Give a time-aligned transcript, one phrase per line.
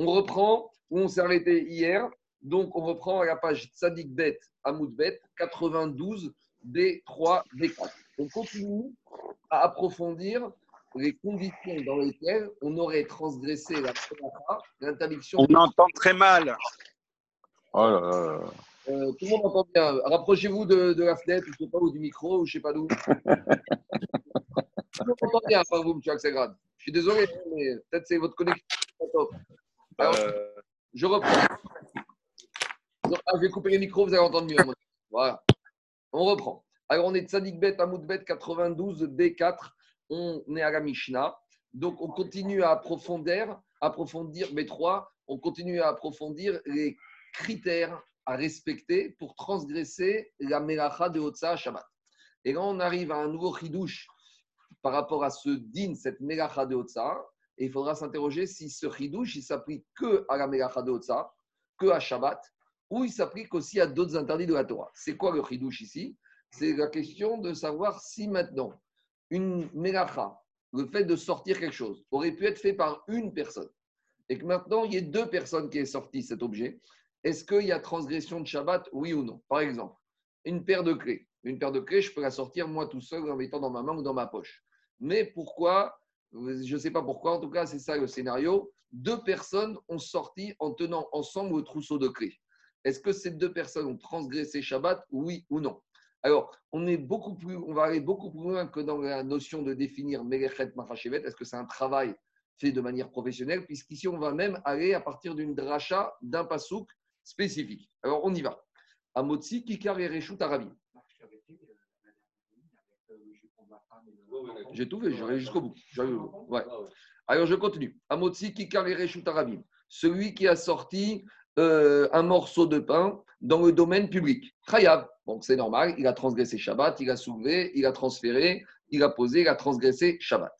[0.00, 2.08] On reprend où on s'est arrêté hier.
[2.40, 6.32] Donc, on reprend à la page Tzadik Bet, Amoud Bet, 92,
[6.66, 7.90] B3, B4.
[8.18, 8.94] On continue
[9.50, 10.50] à approfondir
[10.94, 13.92] les conditions dans lesquelles on aurait transgressé la
[14.80, 15.40] l'interdiction.
[15.46, 16.56] On entend très mal.
[17.74, 18.40] Oh là là.
[18.88, 20.00] Euh, tout le monde entend bien.
[20.06, 22.62] Rapprochez-vous de, la fenêtre, je ne sais pas, ou du micro, ou je ne sais
[22.62, 22.86] pas d'où.
[22.96, 22.96] tout
[25.04, 26.00] le monde entend bien, pas vous, M.
[26.10, 26.56] Axelgrad.
[26.78, 28.64] Je suis désolé, mais peut-être c'est votre connexion.
[30.94, 31.56] Je reprends.
[33.04, 34.56] Ah, je vais couper les micros, vous allez entendre mieux.
[35.10, 35.42] Voilà.
[36.12, 36.64] On reprend.
[36.88, 39.70] Alors, on est Tzadik Bet, Amoud Bet 92, D4.
[40.08, 41.36] On est à la Mishnah.
[41.72, 45.06] Donc, on continue à approfondir, approfondir B3.
[45.28, 46.96] On continue à approfondir les
[47.32, 51.86] critères à respecter pour transgresser la Melacha de Hotza Shabbat.
[52.44, 54.08] Et là, on arrive à un nouveau chidouche
[54.82, 57.16] par rapport à ce din, cette Melacha de Hotza.
[57.60, 61.30] Il faudra s'interroger si ce chidouche, il s'applique que à la Melacha de Hotza,
[61.78, 62.42] que à Shabbat,
[62.88, 64.90] ou il s'applique aussi à d'autres interdits de la Torah.
[64.94, 66.16] C'est quoi le chidouche ici?
[66.50, 68.80] C'est la question de savoir si maintenant,
[69.28, 70.40] une Melacha,
[70.72, 73.68] le fait de sortir quelque chose, aurait pu être fait par une personne,
[74.30, 76.80] et que maintenant, il y ait deux personnes qui aient sorti cet objet,
[77.22, 79.42] est-ce qu'il y a transgression de Shabbat, oui ou non?
[79.48, 79.94] Par exemple,
[80.46, 81.28] une paire de clés.
[81.44, 83.82] Une paire de clés, je peux la sortir moi tout seul en mettant dans ma
[83.82, 84.64] main ou dans ma poche.
[84.98, 85.99] Mais pourquoi
[86.32, 88.72] Je ne sais pas pourquoi, en tout cas, c'est ça le scénario.
[88.92, 92.34] Deux personnes ont sorti en tenant ensemble le trousseau de clés.
[92.84, 95.80] Est-ce que ces deux personnes ont transgressé Shabbat, oui ou non?
[96.22, 99.62] Alors, on, est beaucoup plus, on va aller beaucoup plus loin que dans la notion
[99.62, 101.22] de définir Melechet Machachevet.
[101.22, 102.14] Est-ce que c'est un travail
[102.58, 103.64] fait de manière professionnelle?
[103.64, 106.90] Puisqu'ici, on va même aller à partir d'une dracha, d'un pasouk
[107.24, 107.90] spécifique.
[108.02, 108.62] Alors, on y va.
[109.14, 110.74] Amotsi, Kikar et Reshut Arabim.
[114.72, 115.74] J'ai tout fait, j'arrive jusqu'au bout.
[116.48, 116.64] Ouais.
[117.26, 117.98] Alors, je continue.
[118.08, 119.62] Amotsi, Kikar et Reshut Arabim.
[119.88, 121.24] Celui qui a sorti
[121.58, 124.54] euh, un morceau de pain dans le domaine public.
[124.68, 125.08] Chayav.
[125.26, 129.08] Donc, c'est normal, il a transgressé Shabbat, il a soulevé, il a transféré, il a
[129.08, 130.52] posé, il a transgressé Shabbat.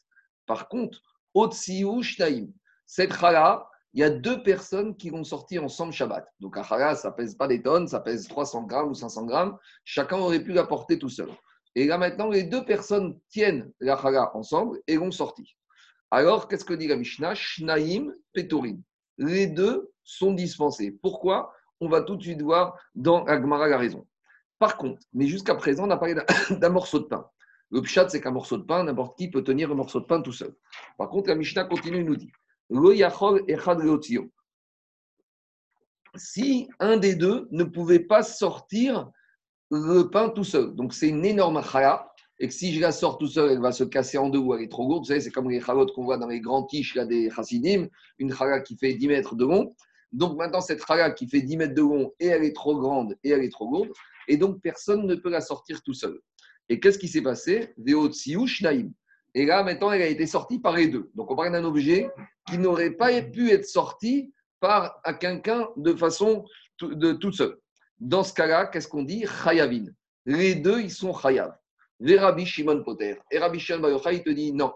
[0.46, 1.00] Par contre,
[1.34, 2.48] Otsiu Shtaim.
[2.86, 6.26] Cette chala, il y a deux personnes qui vont sortir ensemble Shabbat.
[6.40, 9.56] Donc, un chala, ça pèse pas des tonnes, ça pèse 300 grammes ou 500 grammes.
[9.84, 11.30] Chacun aurait pu la porter tout seul.
[11.74, 15.46] Et là, maintenant, les deux personnes tiennent la chala ensemble et vont sortir.
[16.10, 17.34] Alors, qu'est-ce que dit la Mishnah?
[17.34, 18.82] Shnaim Petorim.
[19.18, 20.90] Les deux sont dispensés.
[21.02, 21.52] Pourquoi?
[21.80, 24.06] On va tout de suite voir dans Agmara la raison.
[24.58, 26.14] Par contre, mais jusqu'à présent, on a parlé
[26.50, 27.26] d'un morceau de pain.
[27.70, 30.20] Le pshat, c'est qu'un morceau de pain, n'importe qui peut tenir un morceau de pain
[30.20, 30.54] tout seul.
[30.98, 32.32] Par contre, la Mishnah continue, nous dit
[36.16, 39.10] si un des deux ne pouvait pas sortir
[39.70, 43.18] le pain tout seul, donc c'est une énorme chala, et que si je la sors
[43.18, 45.02] tout seul, elle va se casser en deux ou elle est trop lourde.
[45.02, 47.86] Vous savez, c'est comme les chalotes qu'on voit dans les grands tiges là, des chassidim,
[48.18, 49.74] une chala qui fait 10 mètres de long.
[50.12, 53.16] Donc maintenant, cette chala qui fait 10 mètres de long, et elle est trop grande,
[53.22, 53.90] et elle est trop lourde,
[54.26, 56.18] et donc personne ne peut la sortir tout seul.
[56.68, 57.74] Et qu'est-ce qui s'est passé?
[59.34, 61.10] Et là, maintenant, elle a été sortie par les deux.
[61.14, 62.10] Donc on parle d'un objet
[62.48, 66.44] qui n'aurait pas pu être sorti par à quelqu'un de façon
[66.80, 67.58] de toute seule.
[68.00, 69.26] Dans ce cas-là, qu'est-ce qu'on dit?
[69.44, 69.86] Chayavin.
[70.24, 71.54] Les deux, ils sont chayav.
[71.98, 73.16] Les Rabbi Shimon Poter.
[73.30, 74.72] Et Rabbi Shimon Bar il te dit non.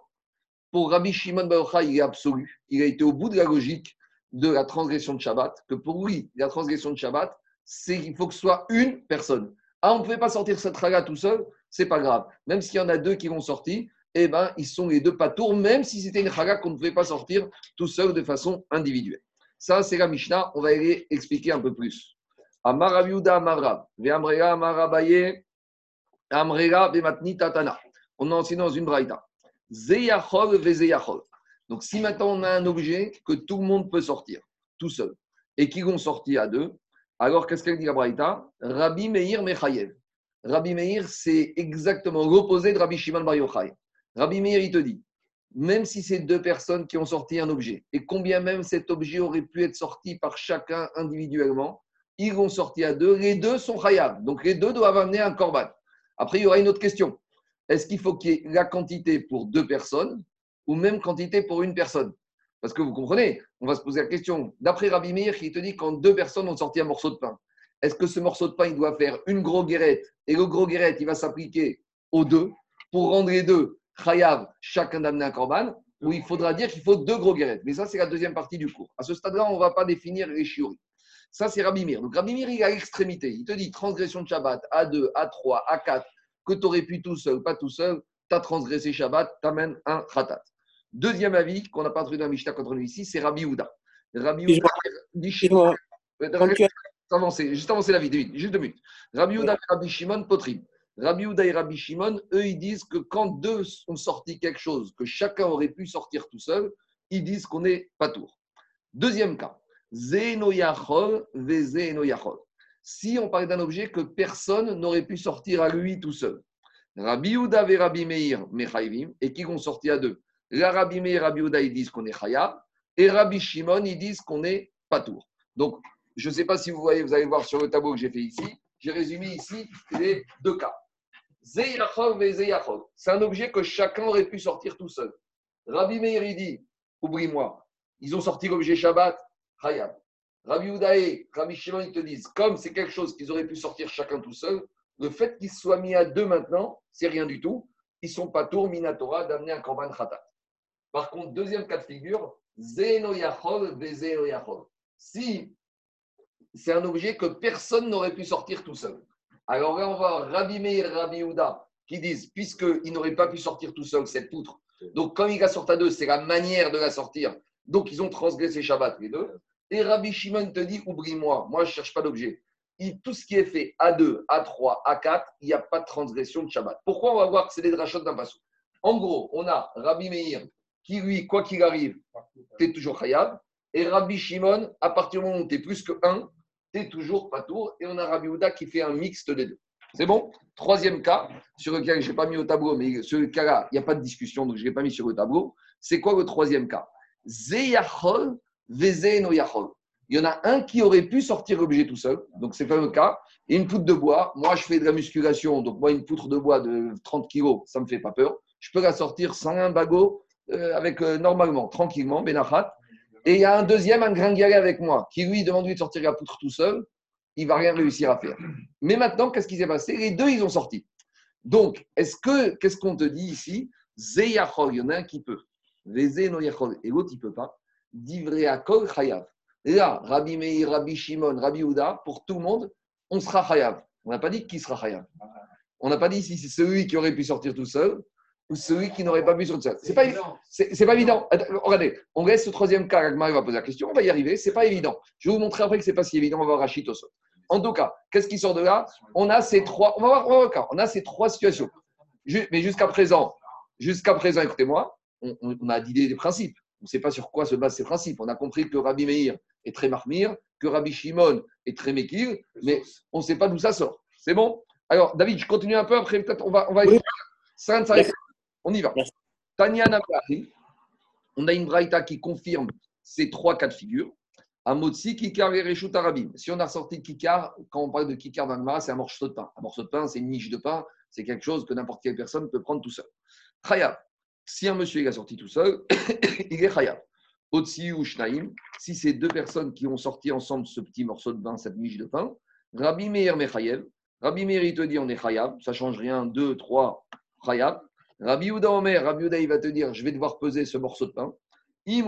[0.71, 2.61] Pour Rabbi Shimon Bar il est absolu.
[2.69, 3.97] Il a été au bout de la logique
[4.33, 8.27] de la transgression de Shabbat, que pour lui, la transgression de Shabbat, c'est qu'il faut
[8.27, 9.55] que ce soit une personne.
[9.81, 12.27] Ah, on ne pouvait pas sortir cette raga tout seul, c'est pas grave.
[12.47, 15.17] Même s'il y en a deux qui vont sortir, eh ben, ils sont les deux
[15.17, 18.23] pas tours, même si c'était une raga qu'on ne pouvait pas sortir tout seul de
[18.23, 19.23] façon individuelle.
[19.59, 20.51] Ça, c'est la Mishnah.
[20.57, 22.14] On va aller expliquer un peu plus.
[22.65, 25.45] Amaraviuda Amarav, Ve'amrega Amarabaye,
[26.31, 27.79] Amrega Ve'matni Tatana.
[28.19, 29.27] On a enseigné dans une braïta.
[29.71, 31.21] Zeyachol Ve'zeyachol.
[31.69, 34.41] Donc, si maintenant on a un objet que tout le monde peut sortir,
[34.79, 35.15] tout seul,
[35.57, 36.73] et qui vont sortir à deux,
[37.19, 38.47] alors qu'est-ce qu'elle dit la Braïta?
[38.61, 39.95] Rabbi Meir Mechayev.
[40.43, 43.73] Rabbi Meir, c'est exactement l'opposé de Rabbi Shimon Bar Yochai.
[44.17, 45.03] Rabbi Meir, il te dit,
[45.55, 49.21] même si c'est deux personnes qui ont sorti un objet, et combien même cet objet
[49.21, 51.84] aurait pu être sorti par chacun individuellement,
[52.19, 54.23] ils vont sortir à deux, les deux sont chayav.
[54.23, 55.67] Donc les deux doivent amener un korban.
[56.17, 57.19] Après, il y aura une autre question.
[57.69, 60.23] Est-ce qu'il faut qu'il y ait la quantité pour deux personnes
[60.67, 62.13] ou même quantité pour une personne?
[62.61, 64.55] Parce que vous comprenez, on va se poser la question.
[64.61, 67.39] D'après Rabbi Meir, qui te dit quand deux personnes ont sorti un morceau de pain,
[67.83, 70.67] est-ce que ce morceau de pain, il doit faire une grosse guérette et le gros
[70.67, 71.83] guérette, il va s'appliquer
[72.13, 72.53] aux deux
[72.91, 76.97] pour rendre les deux chayav, chacun d'amener un korban ou il faudra dire qu'il faut
[76.97, 77.63] deux gros guérettes?
[77.65, 78.89] Mais ça, c'est la deuxième partie du cours.
[78.97, 80.79] À ce stade-là, on ne va pas définir les chioris.
[81.35, 82.01] Ça, c'est Rabbi Meir.
[82.01, 83.29] Donc, Rabbi Meir, il est à l'extrémité.
[83.29, 86.07] Il te dit transgression de Shabbat à 2, à 3, à 4,
[86.47, 88.01] que tu aurais pu tout seul, pas tout seul,
[88.31, 90.41] tu as transgressé Shabbat, tu amènes un khatat.
[90.93, 93.69] Deuxième avis qu'on n'a pas trouvé dans la Mishnah contre nous ici, c'est Rabbi Houda.
[94.15, 94.69] Rabbi Yehuda,
[95.29, 95.75] Shimon,
[97.53, 98.81] juste avancer la vie, juste deux minutes.
[99.13, 100.65] Rabbi Yehuda et Rabbi Shimon, Potrim.
[100.97, 104.95] Rabbi Yehuda et Rabbi Shimon, eux, ils disent que quand deux ont sorti quelque chose
[104.97, 106.71] que chacun aurait pu sortir tout seul,
[107.11, 108.39] ils disent qu'on n'est pas tour.
[108.93, 109.59] Deuxième cas,
[109.93, 110.39] Si
[113.21, 116.43] on parle d'un objet que personne n'aurait pu sortir à lui tout seul.
[116.97, 120.23] Rabbi Yehuda et Rabbi Meir, Mechaïvim, et qui vont sortir à deux.
[120.51, 122.61] La Rabbi Meir et Rabbi Yehuda, ils disent qu'on est Chayab,
[122.97, 125.29] et Rabbi Shimon, ils disent qu'on est Patour.
[125.57, 125.81] Donc,
[126.17, 128.11] je ne sais pas si vous voyez, vous allez voir sur le tableau que j'ai
[128.11, 130.75] fait ici, j'ai résumé ici les deux cas.
[131.43, 135.13] C'est un objet que chacun aurait pu sortir tout seul.
[135.67, 136.65] Rabbi Meir, il dit,
[137.03, 137.67] oublie-moi,
[138.01, 139.19] ils ont sorti l'objet Shabbat,
[139.63, 139.97] Chayab.
[140.45, 143.89] Rabbi Udae, Rabbi Shimon, ils te disent, comme c'est quelque chose qu'ils auraient pu sortir
[143.89, 144.63] chacun tout seul,
[144.99, 147.69] le fait qu'ils soient mis à deux maintenant, c'est rien du tout.
[148.03, 150.23] Ils ne sont pas tour Minatora d'amener un Korban Khatat.
[150.93, 154.65] Par contre, deuxième cas de figure, Zeno Yachol, Yachol.
[154.97, 155.57] Si
[156.55, 159.03] c'est un objet que personne n'aurait pu sortir tout seul.
[159.47, 163.75] Alors là, on va Rabbi Meir Rabbi Yehuda qui disent, puisqu'il n'aurait pas pu sortir
[163.75, 164.61] tout seul cette poutre,
[164.95, 167.37] donc quand il la sort à deux, c'est la manière de la sortir.
[167.67, 169.39] Donc ils ont transgressé Shabbat les deux.
[169.71, 172.43] Et Rabbi Shimon te dit, oublie-moi, moi je ne cherche pas d'objet.
[173.03, 175.81] Tout ce qui est fait à 2, à 3, à 4, il n'y a pas
[175.81, 176.81] de transgression de Shabbat.
[176.85, 178.39] Pourquoi on va voir que c'est des drachot d'un passou?
[178.83, 180.47] En gros, on a Rabbi Meir
[180.83, 181.97] qui, lui, quoi qu'il arrive,
[182.59, 183.39] tu es toujours Khayab.
[183.73, 186.29] Et Rabbi Shimon, à partir du moment où tu es plus que 1,
[186.73, 187.75] tu es toujours tour.
[187.81, 189.59] Et on a Rabbi Ouda qui fait un mixte des deux.
[189.95, 190.31] C'est bon?
[190.57, 193.79] Troisième cas, sur lequel je n'ai pas mis au tableau, mais ce cas-là, il n'y
[193.79, 195.55] a pas de discussion, donc je ne l'ai pas mis sur le tableau.
[195.81, 196.89] C'est quoi le troisième cas?
[197.27, 198.39] Zeyachol,
[198.69, 199.69] Vezeno Yachol.
[200.09, 202.77] Il y en a un qui aurait pu sortir l'objet tout seul, donc c'est pas
[202.77, 203.19] le cas.
[203.49, 206.29] Et une poutre de bois, moi je fais de la musculation, donc moi une poutre
[206.29, 208.37] de bois de 30 kg, ça me fait pas peur.
[208.61, 212.75] Je peux la sortir sans un bagot, euh, avec euh, normalement, tranquillement, Benachat.
[213.25, 215.79] Et il y a un deuxième, un gringalet avec moi, qui lui demande lui de
[215.79, 216.85] sortir la poutre tout seul,
[217.37, 218.37] il va rien réussir à faire.
[218.83, 219.97] Mais maintenant, qu'est-ce qui s'est passé?
[219.97, 220.87] Les deux, ils ont sorti.
[221.45, 223.71] Donc, est-ce que, qu'est-ce qu'on te dit ici?
[223.99, 225.41] Zeyachol, il y en a un qui peut.
[225.87, 226.29] Et
[226.89, 227.59] l'autre, il ne peut pas.
[228.95, 229.27] Chayav.
[229.65, 232.71] Là, Rabbi Meir, Rabbi Shimon, Rabbi Ouda, pour tout le monde,
[233.11, 233.83] on sera chayav.
[234.05, 235.05] On n'a pas dit qui sera chayav.
[235.81, 238.03] On n'a pas dit si c'est celui qui aurait pu sortir tout seul
[238.51, 239.87] ou celui qui n'aurait pas pu sortir tout seul.
[239.87, 240.05] C'est pas,
[240.51, 241.29] c'est, pas évident.
[241.63, 243.01] regardez, on reste au troisième cas.
[243.01, 243.89] Agmar va poser la question.
[243.91, 244.37] On va y arriver.
[244.37, 244.99] C'est pas évident.
[245.19, 246.37] Je vais vous montrer après que c'est pas si évident.
[246.39, 247.09] On va voir Rachid au sol.
[247.49, 248.87] En tout cas, qu'est-ce qui sort de là?
[249.15, 249.95] On a ces trois.
[249.97, 251.71] On va voir, on va On a ces trois situations.
[252.27, 253.35] Mais jusqu'à présent,
[253.79, 254.99] jusqu'à présent, écoutez-moi,
[255.43, 256.57] on, on a dit des principes.
[256.81, 258.21] On ne sait pas sur quoi se basent ces principes.
[258.21, 262.37] On a compris que Rabbi Meir est très marmire, que Rabbi Shimon est très mékir,
[262.63, 264.05] mais on ne sait pas d'où ça sort.
[264.19, 264.63] C'est bon?
[264.89, 266.83] Alors, David, je continue un peu, après peut-être on va, on va
[268.65, 268.95] On y va.
[269.57, 269.85] Tanya
[271.37, 272.69] on a une braïta qui confirme
[273.03, 274.13] ces trois cas de figure.
[274.65, 276.31] Amotsi, Kikar et Reshut Arabim.
[276.37, 279.29] Si on a sorti de Kikar, quand on parle de Kikar dans c'est un morceau
[279.29, 279.51] de pain.
[279.57, 282.17] Un morceau de pain, c'est une niche de pain, c'est quelque chose que n'importe quelle
[282.17, 283.05] personne peut prendre tout seul.
[283.63, 283.97] Khayab,
[284.47, 285.83] si un monsieur a sorti tout seul,
[286.51, 287.01] il est Khayab.
[287.53, 288.51] Otsi ou Shnaim,
[288.81, 291.99] si c'est deux personnes qui ont sorti ensemble ce petit morceau de pain, cette miche
[291.99, 292.35] de pain,
[292.73, 293.85] Rabbi Meir Mechayev,
[294.21, 297.07] Rabbi Meir il te dit on est Khayab, ça change rien, deux, trois,
[297.45, 297.81] Khayab.
[298.21, 301.07] Rabbi Uda Omer, Rabbi Uda il va te dire je vais devoir peser ce morceau
[301.07, 301.33] de pain.
[301.87, 302.03] Si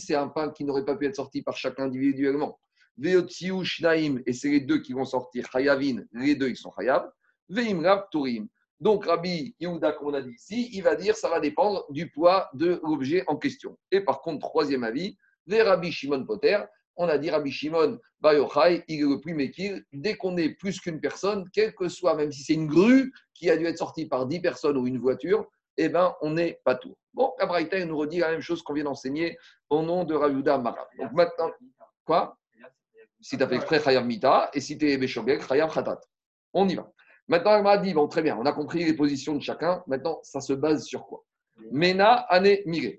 [0.00, 2.58] c'est un pain qui n'aurait pas pu être sorti par chacun individuellement,
[2.98, 7.10] ou Shnaim, et c'est les deux qui vont sortir, Khayavin, les deux ils sont Khayab.
[7.48, 8.48] Veimrab Turim.
[8.80, 12.10] Donc, Rabbi Yehuda, comme on a dit ici, il va dire ça va dépendre du
[12.10, 13.78] poids de l'objet en question.
[13.90, 15.16] Et par contre, troisième avis,
[15.46, 16.58] les Rabbi Shimon Potter,
[16.96, 19.84] on a dit Rabbi Shimon Bayochai, il est le plus.
[19.92, 23.50] Dès qu'on est plus qu'une personne, quel que soit, même si c'est une grue qui
[23.50, 26.74] a dû être sortie par dix personnes ou une voiture, eh bien, on n'est pas
[26.74, 26.96] tout.
[27.12, 29.36] Bon, la nous redit la même chose qu'on vient d'enseigner
[29.70, 30.86] au nom de Ravuda Marab.
[30.98, 31.50] Donc maintenant,
[32.04, 32.36] quoi?
[33.20, 36.00] Si tu as fait exprès, Mita, et si tu es Khayam Khatat.
[36.52, 36.90] On y va.
[37.28, 39.82] Maintenant, elle m'a dit, bon, très bien, on a compris les positions de chacun.
[39.86, 41.24] Maintenant, ça se base sur quoi?
[41.70, 42.98] Mena, Ane, Mire.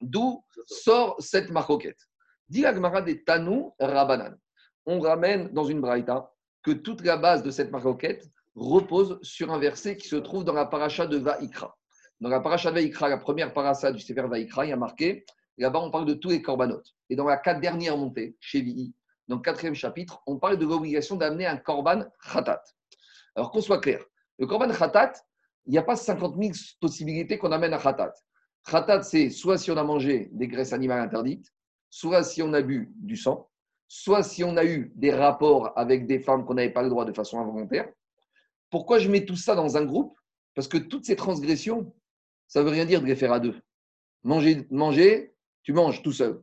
[0.00, 1.98] D'où sort cette maroquette
[2.48, 4.36] Dit l'Agmara des Tanou Rabanan.
[4.86, 6.30] On ramène dans une braïta
[6.62, 10.52] que toute la base de cette maroquette repose sur un verset qui se trouve dans
[10.52, 11.76] la paracha de Vaikra.
[12.20, 15.24] Dans la paracha de Vaikra, la première paracha du Sefer Vaikra, il y a marqué,
[15.58, 16.94] là-bas on parle de tous les corbanotes.
[17.10, 18.94] Et dans la quatre dernières montées, chez VI,
[19.26, 22.62] dans le quatrième chapitre, on parle de l'obligation d'amener un korban khatat.
[23.34, 24.04] Alors qu'on soit clair,
[24.38, 25.12] le korban khatat,
[25.66, 28.12] il n'y a pas 50 000 possibilités qu'on amène à khatat.
[28.66, 31.52] Khatat, c'est soit si on a mangé des graisses animales interdites,
[31.90, 33.48] soit si on a bu du sang,
[33.88, 37.04] soit si on a eu des rapports avec des femmes qu'on n'avait pas le droit
[37.04, 37.88] de façon involontaire.
[38.70, 40.18] Pourquoi je mets tout ça dans un groupe?
[40.54, 41.94] Parce que toutes ces transgressions,
[42.46, 43.60] ça ne veut rien dire de les faire à deux.
[44.22, 46.42] Manger, manger tu manges tout seul.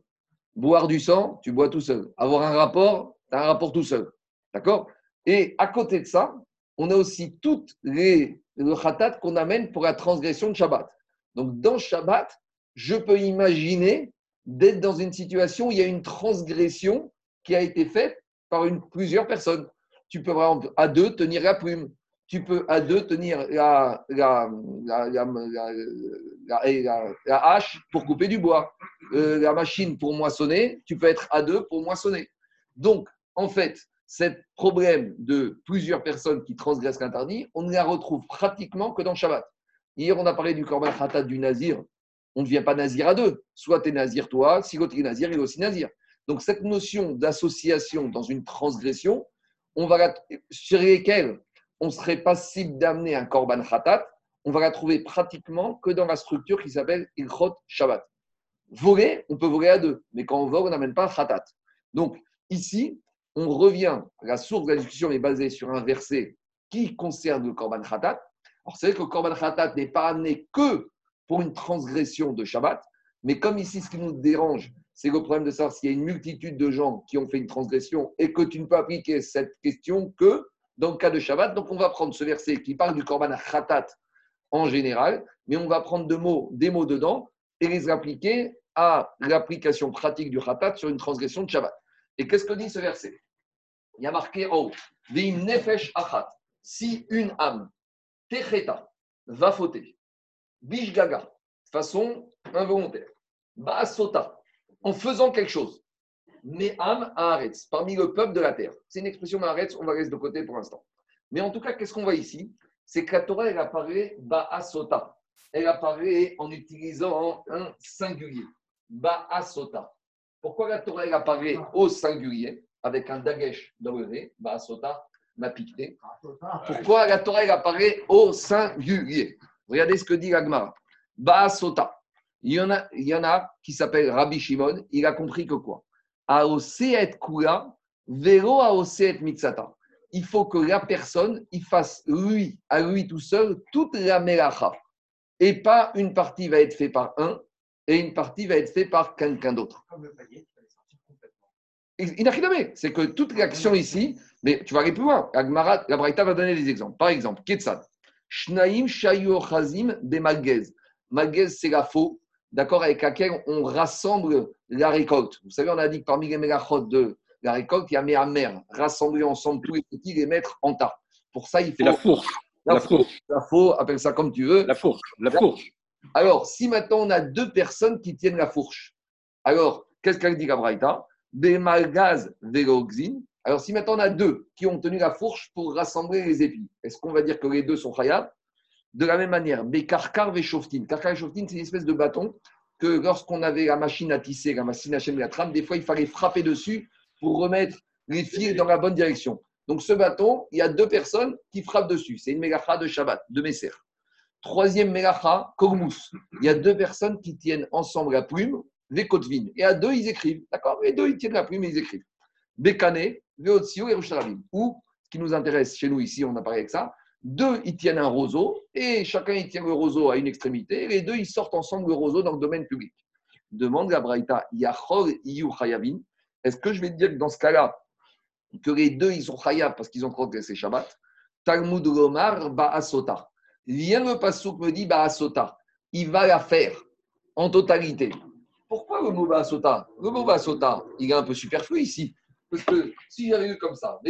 [0.54, 2.12] Boire du sang, tu bois tout seul.
[2.16, 4.10] Avoir un rapport, tu as un rapport tout seul.
[4.52, 4.88] D'accord?
[5.24, 6.34] Et à côté de ça,
[6.82, 10.88] on a aussi toutes les le khatat qu'on amène pour la transgression de Shabbat.
[11.36, 12.36] Donc, dans Shabbat,
[12.74, 14.12] je peux imaginer
[14.46, 17.12] d'être dans une situation où il y a une transgression
[17.44, 18.18] qui a été faite
[18.50, 19.68] par une, plusieurs personnes.
[20.08, 21.90] Tu peux, par exemple, à deux, tenir la plume.
[22.26, 24.50] Tu peux, à deux, tenir la, la,
[27.24, 28.74] la, hache pour couper du bois.
[29.12, 32.28] Euh, la machine pour moissonner, tu peux être à deux pour moissonner.
[32.76, 33.78] Donc, en fait,
[34.12, 34.24] ce
[34.56, 39.42] problème de plusieurs personnes qui transgressent l'interdit, on ne la retrouve pratiquement que dans Shabbat.
[39.96, 41.82] Hier, on a parlé du korban khatat du nazir.
[42.34, 43.42] On ne devient pas nazir à deux.
[43.54, 45.88] Soit tu es nazir toi, si l'autre est nazir, il est aussi nazir.
[46.28, 49.26] Donc cette notion d'association dans une transgression,
[49.76, 50.14] on va la,
[50.50, 51.40] sur lesquelles
[51.80, 54.06] on serait passible d'amener un korban khatat,
[54.44, 58.06] on va la trouver pratiquement que dans la structure qui s'appelle ilchot Shabbat.
[58.72, 61.44] Voler, on peut voler à deux, mais quand on vole, on n'amène pas khatat.
[61.94, 62.18] Donc
[62.50, 63.00] ici,
[63.34, 66.36] on revient, la source de la discussion est basée sur un verset
[66.70, 68.20] qui concerne le Korban Khatat.
[68.64, 70.90] Alors, c'est vrai que le Korban Khatat n'est pas amené que
[71.28, 72.82] pour une transgression de Shabbat,
[73.22, 75.96] mais comme ici, ce qui nous dérange, c'est le problème de savoir s'il y a
[75.96, 79.22] une multitude de gens qui ont fait une transgression et que tu ne peux appliquer
[79.22, 80.46] cette question que
[80.76, 81.54] dans le cas de Shabbat.
[81.54, 83.86] Donc, on va prendre ce verset qui parle du Korban Khatat
[84.50, 89.14] en général, mais on va prendre deux mots, des mots dedans et les appliquer à
[89.20, 91.72] l'application pratique du Khatat sur une transgression de Shabbat.
[92.18, 93.20] Et qu'est-ce que dit ce verset?
[93.98, 94.72] Il y a marqué en haut.
[96.62, 97.70] Si une âme,
[98.28, 98.90] techeta,
[99.26, 99.98] va fauter,
[100.60, 103.08] bishgaga, de façon involontaire,
[103.56, 104.38] baasota,
[104.82, 105.82] en faisant quelque chose,
[106.42, 108.74] mais âme aretz, parmi le peuple de la terre.
[108.88, 110.84] C'est une expression aretz, on va rester de côté pour l'instant.
[111.30, 112.54] Mais en tout cas, qu'est-ce qu'on voit ici?
[112.84, 115.16] C'est que la Torah, elle apparaît baasota.
[115.52, 118.44] Elle apparaît en utilisant un singulier.
[118.88, 119.92] Baasota.
[120.42, 121.70] Pourquoi la Torah apparaît ah.
[121.72, 124.34] au singulier avec un dagesh dans le nez?
[124.40, 125.06] Baasota
[125.36, 125.96] m'a piqué.
[126.66, 129.38] Pourquoi la Torah apparaît au singulier?
[129.68, 130.74] Regardez ce que dit l'Agmara.
[131.16, 131.96] Baasota.
[132.42, 134.84] Il y en a, il y en a qui s'appelle Rabbi Shimon.
[134.90, 135.84] Il a compris que quoi?
[136.26, 137.72] Aoseet kula,
[138.08, 139.72] vero aoseet mitzata.
[140.10, 144.72] Il faut que la personne, il fasse lui, à lui tout seul, toute la melacha.
[145.38, 147.40] Et pas une partie va être faite par un
[147.86, 149.84] et une partie va être faite par quelqu'un d'autre.
[152.74, 155.30] C'est que toute l'action ici, mais tu vas aller plus loin.
[155.34, 156.96] La Braïta va donner des exemples.
[156.96, 157.82] Par exemple, Ketsad.
[158.28, 160.62] Shnaim Shayu Chazim de Malgez.
[161.10, 162.18] Malgez, c'est la faux,
[162.50, 165.38] d'accord, avec laquelle on rassemble la récolte.
[165.44, 168.02] Vous savez, on a dit que parmi les mégachot de la récolte, il y a
[168.02, 170.94] mer, rassembler ensemble tous les petits, les mettre en tas.
[171.32, 171.84] Pour ça, il faut.
[171.84, 172.26] La fourche.
[172.64, 173.18] La, fourche.
[173.28, 174.64] La fourche, appelle ça comme tu veux.
[174.64, 175.00] La fourche.
[175.18, 175.72] La fourche.
[176.14, 178.94] Alors, si maintenant on a deux personnes qui tiennent la fourche,
[179.44, 183.20] alors, qu'est-ce qu'elle dit Gabraïta Bemalgaz veloxin.
[183.44, 186.68] Alors, si maintenant on a deux qui ont tenu la fourche pour rassembler les épis,
[186.84, 188.30] est-ce qu'on va dire que les deux sont khayab?
[188.94, 190.84] De la même manière, Bekarkar vechoftin.
[190.84, 192.34] Karkar vechoftin, c'est une espèce de bâton
[192.78, 195.76] que lorsqu'on avait la machine à tisser, la machine à chaîner la trame, des fois
[195.76, 196.90] il fallait frapper dessus
[197.20, 197.78] pour remettre
[198.08, 199.42] les fils dans la bonne direction.
[199.68, 202.18] Donc, ce bâton, il y a deux personnes qui frappent dessus.
[202.18, 203.70] C'est une mégacha de Shabbat, de Messer.
[204.42, 206.10] Troisième Melacha, Kormous.
[206.40, 209.46] Il y a deux personnes qui tiennent ensemble la plume, les Kotvin.
[209.56, 210.42] Et à deux, ils écrivent.
[210.50, 212.04] D'accord Les deux, ils tiennent la plume et ils écrivent.
[212.58, 214.42] Bekane, Veotsio et Rusharabim.
[214.52, 217.76] Ou, ce qui nous intéresse chez nous ici, on a parlé avec ça, deux, ils
[217.76, 220.84] tiennent un roseau et chacun, il tient le roseau à une extrémité.
[220.84, 222.92] Et les deux, ils sortent ensemble le roseau dans le domaine public.
[223.52, 225.98] Demande la Braïta, Yachol Iyu Chayavin.
[226.42, 227.76] Est-ce que je vais te dire que dans ce cas-là,
[228.64, 230.98] que les deux, ils sont Chayab parce qu'ils ont transgressé Shabbat
[231.44, 233.28] Talmud Lomar Ba'asota.
[233.66, 235.56] Vient le pasouk me dit Baasota.
[235.92, 236.76] Il va la faire
[237.36, 238.10] en totalité.
[238.68, 242.14] Pourquoi le mot Baasota Le mot Baasota, il est un peu superflu ici.
[242.50, 244.00] Parce que si j'avais eu comme ça,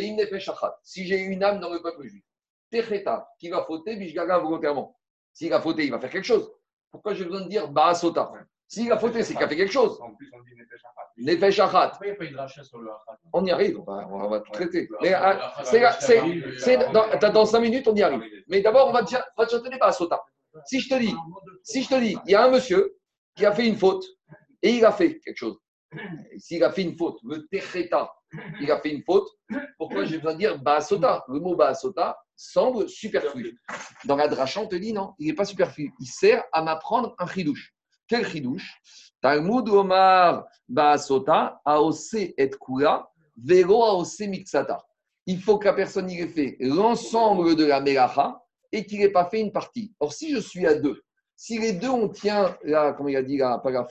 [0.83, 2.25] si j'ai une âme dans le peuple juif,
[2.71, 4.97] Techeta, qui va fauter, Bishgaga volontairement.
[5.33, 6.51] S'il a fauté, il va faire quelque chose.
[6.91, 8.33] Pourquoi j'ai besoin de dire Baasota
[8.73, 10.01] S'il a fauté, c'est qu'il a fait quelque chose.
[10.01, 10.55] En plus, on dit
[11.19, 11.93] Nefesh Achat.
[13.35, 14.89] On y arrive, on va, tout traiter.
[15.03, 15.11] Mais
[17.31, 18.23] dans, 5 minutes, on y arrive.
[18.49, 20.23] Mais d'abord, on va te, va te chanter pas Sota.
[20.65, 21.15] Si je te dis,
[21.63, 22.97] si je te dis, il y a un monsieur
[23.37, 24.07] qui a fait une faute
[24.63, 25.59] et il a fait quelque chose.
[26.39, 28.11] S'il a fait une faute, le Techeta,
[28.59, 29.29] il a fait une faute,
[29.77, 33.61] pourquoi j'ai besoin de dire Baasota Le mot Baasota semble superflu.
[34.07, 35.93] Dans la dracha, on te dit non, il n'est pas superflu.
[36.01, 37.75] Il sert à m'apprendre un chidouche.
[38.07, 38.81] Quel chidouche?
[39.21, 44.85] Talmud Omar Baasota, Aose et Kula, Vero Aose Mixata.
[45.27, 48.43] Il faut que la personne y ait fait l'ensemble de la Melacha
[48.73, 49.95] et qu'il n'ait pas fait une partie.
[50.01, 51.03] Or, si je suis à deux,
[51.37, 53.87] si les deux on tient, là, comment il a dit, là, pas la,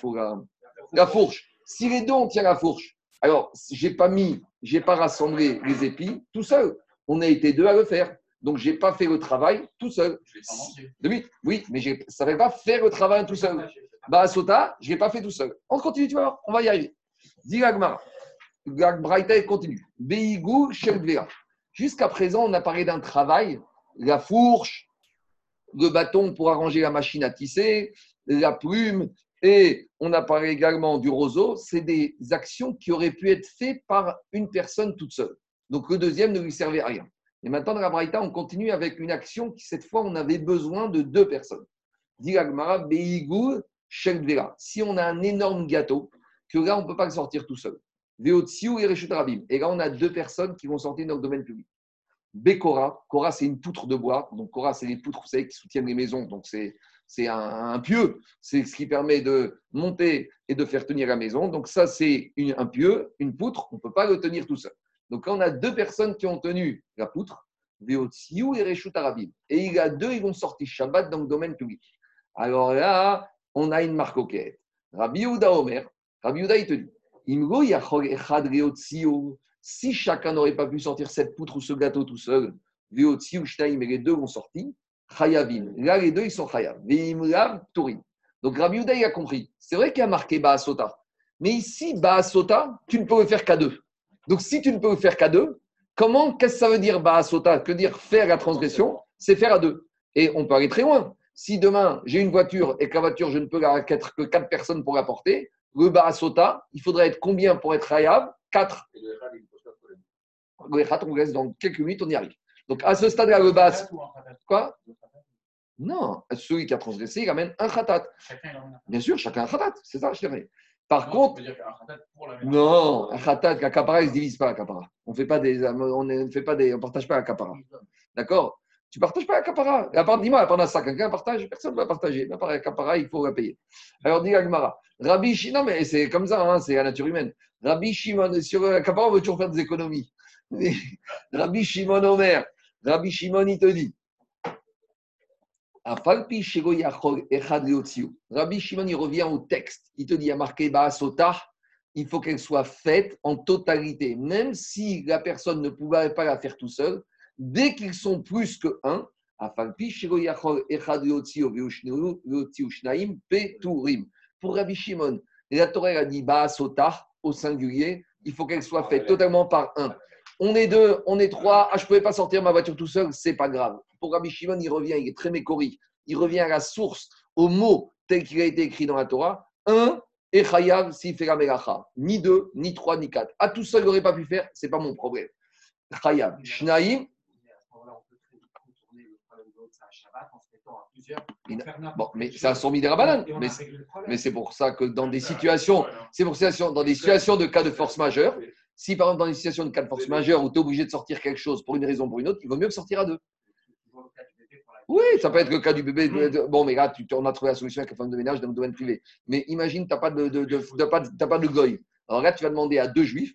[0.94, 1.48] La fourche.
[1.66, 5.86] Si les deux, on tient la fourche, alors, j'ai pas mis, j'ai pas rassemblé les
[5.86, 6.76] épis tout seul.
[7.08, 8.16] On a été deux à le faire.
[8.42, 10.20] Donc, j'ai pas fait le travail tout seul.
[11.04, 13.70] Oui, oui, mais je ne savais pas faire le travail tout seul.
[14.08, 15.56] Bah, Sota, je ne l'ai pas fait tout seul.
[15.70, 16.96] On continue, tu vois, on va y arriver.
[17.44, 17.62] Dis
[18.66, 19.86] Braïta continue.
[20.00, 20.72] Beigou,
[21.74, 23.60] Jusqu'à présent, on a parlé d'un travail,
[23.98, 24.88] la fourche,
[25.74, 27.94] le bâton pour arranger la machine à tisser,
[28.28, 29.10] la plume,
[29.42, 31.56] et on a parlé également du roseau.
[31.56, 35.36] C'est des actions qui auraient pu être faites par une personne toute seule.
[35.70, 37.08] Donc le deuxième ne lui servait à rien.
[37.44, 40.38] Et maintenant, dans la Braïta, on continue avec une action qui, cette fois, on avait
[40.38, 41.66] besoin de deux personnes.
[42.20, 42.38] Dit
[44.58, 46.10] Si on a un énorme gâteau,
[46.50, 47.78] que là, on ne peut pas le sortir tout seul.
[48.24, 51.68] Et là, on a deux personnes qui vont sortir dans le domaine public.
[52.34, 54.30] Bekora, Kora, c'est une poutre de bois.
[54.32, 56.26] Donc, Kora, c'est les poutres, vous savez, qui soutiennent les maisons.
[56.26, 58.22] Donc, c'est, c'est un, pieu.
[58.40, 61.50] C'est ce qui permet de monter et de faire tenir la maison.
[61.50, 63.68] Donc, ça, c'est un pieu, une poutre.
[63.72, 64.72] On ne peut pas le tenir tout seul.
[65.10, 67.46] Donc, on a deux personnes qui ont tenu la poutre,
[67.82, 69.30] Veotsiou et Reshut Arabim.
[69.50, 71.82] Et il y a deux, ils vont sortir Shabbat dans le domaine public.
[72.34, 74.60] Alors là, on a une marque au quai.
[74.94, 75.90] Rabbi Uda Omer,
[76.24, 76.90] Rabbi Uda, il te dit
[79.62, 82.54] si chacun n'aurait pas pu sortir cette poutre ou ce gâteau tout seul,
[82.94, 84.66] et les deux vont sortir,
[85.18, 85.74] Chayavim.
[85.78, 86.82] Là, les deux, ils sont Chayav.
[88.44, 89.52] Donc Rabbi Uda, il a compris.
[89.60, 90.98] C'est vrai qu'il a marqué Baasota.
[91.40, 93.80] Mais ici, Baasota, tu ne peux le faire qu'à deux.
[94.28, 95.60] Donc, si tu ne peux le faire qu'à deux,
[95.96, 97.60] comment, qu'est-ce que ça veut dire Baasota?
[97.60, 99.00] Que dire faire la transgression?
[99.18, 99.88] C'est faire à deux.
[100.16, 101.16] Et on peut aller très loin.
[101.44, 104.48] Si demain, j'ai une voiture et que la voiture, je ne peux être que quatre
[104.48, 108.88] personnes pour la porter, le Baasota, il faudrait être combien pour être Hayab Quatre.
[110.70, 112.36] Le Khat, on reste dans quelques minutes, on y arrive.
[112.70, 113.90] Donc, à ce stade-là, le Baas.
[114.46, 114.78] Quoi?
[115.80, 118.06] Non, celui qui a transgressé, il amène un Khatat.
[118.88, 119.74] Bien sûr, chacun un Khatat.
[119.82, 120.48] C'est ça, je dirais.
[120.88, 121.42] Par contre,
[122.44, 124.88] non, un khatat, la capara, il ne se divise pas la capara.
[125.08, 127.56] On fait pas des, on ne fait pas des, on partage pas la capara.
[128.14, 128.61] D'accord?
[128.92, 129.90] Tu partages pas la capara.
[130.18, 132.28] Dis-moi, pendant ça, quelqu'un partage, personne ne va partager.
[132.28, 133.58] La capara, il faut la payer.
[134.04, 134.78] Alors, dis Agmara.
[135.00, 137.34] Rabbi Shimon, mais c'est comme ça, hein, c'est la nature humaine.
[137.64, 140.12] Rabbi Shimon, sur la capara, on veut toujours faire des économies.
[141.34, 142.46] Rabbi Shimon Omer,
[142.84, 143.96] Rabbi Shimon, il te dit
[145.86, 146.74] Rabbi Shimon,
[148.88, 149.92] il revient au texte.
[149.98, 150.72] Il te dit, il y a marqué
[151.94, 154.16] il faut qu'elle soit faite en totalité.
[154.16, 157.02] Même si la personne ne pouvait pas la faire tout seul,
[157.42, 159.08] dès qu'ils sont plus que un,
[164.40, 166.24] pour Rabbi Shimon, la Torah a dit
[167.24, 169.96] au singulier, il faut qu'elle soit faite totalement par un.
[170.40, 172.86] On est deux, on est trois, ah, je ne pouvais pas sortir ma voiture tout
[172.86, 173.76] seul, c'est pas grave.
[174.00, 175.80] Pour Rabbi Shimon, il revient, il est très mécori.
[176.06, 179.50] Il revient à la source, au mot tel qu'il a été écrit dans la Torah.
[179.66, 180.00] Un,
[180.32, 181.88] et Chayav s'il fait la melacha.
[181.98, 183.34] Ni deux, ni trois, ni quatre.
[183.40, 185.28] À tout seul, il n'aurait pas pu faire, ce n'est pas mon problème.
[186.04, 186.38] Chayav.
[191.98, 193.26] Bon, mais c'est un sourmi des rabanan.
[193.40, 193.48] Mais,
[194.08, 197.46] mais c'est pour ça que dans des situations, c'est pour ça dans des situations de
[197.46, 198.38] cas de force majeure,
[198.76, 200.86] si par exemple dans une situation de cas de force majeure où tu es obligé
[200.86, 202.74] de sortir quelque chose pour une raison ou pour une autre, il vaut mieux que
[202.74, 203.20] sortir à deux.
[204.88, 206.10] Oui, ça peut être le cas du bébé.
[206.50, 208.50] Bon, mais là, tu, on a trouvé la solution avec la femme de ménage dans
[208.50, 209.02] le domaine privé.
[209.28, 211.80] Mais imagine, tu n'as pas de, de, pas, pas de goy.
[212.10, 213.34] Alors là, tu vas demander à deux juifs,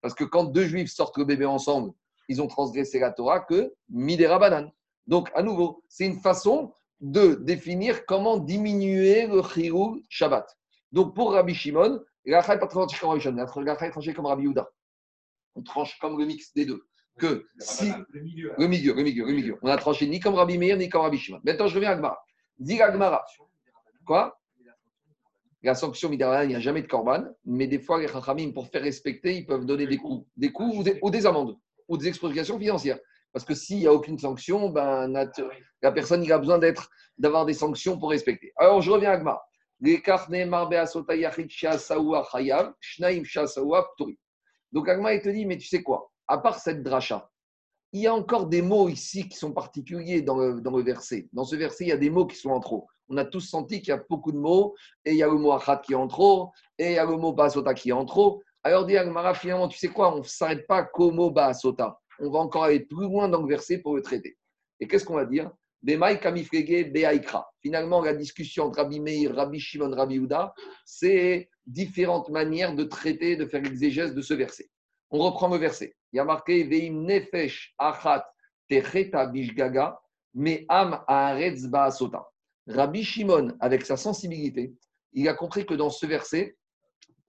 [0.00, 1.92] parce que quand deux juifs sortent le bébé ensemble,
[2.28, 4.70] ils ont transgressé la Torah que midera banane.
[5.06, 10.46] Donc, à nouveau, c'est une façon de définir comment diminuer le chirou Shabbat.
[10.92, 14.68] Donc, pour Rabbi Shimon, la pas tranché comme Rabbi Shimon, la tranché comme Rabbi Yuda
[15.56, 16.84] on tranche comme le mix des deux.
[17.18, 17.92] Que si.
[18.08, 19.58] Le milieu, le milieu, le milieu, le milieu.
[19.62, 21.40] On a tranché ni comme Rabbi Meir, ni comme Rabbi Shimon.
[21.44, 22.18] Maintenant, je reviens à Gmara.
[22.58, 23.24] Dis Gmara.
[24.04, 24.40] Quoi?
[25.62, 28.68] La sanction Midaraban, il n'y a jamais de corban, mais des fois, les Chachamim, pour
[28.68, 30.26] faire respecter, ils peuvent donner des coups.
[30.36, 31.56] Des coups ou des, amendes,
[31.88, 32.98] ou des expropriations financières.
[33.34, 37.44] Parce que s'il n'y a aucune sanction, ben, la personne il a besoin d'être, d'avoir
[37.44, 38.52] des sanctions pour respecter.
[38.56, 39.18] Alors, je reviens à
[43.82, 44.18] ptori.
[44.72, 46.12] Donc Agma, il te dit, mais tu sais quoi?
[46.28, 47.28] À part cette dracha,
[47.92, 51.28] il y a encore des mots ici qui sont particuliers dans le, verset.
[51.32, 52.86] Dans ce verset, il y a des mots qui sont en trop.
[53.08, 55.34] On a tous senti qu'il y a beaucoup de mots, et il y a le
[55.34, 57.92] mot achat qui est en trop, et il y a le mot basota qui est
[57.92, 58.42] en trop.
[58.62, 60.14] Alors dit Agmara, finalement, tu sais quoi?
[60.14, 61.98] On ne s'arrête pas qu'au mot basota.
[62.20, 64.36] On va encore aller plus loin dans le verset pour le traiter.
[64.80, 65.50] Et qu'est-ce qu'on va dire?
[67.60, 70.54] Finalement, la discussion entre Rabbi Meir, Rabbi Shimon, Rabbi Uda,
[70.86, 74.70] c'est différentes manières de traiter, de faire l'exégèse de ce verset.
[75.10, 75.94] On reprend le verset.
[76.12, 78.26] Il y a marqué Veim nefesh achat
[78.68, 80.00] techeta bishgaga.
[82.66, 84.74] Rabbi Shimon, avec sa sensibilité,
[85.12, 86.56] il a compris que dans ce verset,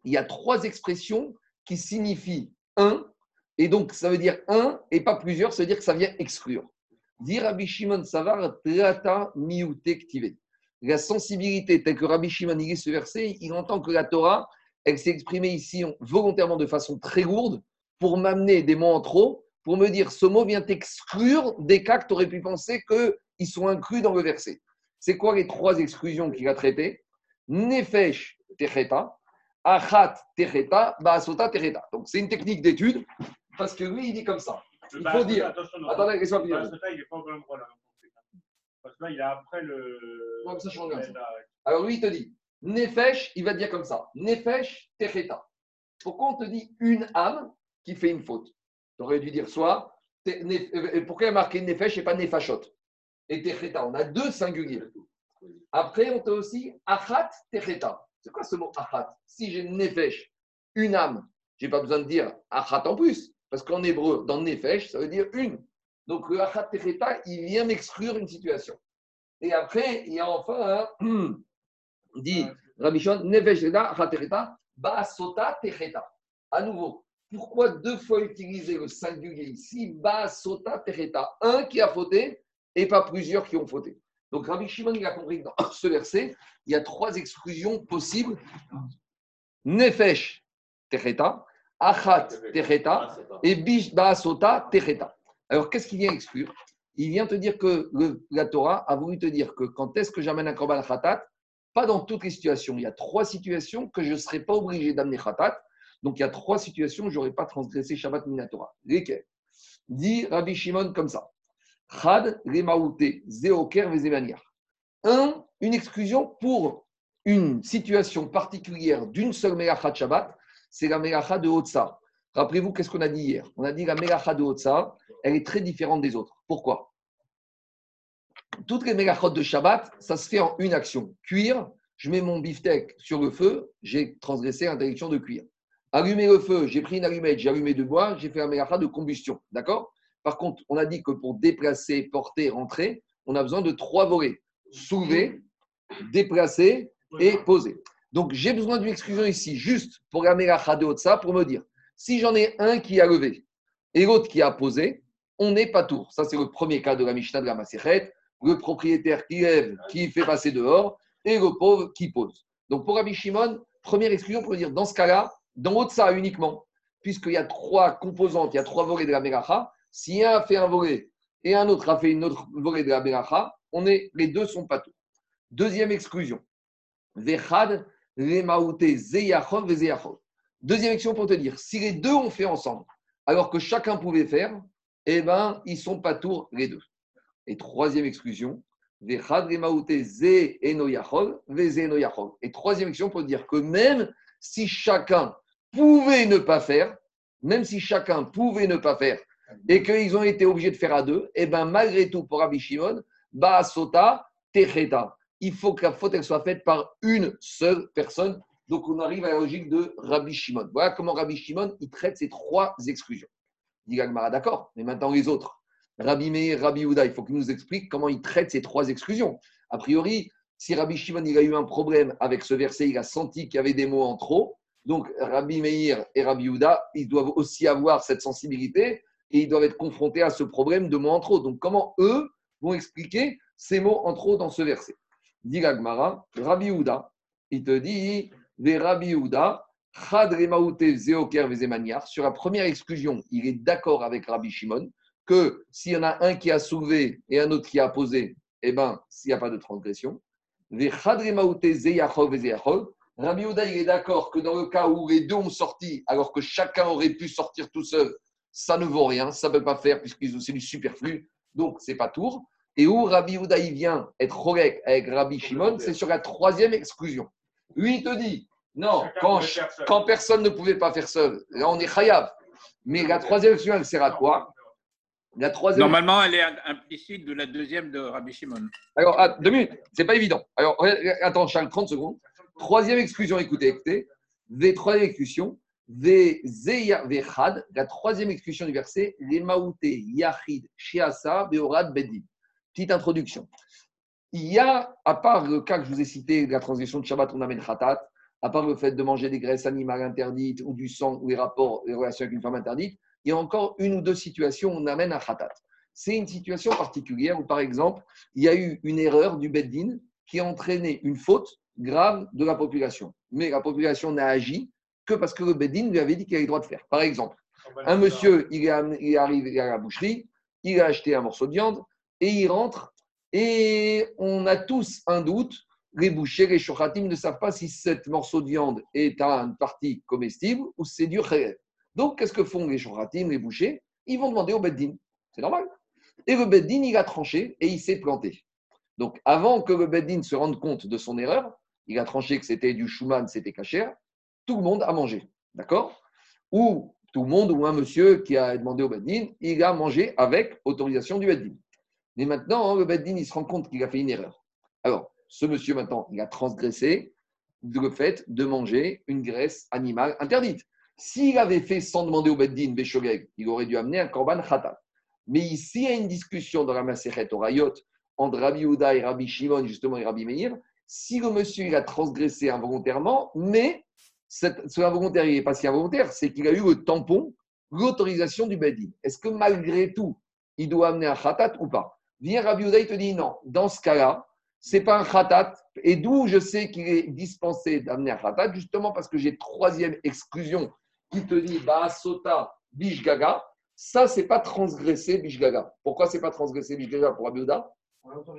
[0.03, 3.05] il y a trois expressions qui signifient un,
[3.57, 6.13] et donc ça veut dire un et pas plusieurs, ça veut dire que ça vient
[6.19, 6.63] exclure.
[7.21, 9.31] Dire Rabbi Shimon Savar, Trata
[10.81, 14.49] La sensibilité telle que Rabbi Shimon lit ce verset, il entend que la Torah,
[14.83, 17.61] elle s'est exprimée ici volontairement de façon très lourde
[17.99, 21.99] pour m'amener des mots en trop, pour me dire ce mot vient exclure des cas
[21.99, 24.61] que tu aurais pu penser qu'ils sont inclus dans le verset.
[24.99, 27.03] C'est quoi les trois exclusions qu'il a traitées?
[27.47, 29.17] Nefesh Techeta,
[29.63, 31.83] Achat Techeta, Baasota Techeta.
[31.93, 33.05] Donc c'est une technique d'étude
[33.57, 34.63] parce que lui il dit comme ça.
[34.93, 35.47] Il faut dire.
[35.89, 36.63] Attendez, laisse-moi finir.
[36.91, 37.65] il n'est pas au même rôle.
[38.83, 40.43] Parce que là, il est après le.
[40.59, 40.93] ça change
[41.65, 45.47] Alors lui, il te dit Nefesh, il va dire comme ça Nefesh Techeta.
[46.03, 47.51] Pourquoi on te dit une âme
[47.83, 48.47] qui fait une faute?
[48.97, 49.91] Tu aurais dû dire soit.
[50.27, 52.61] Euh, pourquoi il y a marqué Nefesh et pas Nefashot?
[53.29, 54.83] Et Techeta, on a deux singuliers.
[55.71, 58.05] Après, on t'a aussi Achat Techeta.
[58.21, 59.17] C'est quoi ce mot Achat?
[59.25, 60.31] Si j'ai Nefesh,
[60.75, 63.34] une âme, je n'ai pas besoin de dire Achat en plus.
[63.55, 65.63] Parce qu'en hébreu, dans Nefesh, ça veut dire une.
[66.07, 68.77] Donc le Achat Techeta, il vient m'exclure une situation.
[69.39, 71.35] Et après, il y a enfin un.
[72.17, 72.45] dit
[72.77, 76.05] Rabishon, Nefesh Achat Techeta, Basota Techeta.
[76.51, 81.37] À nouveau, pourquoi deux fois utiliser le singulier ici Ba, Sota, Tereta.
[81.39, 82.43] Un qui a fauté
[82.75, 83.97] et pas plusieurs qui ont fauté.
[84.33, 87.85] Donc Rabbi Shimon il a compris que dans ce verset, il y a trois exclusions
[87.85, 88.37] possibles
[89.63, 90.45] Nefesh,
[90.89, 91.45] Tereta,
[91.79, 95.15] Achat, Tereta et Bish, Ba, Sota, Tereta.
[95.49, 96.53] Alors qu'est-ce qu'il vient exclure?
[96.95, 97.91] Il vient te dire que
[98.31, 101.25] la Torah a voulu te dire que quand est-ce que j'amène un Korban Khatat?
[101.73, 102.77] Pas dans toutes les situations.
[102.77, 105.61] Il y a trois situations que je ne serai pas obligé d'amener Khatat
[106.05, 108.75] donc il y a trois situations où je n'aurais pas transgressé Shabbat Minatora.
[108.85, 109.25] Lesquelles?
[109.89, 111.31] Dit Rabbi Shimon comme ça.
[111.91, 114.39] Chad, Remaouté, Zéoker, Vezemaniar.
[115.03, 116.85] Un, une exclusion pour
[117.25, 120.34] une situation particulière d'une seule Melacha de Shabbat,
[120.75, 121.97] c'est la Melacha de Hotsa.
[122.33, 123.49] Rappelez-vous, qu'est-ce qu'on a dit hier?
[123.55, 126.35] On a dit la Melacha de Hotsa, elle est très différente des autres.
[126.49, 126.91] Pourquoi?
[128.67, 131.15] Toutes les Melachot de Shabbat, ça se fait en une action.
[131.23, 135.43] Cuire, je mets mon beefsteak sur le feu, j'ai transgressé l'interdiction de cuire.
[135.93, 138.77] Allumer le feu, j'ai pris une allumette, j'ai allumé du bois, j'ai fait un mélacha
[138.77, 139.39] de combustion.
[139.53, 139.93] D'accord?
[140.23, 144.07] Par contre, on a dit que pour déplacer, porter, rentrer, on a besoin de trois
[144.07, 144.41] volets
[144.73, 145.41] soulever,
[146.11, 147.81] déplacer et poser.
[148.15, 151.61] Donc, j'ai besoin d'une exclusion ici, juste pour la mélacha de ça, pour me dire
[151.97, 153.45] si j'en ai un qui a levé
[153.93, 155.03] et l'autre qui a posé,
[155.37, 156.11] on n'est pas tour.
[156.11, 159.75] Ça, c'est le premier cas de la Mishnah de la Maserhet le propriétaire qui lève,
[159.89, 162.45] qui fait passer dehors, et le pauvre qui pose.
[162.69, 166.65] Donc, pour Rabbi Shimon, première exclusion pour dire dans ce cas-là, dans ça uniquement,
[167.01, 170.37] puisqu'il y a trois composantes, il y a trois volets de la Melacha, si un
[170.37, 171.09] a fait un volet
[171.43, 174.45] et un autre a fait une autre volet de la Melacha, on est, les deux
[174.45, 174.93] sont pas tout.
[175.51, 176.39] Deuxième exclusion.
[177.15, 177.85] Vechad,
[178.17, 178.49] Deuxième
[180.93, 182.85] exclusion pour te dire, si les deux ont fait ensemble,
[183.25, 184.61] alors que chacun pouvait faire,
[185.05, 186.81] eh bien, ils sont pas tours les deux.
[187.47, 188.63] Et troisième exclusion,
[189.07, 189.63] et troisième
[192.89, 195.35] exclusion pour dire que même si chacun
[195.71, 196.97] pouvait ne pas faire,
[197.41, 199.19] même si chacun pouvait ne pas faire,
[199.67, 202.39] et qu'ils ont été obligés de faire à deux, et eh bien malgré tout, pour
[202.39, 203.01] Rabbi Shimon,
[203.31, 205.17] Baasota, Techeta.
[205.41, 208.41] Il faut que la faute elle soit faite par une seule personne.
[208.67, 210.69] Donc on arrive à la logique de Rabbi Shimon.
[210.73, 213.27] Voilà comment Rabbi Shimon traite ces trois exclusions.
[213.87, 215.61] D'accord, mais maintenant les autres.
[215.99, 219.39] Rabbi Meir, Rabbi Houda, il faut qu'il nous explique comment il traite ces trois exclusions.
[219.69, 223.47] A priori, si Rabbi Shimon a eu un problème avec ce verset, il a senti
[223.47, 227.31] qu'il y avait des mots en trop, donc, Rabbi Meir et Rabbi Houda, ils doivent
[227.35, 231.19] aussi avoir cette sensibilité et ils doivent être confrontés à ce problème de mots en
[231.19, 231.39] trop.
[231.39, 232.29] Donc, comment eux
[232.61, 234.95] vont expliquer ces mots en trop dans ce verset?
[235.45, 237.11] Dit Gagmara, Rabbi Houda,
[237.51, 239.63] il te dit, les Rabbi Houda,
[242.07, 244.91] sur la première exclusion, il est d'accord avec Rabbi Shimon
[245.27, 248.35] que s'il y en a un qui a soulevé et un autre qui a posé,
[248.63, 250.19] eh bien, s'il n'y a pas de transgression.
[253.17, 256.33] Rabbi Ouda, il est d'accord que dans le cas où les deux ont sorti, alors
[256.33, 258.17] que chacun aurait pu sortir tout seul,
[258.51, 261.95] ça ne vaut rien, ça ne peut pas faire puisque c'est du superflu, donc c'est
[261.95, 262.43] pas tour.
[262.77, 266.73] Et où Rabbi Ouda, il vient être correct avec Rabbi Shimon, c'est sur la troisième
[266.73, 267.29] exclusion.
[267.75, 269.41] Lui, il te dit, non, quand,
[269.87, 272.29] quand, personne ne pouvait pas faire seul, là on est chayav.
[272.85, 274.53] Mais la troisième exclusion, elle sert à quoi?
[275.37, 275.81] La troisième...
[275.81, 278.69] Normalement, elle est implicite de la deuxième de Rabbi Shimon.
[278.95, 280.45] Alors, ah, deux minutes, c'est pas évident.
[280.55, 280.77] Alors,
[281.21, 282.17] attends, Charles, 30 secondes.
[282.57, 284.07] Troisième exclusion, écoutez, écoutez.
[284.49, 285.59] V, troisième exclusion.
[285.87, 292.21] V, Vechad, la troisième exclusion du verset, les maouté, yachid, shiasa, beorad, bedin.
[292.75, 293.47] Petite introduction.
[294.33, 297.05] Il y a, à part le cas que je vous ai cité, la transgression de
[297.05, 298.05] Shabbat, on amène khatat,
[298.41, 301.37] à part le fait de manger des graisses animales interdites ou du sang ou les
[301.37, 304.73] rapports, les relations avec une femme interdite, il y a encore une ou deux situations
[304.73, 305.53] où on amène un khatat.
[305.93, 309.97] C'est une situation particulière où, par exemple, il y a eu une erreur du Beddin
[310.27, 311.47] qui a entraîné une faute
[311.79, 313.13] grave de la population.
[313.31, 314.69] Mais la population n'a agi
[315.05, 316.81] que parce que le Beddin lui avait dit qu'il avait le droit de faire.
[316.89, 317.37] Par exemple,
[317.85, 320.27] un monsieur, il est, arrivé à la boucherie,
[320.63, 321.81] il a acheté un morceau de viande
[322.19, 322.93] et il rentre
[323.33, 325.55] et on a tous un doute.
[325.97, 330.03] Les bouchers, les shochatim ne savent pas si ce morceau de viande est une partie
[330.05, 331.21] comestible ou c'est du.
[331.95, 333.81] Donc, qu'est-ce que font les shochatim, les bouchers?
[334.05, 334.95] Ils vont demander au Beddin.
[335.33, 335.65] C'est normal.
[336.27, 338.43] Et le Beddin, il a tranché et il s'est planté.
[338.97, 341.53] Donc, avant que le Beddin se rende compte de son erreur,
[341.87, 343.93] il a tranché que c'était du Schumann, c'était cachère,
[344.45, 345.29] tout le monde a mangé.
[345.53, 346.01] D'accord?
[346.51, 350.13] Ou tout le monde, ou un monsieur qui a demandé au Beddin, il a mangé
[350.17, 351.55] avec autorisation du Beddin.
[352.17, 354.45] Mais maintenant, le Beddin, il se rend compte qu'il a fait une erreur.
[354.83, 357.13] Alors, ce monsieur, maintenant, il a transgressé
[357.63, 360.61] le fait de manger une graisse animale interdite.
[360.97, 364.79] S'il avait fait sans demander au Beddin, Beshogeg, il aurait dû amener un korban khatat.
[365.27, 367.73] Mais ici, il y a une discussion dans la Maseret Orayot
[368.17, 370.55] entre Rabbi Houda et Rabbi Shimon, justement, et Rabbi Meir.
[370.87, 373.83] Si le monsieur il a transgressé involontairement, mais
[374.27, 377.33] ce involontaire, il n'est pas si involontaire, c'est qu'il a eu le tampon,
[377.71, 378.89] l'autorisation du Bedin.
[379.03, 380.17] Est-ce que malgré tout,
[380.57, 381.99] il doit amener un khatat ou pas?
[382.21, 383.35] Viens Rabbi Houda, il te dit non.
[383.45, 384.25] Dans ce cas-là,
[384.59, 385.53] ce n'est pas un khatat.
[385.83, 389.95] Et d'où je sais qu'il est dispensé d'amener un khatat, justement parce que j'ai troisième
[390.03, 390.71] exclusion
[391.11, 393.43] qui te dit Baasota Bishgaga.
[393.75, 395.73] Ça, c'est pas transgressé Bishgaga.
[395.83, 397.69] Pourquoi c'est pas transgressé Bishgaga pour Abiouda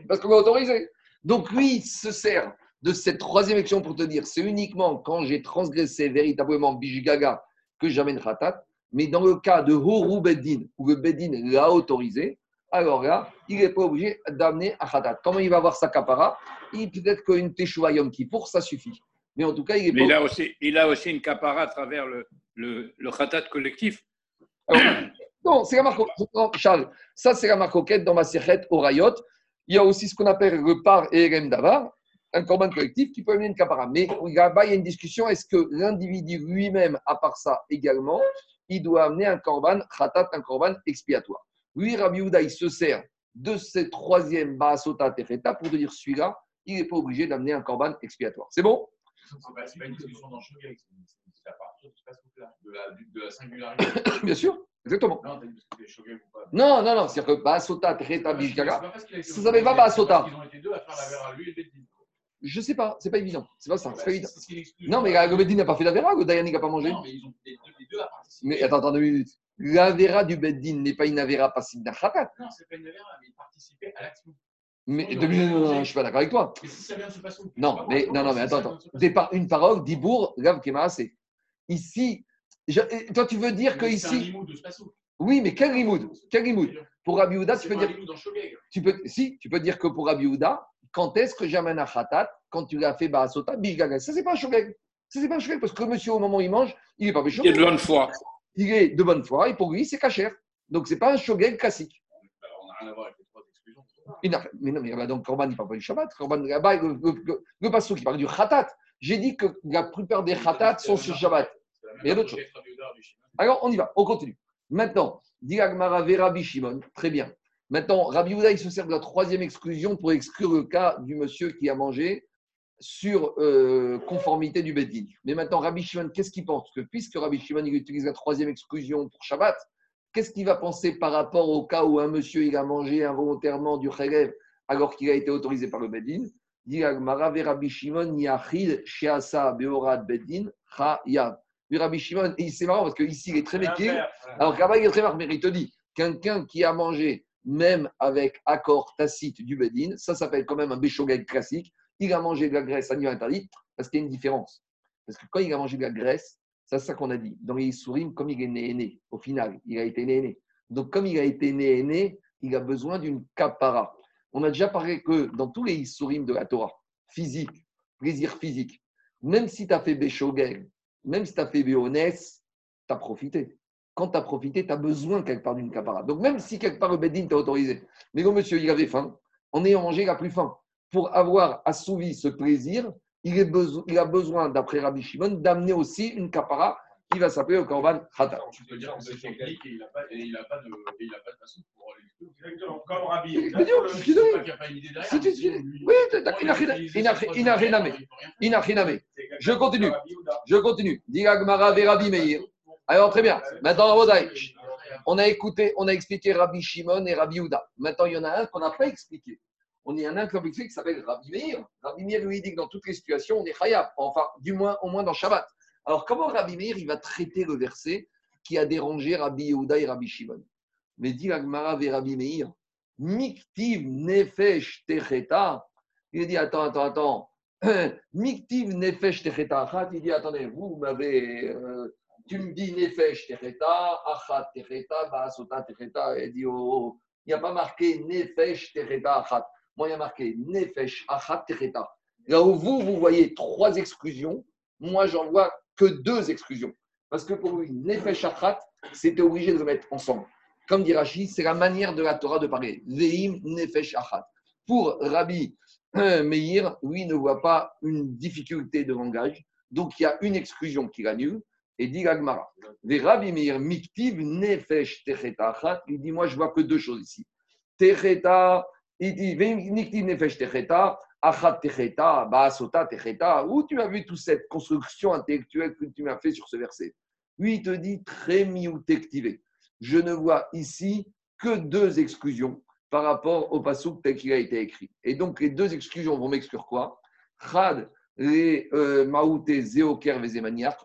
[0.08, 0.88] Parce qu'on va autoriser.
[1.22, 5.24] Donc lui, il se sert de cette troisième action pour te dire c'est uniquement quand
[5.24, 7.42] j'ai transgressé véritablement Bishgaga
[7.78, 8.64] que j'amène Khatat.
[8.92, 12.38] Mais dans le cas de Horu Beddin, où le Beddin l'a autorisé,
[12.72, 15.20] alors là, il n'est pas obligé d'amener un Khatat.
[15.22, 16.38] Comment il va avoir sa capara
[16.72, 19.00] Peut-être qu'une Teshuvah Yom pour ça suffit.
[19.36, 21.62] Mais en tout cas, il est Mais il, a aussi, il a aussi une capara
[21.62, 24.02] à travers le, le, le Khatat collectif.
[25.44, 26.00] Non, c'est la marque.
[26.56, 29.14] Charles, ça, c'est la marque dans ma sirette au Rayot.
[29.68, 31.92] Il y a aussi ce qu'on appelle le par et Davar,
[32.32, 33.86] un corban collectif qui peut amener une capara.
[33.86, 38.20] Mais là-bas, il y a une discussion est-ce que l'individu lui-même, à part ça également,
[38.68, 41.46] il doit amener un corban khatat, un corban expiatoire?
[41.76, 46.76] Lui, Rabbi Houda, il se sert de ce troisième Baasota Tefeta pour dire celui-là, il
[46.76, 48.48] n'est pas obligé d'amener un corban expiatoire.
[48.50, 48.88] C'est bon?
[49.24, 51.90] C'est pas une discussion dans c'est à partir
[52.64, 53.84] de la, de la singularité.
[54.24, 54.66] Bien sûr.
[54.84, 55.20] Exactement.
[56.52, 60.26] Non, non, non, c'est-à-dire que Baasota, Treta, Bishgaga, ça ne savait pas Baasota.
[60.28, 61.72] Ils ont été deux à faire la verre à lui et.
[62.42, 63.46] Je sais pas, c'est pas évident.
[63.58, 63.92] C'est pas ça.
[63.96, 64.28] C'est pas évident.
[64.88, 66.92] Non, mais le Beddin n'a pas fait la verra, le Dayani n'a pas mangé.
[66.92, 68.48] Non, mais ils ont les deux à participer.
[68.48, 69.30] Mais attends, attends deux minutes.
[69.58, 72.30] La verra du Beddin n'est pas une avera passive d'un khatat.
[72.38, 74.32] Non, c'est pas une avera, mais il participait à l'action.
[74.88, 76.54] Mais minutes, non, non, je ne suis pas d'accord avec toi.
[76.62, 77.42] Mais si ça vient de se passer.
[77.56, 79.30] Non, mais, non, non, mais attends, attends.
[79.32, 81.02] Une parole, Dibour, Gav Kemase.
[81.68, 82.24] Ici,
[83.14, 84.32] toi, tu veux dire que ici.
[85.18, 86.10] Oui, mais quel limoud?
[86.30, 86.72] Quel limoud?
[87.02, 87.96] Pour Rabbi tu peux dire.
[88.70, 90.28] Tu peux, si, tu peux dire que pour Rabbi
[90.92, 93.98] quand est-ce que j'amène un khatat Quand tu l'as fait Baasota, Bishgaga.
[93.98, 94.76] Ça, c'est pas un shogeg.
[95.08, 97.12] Ça, c'est pas un shogeg parce que monsieur, au moment où il mange, il n'est
[97.12, 97.46] pas béchogeg.
[97.46, 98.10] Il est de bonne foi.
[98.56, 100.32] Il est de bonne foi et pour lui, c'est cachère.
[100.68, 102.02] Donc, c'est pas un shogeg classique.
[102.62, 103.84] On n'a rien à voir avec les trois exclusions.
[104.62, 106.14] Mais non, mais donc Corban, il ne parle pas du Shabbat.
[106.14, 108.68] Corban, là-bas, le, le, le, passo qui parle du khatat.
[109.00, 111.50] J'ai dit que la plupart des khatats sont sur Shabbat.
[112.02, 112.40] Il y a d'autres choses.
[113.38, 114.36] Alors, on y va, on continue.
[114.70, 117.32] Maintenant, dit Rabbi Shimon, très bien.
[117.68, 121.16] Maintenant, Rabbi Houda, il se sert de la troisième exclusion pour exclure le cas du
[121.16, 122.26] monsieur qui a mangé
[122.78, 125.06] sur euh, conformité du Beddin.
[125.24, 126.70] Mais maintenant, Rabbi Shimon, qu'est-ce qu'il pense?
[126.74, 129.56] Que puisque Rabbi Shimon il utilise la troisième exclusion pour Shabbat,
[130.12, 133.76] qu'est-ce qu'il va penser par rapport au cas où un monsieur il a mangé involontairement
[133.78, 134.32] du Khelev
[134.68, 136.24] alors qu'il a été autorisé par le Beddin?
[136.66, 138.16] Dit Rabbi Shimon,
[138.84, 142.34] Sheasa, Beorad, du Rabbi Shimon.
[142.50, 143.90] C'est marrant parce qu'ici, il est très métier.
[144.38, 147.88] Alors là il est très marrant, mais il te dit quelqu'un qui a mangé, même
[148.00, 151.72] avec accord tacite du Bedin, ça s'appelle quand même un béchogeg classique.
[151.98, 154.62] Il a mangé de la graisse animale interdite parce qu'il y a une différence.
[155.06, 157.36] Parce que quand il a mangé de la graisse, c'est ça qu'on a dit.
[157.40, 160.38] Dans les souris, comme il est né, né, au final, il a été né, né.
[160.68, 163.96] Donc, comme il a été né, né, il a besoin d'une capara.
[164.32, 166.72] On a déjà parlé que dans tous les sourim de la Torah,
[167.08, 167.66] physique,
[167.98, 168.82] plaisir physique,
[169.22, 170.68] même si tu as fait Béchogeg,
[171.04, 172.42] même si tu as fait Béonès,
[172.88, 173.56] tu as profité.
[173.94, 176.02] Quand tu as profité, tu as besoin quelque part d'une capara.
[176.02, 177.82] Donc même si quelque part le Beddin t'a autorisé,
[178.12, 179.16] mais le monsieur, il avait faim,
[179.52, 180.54] en ayant mangé, il a plus faim.
[180.92, 182.90] Pour avoir assouvi ce plaisir,
[183.24, 183.40] il,
[183.98, 186.78] a besoin, d'après Rabbi Shimon, d'amener aussi une capara
[187.12, 188.40] qui va s'appeler le Korban Khatat.
[188.52, 191.18] Tu peux dire que c'est technique et il n'a pas, pas, de, et il a
[191.18, 192.28] pas de façon pour l'exclure.
[192.44, 193.34] Exactement, comme Rabbi.
[195.04, 196.54] Si tu- lui- Oui, il n'a rien-
[197.56, 197.96] rien-
[198.40, 198.86] il n'a rien à.
[199.40, 199.90] Je continue.
[200.46, 201.02] Je continue.
[201.08, 202.40] Diga Gmara ve Rabbi Meir.
[202.88, 203.40] Alors, très bien.
[203.62, 203.96] Maintenant,
[205.06, 207.68] on a écouté, on a expliqué Rabbi Shimon et Rabbi Houda.
[207.78, 209.40] Maintenant, il y en a un qu'on n'a pas expliqué.
[209.88, 211.64] On a un expliqué qui s'appelle Rabbi Meir.
[211.80, 213.86] Rabbi Meir lui dit que dans toutes les situations, on est khayab.
[213.96, 215.46] Enfin, du moins, au moins dans Shabbat.
[215.84, 218.08] Alors, comment Rabbi Meir il va traiter le verset
[218.42, 220.42] qui a dérangé Rabbi Yehuda et Rabbi Shimon?
[220.98, 222.52] Mais dit Agmara ve Rabbi Meir,
[222.98, 225.64] Miktiv nefesh techeta.
[226.12, 227.30] Il dit attends, attends, attends.
[228.12, 229.88] Miktiv nefesh techeta.
[229.92, 231.50] Il dit attendez, vous m'avez.
[231.50, 231.96] euh,
[232.28, 236.18] tu me dis nefesh techeta, achat techeta, baasota techeta.
[236.18, 239.46] Il dit oh, oh, il n'y a pas marqué nefesh techeta achat.
[239.76, 241.88] Moi, il y a marqué nefesh achat techeta.
[242.28, 244.44] Là où vous, vous voyez trois exclusions,
[244.80, 246.72] moi, j'en vois que deux exclusions.
[247.10, 248.58] Parce que pour lui, nefesh achat,
[248.92, 250.26] c'était obligé de le mettre ensemble.
[250.68, 252.82] Comme dit Rachid, c'est la manière de la Torah de parler.
[252.86, 254.26] Veim nefesh achat.
[254.66, 255.56] Pour Rabbi
[255.94, 259.44] Meir, lui ne voit pas une difficulté de langage.
[259.70, 261.40] Donc il y a une exclusion qui l'annule.
[261.78, 262.50] Et dit Gagmara.
[262.82, 265.82] Ve Rabbi Meir miktiv nefesh techeta achat.
[265.86, 267.26] Il dit Moi, je vois que deux choses ici.
[267.78, 268.66] Techeta,
[269.00, 269.36] il dit.
[273.48, 276.94] Où tu as vu toute cette construction intellectuelle que tu m'as fait sur ce verset?
[277.38, 279.42] Lui, il te dit très mioutektivé
[279.80, 281.06] je ne vois ici
[281.38, 284.90] que deux exclusions par rapport au passouk tel qu'il a été écrit.
[285.04, 287.00] Et donc, les deux exclusions vont m'exclure quoi?
[287.50, 290.20] Chad, les euh, Maouté, Zéoker.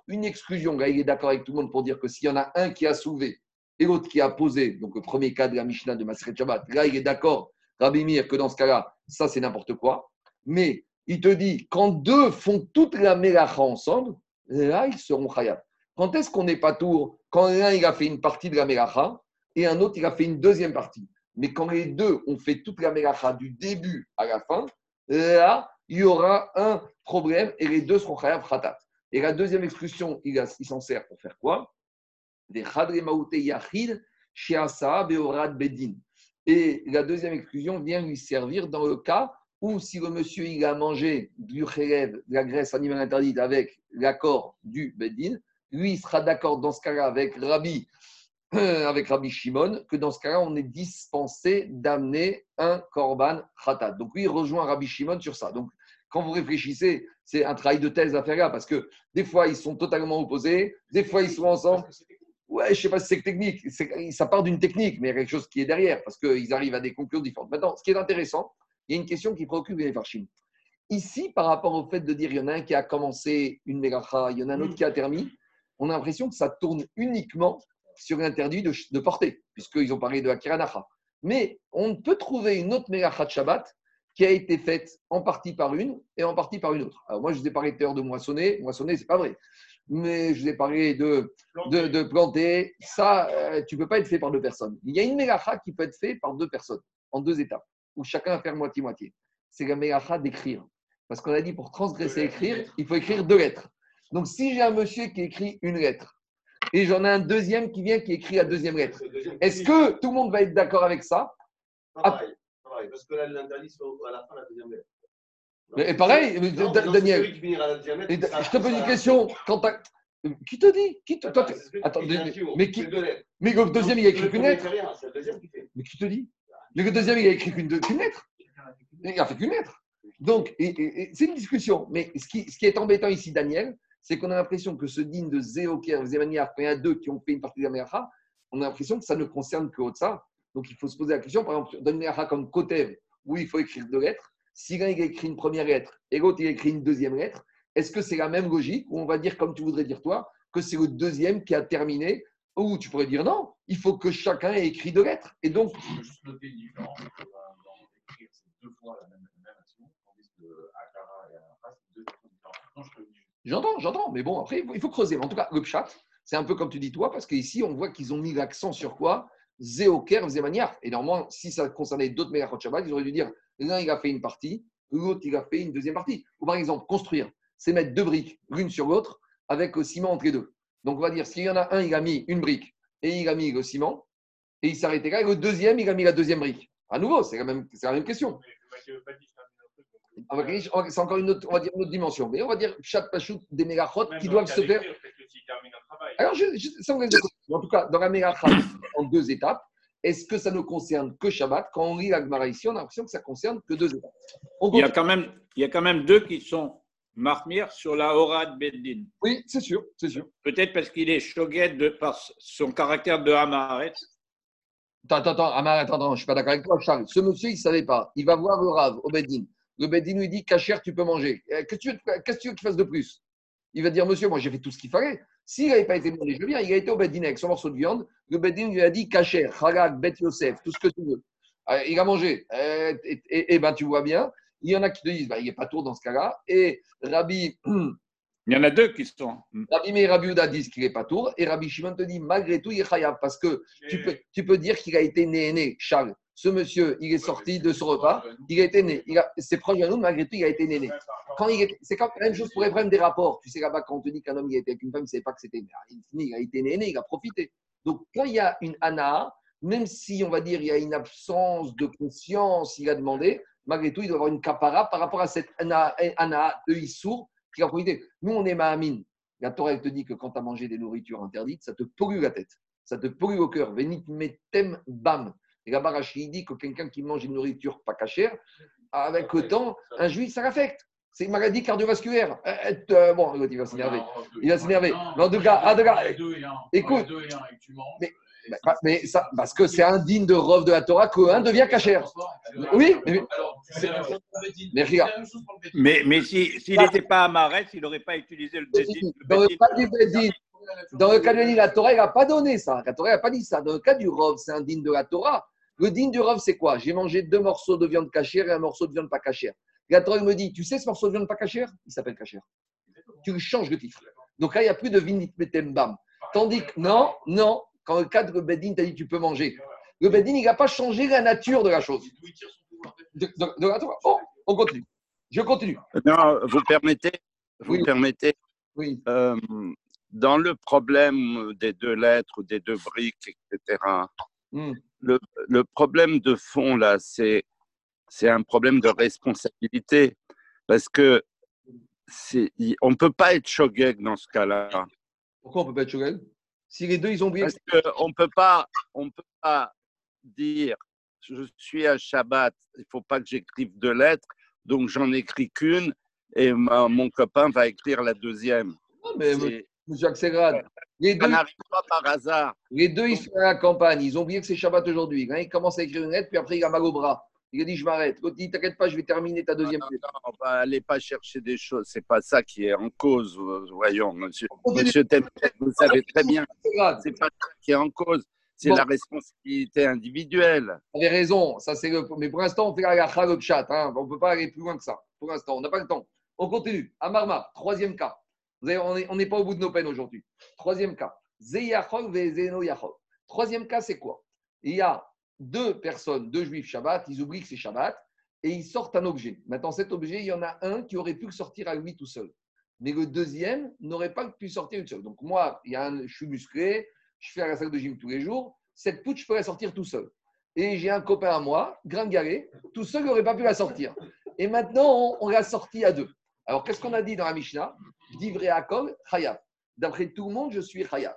[0.08, 2.32] Une exclusion, là, il est d'accord avec tout le monde pour dire que s'il y
[2.32, 3.40] en a un qui a soulevé
[3.80, 6.66] et l'autre qui a posé, donc le premier cas de la Mishnah de Masret Shabbat,
[6.74, 10.12] là, il est d'accord, Rabbi Mir, que dans ce cas-là, ça, c'est n'importe quoi.
[10.46, 14.16] Mais il te dit, quand deux font toute la mélacha ensemble,
[14.48, 15.60] là, ils seront khayab.
[15.96, 18.66] Quand est-ce qu'on n'est pas tour Quand l'un, il a fait une partie de la
[18.66, 19.20] mélacha
[19.56, 21.10] et un autre, il a fait une deuxième partie.
[21.36, 24.68] Mais quand les deux ont fait toute la mélacha du début à la fin,
[25.08, 28.78] là, il y aura un problème et les deux seront khayab khatat.
[29.12, 31.74] Et la deuxième exclusion, il, s'en sert pour faire quoi?
[32.48, 34.02] Des khadre maouté yachid
[34.34, 35.96] sheasa beorad bedin.
[36.46, 40.66] Et la deuxième exclusion vient lui servir dans le cas où si le monsieur il
[40.66, 45.38] a mangé du khelev, de la graisse animale interdite avec l'accord du bedin,
[45.72, 47.88] lui, il sera d'accord dans ce cas-là avec Rabbi,
[48.52, 53.92] avec Rabbi Shimon, que dans ce cas-là, on est dispensé d'amener un korban khatat.
[53.92, 55.52] Donc lui, il rejoint Rabbi Shimon sur ça.
[55.52, 55.70] Donc,
[56.10, 59.48] quand vous réfléchissez, c'est un travail de thèse à faire là, parce que des fois,
[59.48, 61.86] ils sont totalement opposés, des fois, ils sont ensemble.
[62.52, 63.66] Ouais, je ne sais pas si c'est technique,
[64.12, 66.54] ça part d'une technique, mais il y a quelque chose qui est derrière, parce qu'ils
[66.54, 67.50] arrivent à des conclusions différentes.
[67.50, 68.52] Maintenant, ce qui est intéressant,
[68.90, 70.26] il y a une question qui préoccupe les Farshim.
[70.90, 73.62] Ici, par rapport au fait de dire, il y en a un qui a commencé
[73.66, 75.30] une mégacha, il y en a un autre qui a terminé,
[75.80, 77.58] on a l'impression que ça tourne uniquement
[77.96, 80.86] sur l'interdit de, de porter, puisqu'ils ont parlé de la kiranacha.
[81.24, 83.74] Mais on peut trouver une autre mégacha de Shabbat
[84.14, 87.02] qui a été faite en partie par une et en partie par une autre.
[87.08, 88.60] Alors moi, je vous ai parlé tout à l'heure de moissonner.
[88.60, 89.38] Moissonner, c'est pas vrai.
[89.88, 91.34] Mais je vous ai parlé de,
[91.68, 92.76] de, de planter.
[92.80, 94.78] Ça, euh, tu ne peux pas être fait par deux personnes.
[94.84, 96.80] Il y a une mégacha qui peut être faite par deux personnes,
[97.12, 97.66] en deux étapes,
[97.96, 99.14] où chacun va faire moitié-moitié.
[99.50, 100.66] C'est la mégacha d'écrire.
[101.08, 103.68] Parce qu'on a dit pour transgresser écrire, il faut écrire deux lettres.
[104.14, 106.16] Donc si j'ai un monsieur qui écrit une lettre,
[106.72, 109.02] et j'en ai un deuxième qui vient qui écrit la deuxième lettre,
[109.42, 111.34] est-ce que tout le monde va être d'accord avec ça?
[111.94, 113.76] Pareil, pareil, parce que là, l'interdit,
[114.08, 114.88] à la fin, la deuxième lettre.
[115.78, 117.26] Et pareil, Non, non, Daniel,
[118.10, 119.28] et ça- je te pose une question.
[119.48, 119.62] Quand
[120.48, 121.00] Qui te dit?
[121.06, 121.28] Qui te...
[121.30, 122.02] toi, Attends, tu- c'est celui Attends,
[122.58, 122.88] mais- qui-.
[123.40, 124.66] Mais le deuxième, il a écrit qu'une lettre.
[125.76, 126.30] Mais qui te dit?
[126.76, 128.28] Le deuxième, il a écrit qu'une lettre.
[129.04, 129.82] Il a fait qu'une lettre.
[130.20, 131.88] Donc, et- et- et c'est une discussion.
[131.90, 135.02] Mais ce qui, ce qui est embêtant ici, Daniel, c'est qu'on a l'impression que ce
[135.02, 137.60] digne de Zéoker, Zémaniar, quand il y en a deux qui ont fait une partie
[137.62, 138.10] de la Meracha,
[138.52, 140.24] on a l'impression que ça ne concerne que ça.
[140.54, 143.38] Donc, il faut se poser la question, par exemple, dans une Meracha comme Kotev, où
[143.38, 146.40] il faut écrire deux lettres, si l'un il a écrit une première lettre et l'autre
[146.42, 147.44] il a écrit une deuxième lettre,
[147.76, 150.30] est-ce que c'est la même logique ou on va dire, comme tu voudrais dire toi,
[150.52, 152.24] que c'est le deuxième qui a terminé
[152.56, 155.36] ou tu pourrais dire non, il faut que chacun ait écrit deux lettres.
[155.42, 157.08] Et donc, Je veux juste noter une différence dans
[158.10, 160.44] écrire ces deux fois la même, la même action, tandis que
[160.76, 162.56] Akara et Anafra, c'est deux actions différentes.
[162.76, 163.22] Non, je te le dis.
[163.46, 165.18] J'entends, j'entends, mais bon, après, il faut, il faut creuser.
[165.18, 165.88] Mais en tout cas, le pshat,
[166.26, 168.72] c'est un peu comme tu dis toi, parce qu'ici, on voit qu'ils ont mis l'accent
[168.74, 169.30] sur quoi?
[169.60, 170.76] Zéoker, Zémaniar.
[170.82, 173.32] Et normalement, si ça concernait d'autres Megachot Shabbat, ils auraient dû dire
[173.66, 176.26] l'un, il a fait une partie, l'autre, il a fait une deuxième partie.
[176.40, 180.26] Ou par exemple, construire, c'est mettre deux briques l'une sur l'autre avec le ciment entre
[180.26, 180.54] les deux.
[180.84, 183.22] Donc, on va dire, s'il y en a un, il a mis une brique et
[183.22, 184.08] il a mis le ciment,
[184.62, 186.72] et il arrêté là, et le deuxième, il a mis la deuxième brique.
[186.90, 188.40] À nouveau, c'est la même, c'est la même question.
[190.90, 192.30] c'est encore une autre, on va dire une autre dimension.
[192.30, 194.82] Mais on va dire chat pachout des mégachot qui doivent se faire.
[196.18, 196.46] Alors, je,
[196.82, 198.48] ça, on en tout cas, dans la mégachot,
[198.96, 199.64] en deux étapes,
[200.04, 201.70] est-ce que ça ne concerne que Shabbat?
[201.74, 204.12] Quand on lit la Gemara ici, on a l'impression que ça concerne que deux étapes.
[204.74, 206.82] Il y, a quand même, il y a quand même deux qui sont
[207.16, 209.04] marmir sur la aura de Beddin.
[209.22, 210.28] Oui, c'est sûr, c'est sûr.
[210.44, 213.94] Peut-être parce qu'il est choqué de, par son caractère de Hamaret.
[215.10, 217.06] Attends, attends, attends, attends, je ne suis pas d'accord avec toi, Charles.
[217.08, 218.12] Ce monsieur, il ne savait pas.
[218.16, 219.44] Il va voir le Rav au Beddin.
[219.80, 221.44] Le Beddin lui dit Kacher, tu peux manger.
[221.52, 223.22] Euh, qu'est-ce que tu veux qu'il fasse de plus?
[223.74, 225.22] Il va dire Monsieur, moi, j'ai fait tout ce qu'il fallait.
[225.52, 226.62] S'il n'avait pas été mangé, je viens.
[226.62, 228.08] Il a été au Beddin avec son morceau de viande.
[228.30, 231.22] Le Beddin lui a dit Kacher, Halak, Bet Yosef, tout ce que tu veux.
[231.70, 232.48] Euh, il a mangé.
[232.54, 234.32] Et, et, ben, tu vois bien,
[234.62, 236.40] il y en a qui te disent, bah, il a pas tour dans ce cas-là.
[236.48, 237.60] Et Rabbi.
[238.48, 239.38] Il y en a deux qui sont.
[239.70, 241.32] Rabbi mais Rabbi Uda disent qu'il n'est pas tour.
[241.38, 243.18] Et Rabbi Shimon te dit, malgré tout, il est khayab.
[243.22, 246.16] Parce que tu peux, tu peux dire qu'il a été né, né, Charles.
[246.42, 249.06] Ce monsieur, il est sorti de ce repas, il a été né.
[249.38, 250.90] C'est proche de nous, malgré tout, il a été né.
[251.48, 253.40] Il c'est quand la même chose pour les des rapports.
[253.44, 255.02] Tu sais là-bas, quand on te dit qu'un homme il a été avec une femme,
[255.02, 255.64] il ne savait pas que c'était.
[256.14, 257.52] Il a été né, il a profité.
[257.86, 259.32] Donc, quand il y a une ana,
[259.62, 263.44] même si on va dire il y a une absence de conscience, il a demandé,
[263.68, 265.94] malgré tout, il doit avoir une capara par rapport à cette ana,
[266.68, 268.04] de Issour qui a profité.
[268.24, 269.04] Nous, on est Mahamine.
[269.42, 271.84] La Torah, elle te dit que quand tu as mangé des nourritures interdites, ça te
[271.84, 272.50] pollue la tête,
[272.84, 273.76] ça te pollue au cœur.
[273.76, 275.36] Venit metem bam.
[275.66, 278.36] Et là-bas, Rachid dit que quelqu'un qui mange une nourriture pas cachère,
[278.92, 280.88] avec le temps, un juif, ça l'affecte.
[281.14, 282.38] C'est une maladie cardiovasculaire.
[282.46, 284.00] Euh, euh, bon, il va s'énerver.
[284.42, 284.94] Il va s'énerver.
[285.18, 285.76] Mais en tout cas,
[286.72, 287.08] écoute,
[288.50, 292.12] bah, mais ça, parce que c'est indigne de Rov de la Torah qu'un devient cachère.
[292.74, 293.22] Oui, mais,
[294.74, 295.12] mais regarde.
[295.74, 299.12] Mais, mais s'il n'était pas à Marais, il n'aurait pas utilisé le Bédine.
[299.28, 300.32] Dans le cas du Bédine,
[300.94, 302.82] dans le cas de la Torah, il n'a pas donné ça.
[302.86, 303.62] La Torah n'a pas dit ça.
[303.62, 305.48] Dans le cas du Rov, c'est indigne de la Torah.
[305.78, 306.78] Le digne du Rov, c'est quoi?
[306.78, 309.54] J'ai mangé deux morceaux de viande cachère et un morceau de viande pas cachère.
[309.90, 311.70] La Torah me dit Tu sais ce morceau de viande pas cachère?
[311.86, 312.42] Il s'appelle cachère.
[313.24, 314.00] Tu changes de titre.
[314.40, 315.96] Donc là, il n'y a plus de vinit metembam.
[316.34, 319.58] Tandis que non, non, quand le cadre Bedin t'a dit tu peux manger.
[320.00, 322.04] Le Bedin, il n'a pas changé la nature de la chose.
[324.04, 324.86] oh, on continue.
[325.30, 325.78] Je continue.
[326.06, 327.12] Non, vous permettez,
[327.60, 328.34] vous permettez.
[328.76, 329.02] Oui.
[329.08, 329.38] Euh,
[330.12, 333.78] dans le problème des deux lettres, des deux briques, etc.
[334.52, 334.74] Hmm.
[335.00, 337.44] Le, le, problème de fond là, c'est
[338.10, 340.18] c'est un problème de responsabilité
[340.68, 341.24] parce que
[342.82, 344.86] on ne peut pas être shogeg dans ce cas-là.
[345.42, 346.20] Pourquoi on ne peut pas être shogeg?
[346.72, 347.46] Si les deux, ils ont oublié.
[347.46, 347.58] Parce
[347.94, 348.66] qu'on ne peut pas,
[348.96, 349.72] on peut pas
[350.24, 350.76] dire
[351.20, 354.28] je suis à Shabbat, il ne faut pas que j'écrive deux lettres,
[354.66, 355.94] donc j'en écris qu'une
[356.36, 358.76] et mon copain va écrire la deuxième.
[359.04, 359.66] Non, mais
[360.04, 360.64] Axelrad,
[361.00, 362.56] les deux, n'arrive pas par hasard.
[362.72, 365.28] Les deux, ils sont à la campagne, ils ont oublié que c'est Shabbat aujourd'hui.
[365.30, 367.28] Ils commencent à écrire une lettre, puis après, il a mal au bras.
[367.54, 368.20] Il a dit, je m'arrête.
[368.22, 369.82] L'autre dit, t'inquiète pas, je vais terminer ta deuxième.
[369.82, 371.86] non, non, va aller pas chercher des choses.
[371.90, 373.38] C'est pas ça qui est en cause,
[373.72, 374.48] voyons, monsieur.
[374.68, 375.04] Monsieur
[375.60, 376.46] vous savez très bien.
[377.04, 378.24] C'est pas ça qui est en cause.
[378.56, 380.80] C'est la responsabilité individuelle.
[380.94, 381.58] Vous avez raison.
[381.60, 382.08] Ça, c'est le...
[382.18, 383.66] Mais pour l'instant, on fait la le chat.
[383.70, 383.92] Hein.
[383.98, 385.00] On ne peut pas aller plus loin que ça.
[385.20, 386.08] Pour l'instant, on n'a pas le temps.
[386.38, 386.94] On continue.
[387.00, 388.16] Amarma, troisième cas.
[388.62, 388.80] Vous avez,
[389.10, 390.24] on n'est pas au bout de nos peines aujourd'hui.
[390.58, 391.18] Troisième cas.
[393.28, 394.24] Troisième cas, c'est quoi?
[394.62, 395.04] Il y a
[395.42, 397.98] deux personnes, deux juifs Shabbat, ils oublient que c'est Shabbat
[398.44, 399.42] et ils sortent un objet.
[399.48, 401.96] Maintenant, cet objet, il y en a un qui aurait pu le sortir à lui
[401.96, 402.32] tout seul.
[402.80, 405.04] Mais le deuxième n'aurait pas pu sortir une seule.
[405.04, 406.88] Donc, moi, il y a un, je suis musclé,
[407.20, 408.58] je fais à la salle de gym tous les jours.
[408.74, 410.10] Cette poutre, je la sortir tout seul.
[410.56, 413.96] Et j'ai un copain à moi, gringalé, tout seul, il n'aurait pas pu la sortir.
[414.38, 416.10] Et maintenant, on, l'a sorti à deux.
[416.46, 417.76] Alors, qu'est-ce qu'on a dit dans la Mishnah?
[418.20, 419.40] Divré Akol, Chayav.
[419.78, 421.16] D'après tout le monde, je suis Chayav.